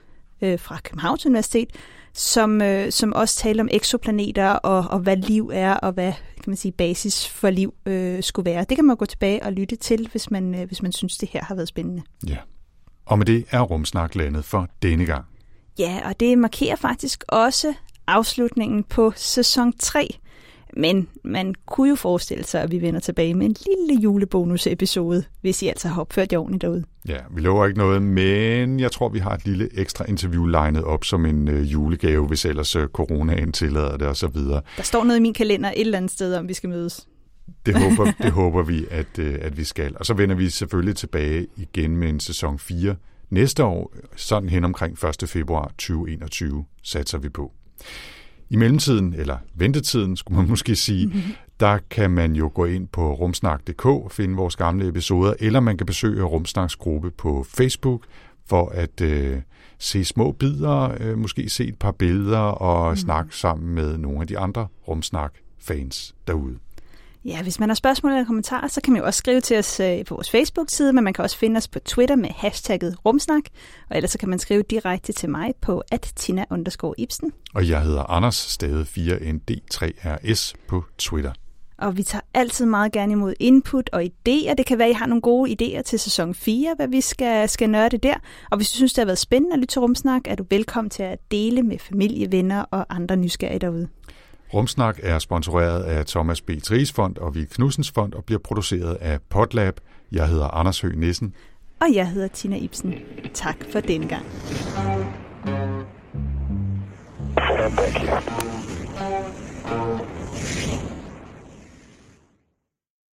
øh, 0.42 0.58
fra 0.58 0.78
Københavns 0.84 1.26
Universitet, 1.26 1.68
som, 2.12 2.62
øh, 2.62 2.92
som 2.92 3.12
også 3.12 3.36
talte 3.36 3.60
om 3.60 3.68
eksoplaneter 3.72 4.48
og, 4.48 4.84
og 4.90 4.98
hvad 4.98 5.16
liv 5.16 5.50
er, 5.54 5.74
og 5.74 5.92
hvad 5.92 6.12
kan 6.12 6.50
man 6.50 6.56
sige, 6.56 6.72
basis 6.72 7.28
for 7.28 7.50
liv 7.50 7.74
øh, 7.86 8.22
skulle 8.22 8.50
være. 8.50 8.64
Det 8.68 8.76
kan 8.76 8.84
man 8.84 8.96
gå 8.96 9.04
tilbage 9.04 9.42
og 9.42 9.52
lytte 9.52 9.76
til, 9.76 10.08
hvis 10.10 10.30
man, 10.30 10.54
øh, 10.54 10.66
hvis 10.66 10.82
man 10.82 10.92
synes, 10.92 11.16
det 11.16 11.28
her 11.28 11.44
har 11.44 11.54
været 11.54 11.68
spændende. 11.68 12.02
Ja, 12.28 12.36
og 13.10 13.18
med 13.18 13.26
det 13.26 13.44
er 13.50 13.60
Rumsnak 13.60 14.14
landet 14.14 14.44
for 14.44 14.68
denne 14.82 15.06
gang. 15.06 15.24
Ja, 15.78 16.00
og 16.04 16.20
det 16.20 16.38
markerer 16.38 16.76
faktisk 16.76 17.24
også 17.28 17.74
afslutningen 18.06 18.84
på 18.84 19.12
sæson 19.16 19.72
3 19.78 20.18
men 20.76 21.08
man 21.24 21.54
kunne 21.66 21.88
jo 21.88 21.94
forestille 21.94 22.44
sig, 22.44 22.62
at 22.62 22.70
vi 22.70 22.80
vender 22.80 23.00
tilbage 23.00 23.34
med 23.34 23.46
en 23.46 23.56
lille 23.66 24.02
julebonus-episode, 24.02 25.24
hvis 25.40 25.62
I 25.62 25.68
altså 25.68 25.88
har 25.88 26.00
opført 26.00 26.32
jer 26.32 26.38
ordentligt 26.38 26.62
derude. 26.62 26.84
Ja, 27.08 27.18
vi 27.30 27.40
lover 27.40 27.66
ikke 27.66 27.78
noget, 27.78 28.02
men 28.02 28.80
jeg 28.80 28.92
tror, 28.92 29.08
vi 29.08 29.18
har 29.18 29.30
et 29.30 29.46
lille 29.46 29.68
ekstra 29.78 30.04
interview 30.08 30.46
legnet 30.46 30.84
op 30.84 31.04
som 31.04 31.26
en 31.26 31.48
øh, 31.48 31.72
julegave, 31.72 32.26
hvis 32.26 32.44
ellers 32.44 32.76
øh, 32.76 32.88
coronaen 32.88 33.52
tillader 33.52 33.96
det 33.96 34.06
osv. 34.06 34.36
Der 34.76 34.82
står 34.82 35.04
noget 35.04 35.18
i 35.18 35.22
min 35.22 35.34
kalender 35.34 35.68
et 35.68 35.80
eller 35.80 35.98
andet 35.98 36.10
sted, 36.10 36.34
om 36.34 36.48
vi 36.48 36.54
skal 36.54 36.68
mødes. 36.68 37.06
Det 37.66 37.74
håber, 37.74 38.12
det 38.24 38.32
håber 38.32 38.62
vi, 38.62 38.86
at, 38.90 39.18
øh, 39.18 39.38
at 39.40 39.56
vi 39.56 39.64
skal. 39.64 39.96
Og 39.96 40.06
så 40.06 40.14
vender 40.14 40.34
vi 40.34 40.50
selvfølgelig 40.50 40.96
tilbage 40.96 41.46
igen 41.56 41.96
med 41.96 42.08
en 42.08 42.20
sæson 42.20 42.58
4 42.58 42.96
næste 43.30 43.64
år, 43.64 43.94
sådan 44.16 44.48
hen 44.48 44.64
omkring 44.64 45.04
1. 45.22 45.28
februar 45.28 45.66
2021, 45.68 46.64
satser 46.82 47.18
vi 47.18 47.28
på. 47.28 47.52
I 48.50 48.56
mellemtiden, 48.56 49.14
eller 49.14 49.36
ventetiden, 49.54 50.16
skulle 50.16 50.40
man 50.40 50.48
måske 50.54 50.76
sige, 50.76 51.06
mm-hmm. 51.06 51.22
der 51.60 51.78
kan 51.90 52.10
man 52.10 52.32
jo 52.32 52.50
gå 52.54 52.64
ind 52.64 52.88
på 52.88 53.14
rumsnak.dk 53.14 53.86
og 53.86 54.10
finde 54.12 54.36
vores 54.36 54.56
gamle 54.56 54.88
episoder, 54.88 55.34
eller 55.38 55.60
man 55.60 55.76
kan 55.76 55.86
besøge 55.86 56.22
Rumsnaks 56.22 56.76
gruppe 56.76 57.10
på 57.10 57.46
Facebook 57.48 58.04
for 58.46 58.68
at 58.68 59.00
øh, 59.00 59.40
se 59.78 60.04
små 60.04 60.32
bidder, 60.32 60.96
øh, 61.00 61.18
måske 61.18 61.48
se 61.48 61.68
et 61.68 61.78
par 61.78 61.92
billeder 61.92 62.38
og 62.38 62.90
mm. 62.90 62.96
snakke 62.96 63.36
sammen 63.36 63.74
med 63.74 63.98
nogle 63.98 64.20
af 64.20 64.26
de 64.26 64.38
andre 64.38 64.66
Rumsnak-fans 64.88 66.14
derude. 66.26 66.56
Ja, 67.24 67.42
hvis 67.42 67.60
man 67.60 67.68
har 67.68 67.74
spørgsmål 67.74 68.12
eller 68.12 68.24
kommentarer, 68.24 68.68
så 68.68 68.80
kan 68.80 68.92
man 68.92 69.00
jo 69.00 69.06
også 69.06 69.18
skrive 69.18 69.40
til 69.40 69.58
os 69.58 69.80
øh, 69.80 70.04
på 70.04 70.14
vores 70.14 70.30
Facebook-side, 70.30 70.92
men 70.92 71.04
man 71.04 71.12
kan 71.12 71.22
også 71.22 71.38
finde 71.38 71.56
os 71.58 71.68
på 71.68 71.78
Twitter 71.78 72.16
med 72.16 72.28
hashtagget 72.36 72.96
rumsnak, 73.04 73.42
og 73.90 73.96
ellers 73.96 74.10
så 74.10 74.18
kan 74.18 74.28
man 74.28 74.38
skrive 74.38 74.62
direkte 74.62 75.12
til 75.12 75.30
mig 75.30 75.54
på 75.60 75.82
at 75.92 76.12
tina 76.16 76.44
Ibsen. 76.98 77.32
Og 77.54 77.68
jeg 77.68 77.82
hedder 77.82 78.10
Anders, 78.10 78.34
stadig 78.34 78.86
4ND3RS 78.86 80.52
på 80.68 80.84
Twitter. 80.98 81.32
Og 81.78 81.96
vi 81.96 82.02
tager 82.02 82.22
altid 82.34 82.66
meget 82.66 82.92
gerne 82.92 83.12
imod 83.12 83.34
input 83.40 83.90
og 83.92 84.02
idéer. 84.02 84.54
Det 84.54 84.66
kan 84.66 84.78
være, 84.78 84.88
at 84.88 84.94
I 84.94 84.94
har 84.94 85.06
nogle 85.06 85.20
gode 85.22 85.50
idéer 85.50 85.82
til 85.82 85.98
sæson 85.98 86.34
4, 86.34 86.74
hvad 86.76 86.88
vi 86.88 87.00
skal, 87.00 87.48
skal 87.48 87.70
nørde 87.70 87.98
der. 87.98 88.14
Og 88.50 88.56
hvis 88.56 88.70
du 88.70 88.76
synes, 88.76 88.92
det 88.92 89.02
har 89.02 89.06
været 89.06 89.18
spændende 89.18 89.54
at 89.54 89.58
lytte 89.58 89.72
til 89.72 89.80
Rumsnak, 89.80 90.22
er 90.24 90.34
du 90.34 90.44
velkommen 90.50 90.90
til 90.90 91.02
at 91.02 91.18
dele 91.30 91.62
med 91.62 91.78
familie, 91.78 92.32
venner 92.32 92.62
og 92.62 92.86
andre 92.90 93.16
nysgerrige 93.16 93.58
derude. 93.58 93.88
Rumsnak 94.54 95.00
er 95.02 95.18
sponsoreret 95.18 95.82
af 95.82 96.06
Thomas 96.06 96.40
B. 96.40 96.50
Tries 96.64 96.92
Fond 96.92 97.16
og 97.16 97.34
Vild 97.34 97.46
Knudsens 97.46 97.90
Fond 97.90 98.14
og 98.14 98.24
bliver 98.24 98.38
produceret 98.38 98.94
af 98.94 99.18
Potlab. 99.28 99.80
Jeg 100.12 100.28
hedder 100.28 100.48
Anders 100.48 100.80
Høgh 100.80 100.98
Nissen. 100.98 101.34
Og 101.80 101.86
jeg 101.94 102.08
hedder 102.08 102.28
Tina 102.28 102.56
Ibsen. 102.56 102.94
Tak 103.34 103.56
for 103.72 103.80
den 103.80 104.08
gang. 104.08 104.24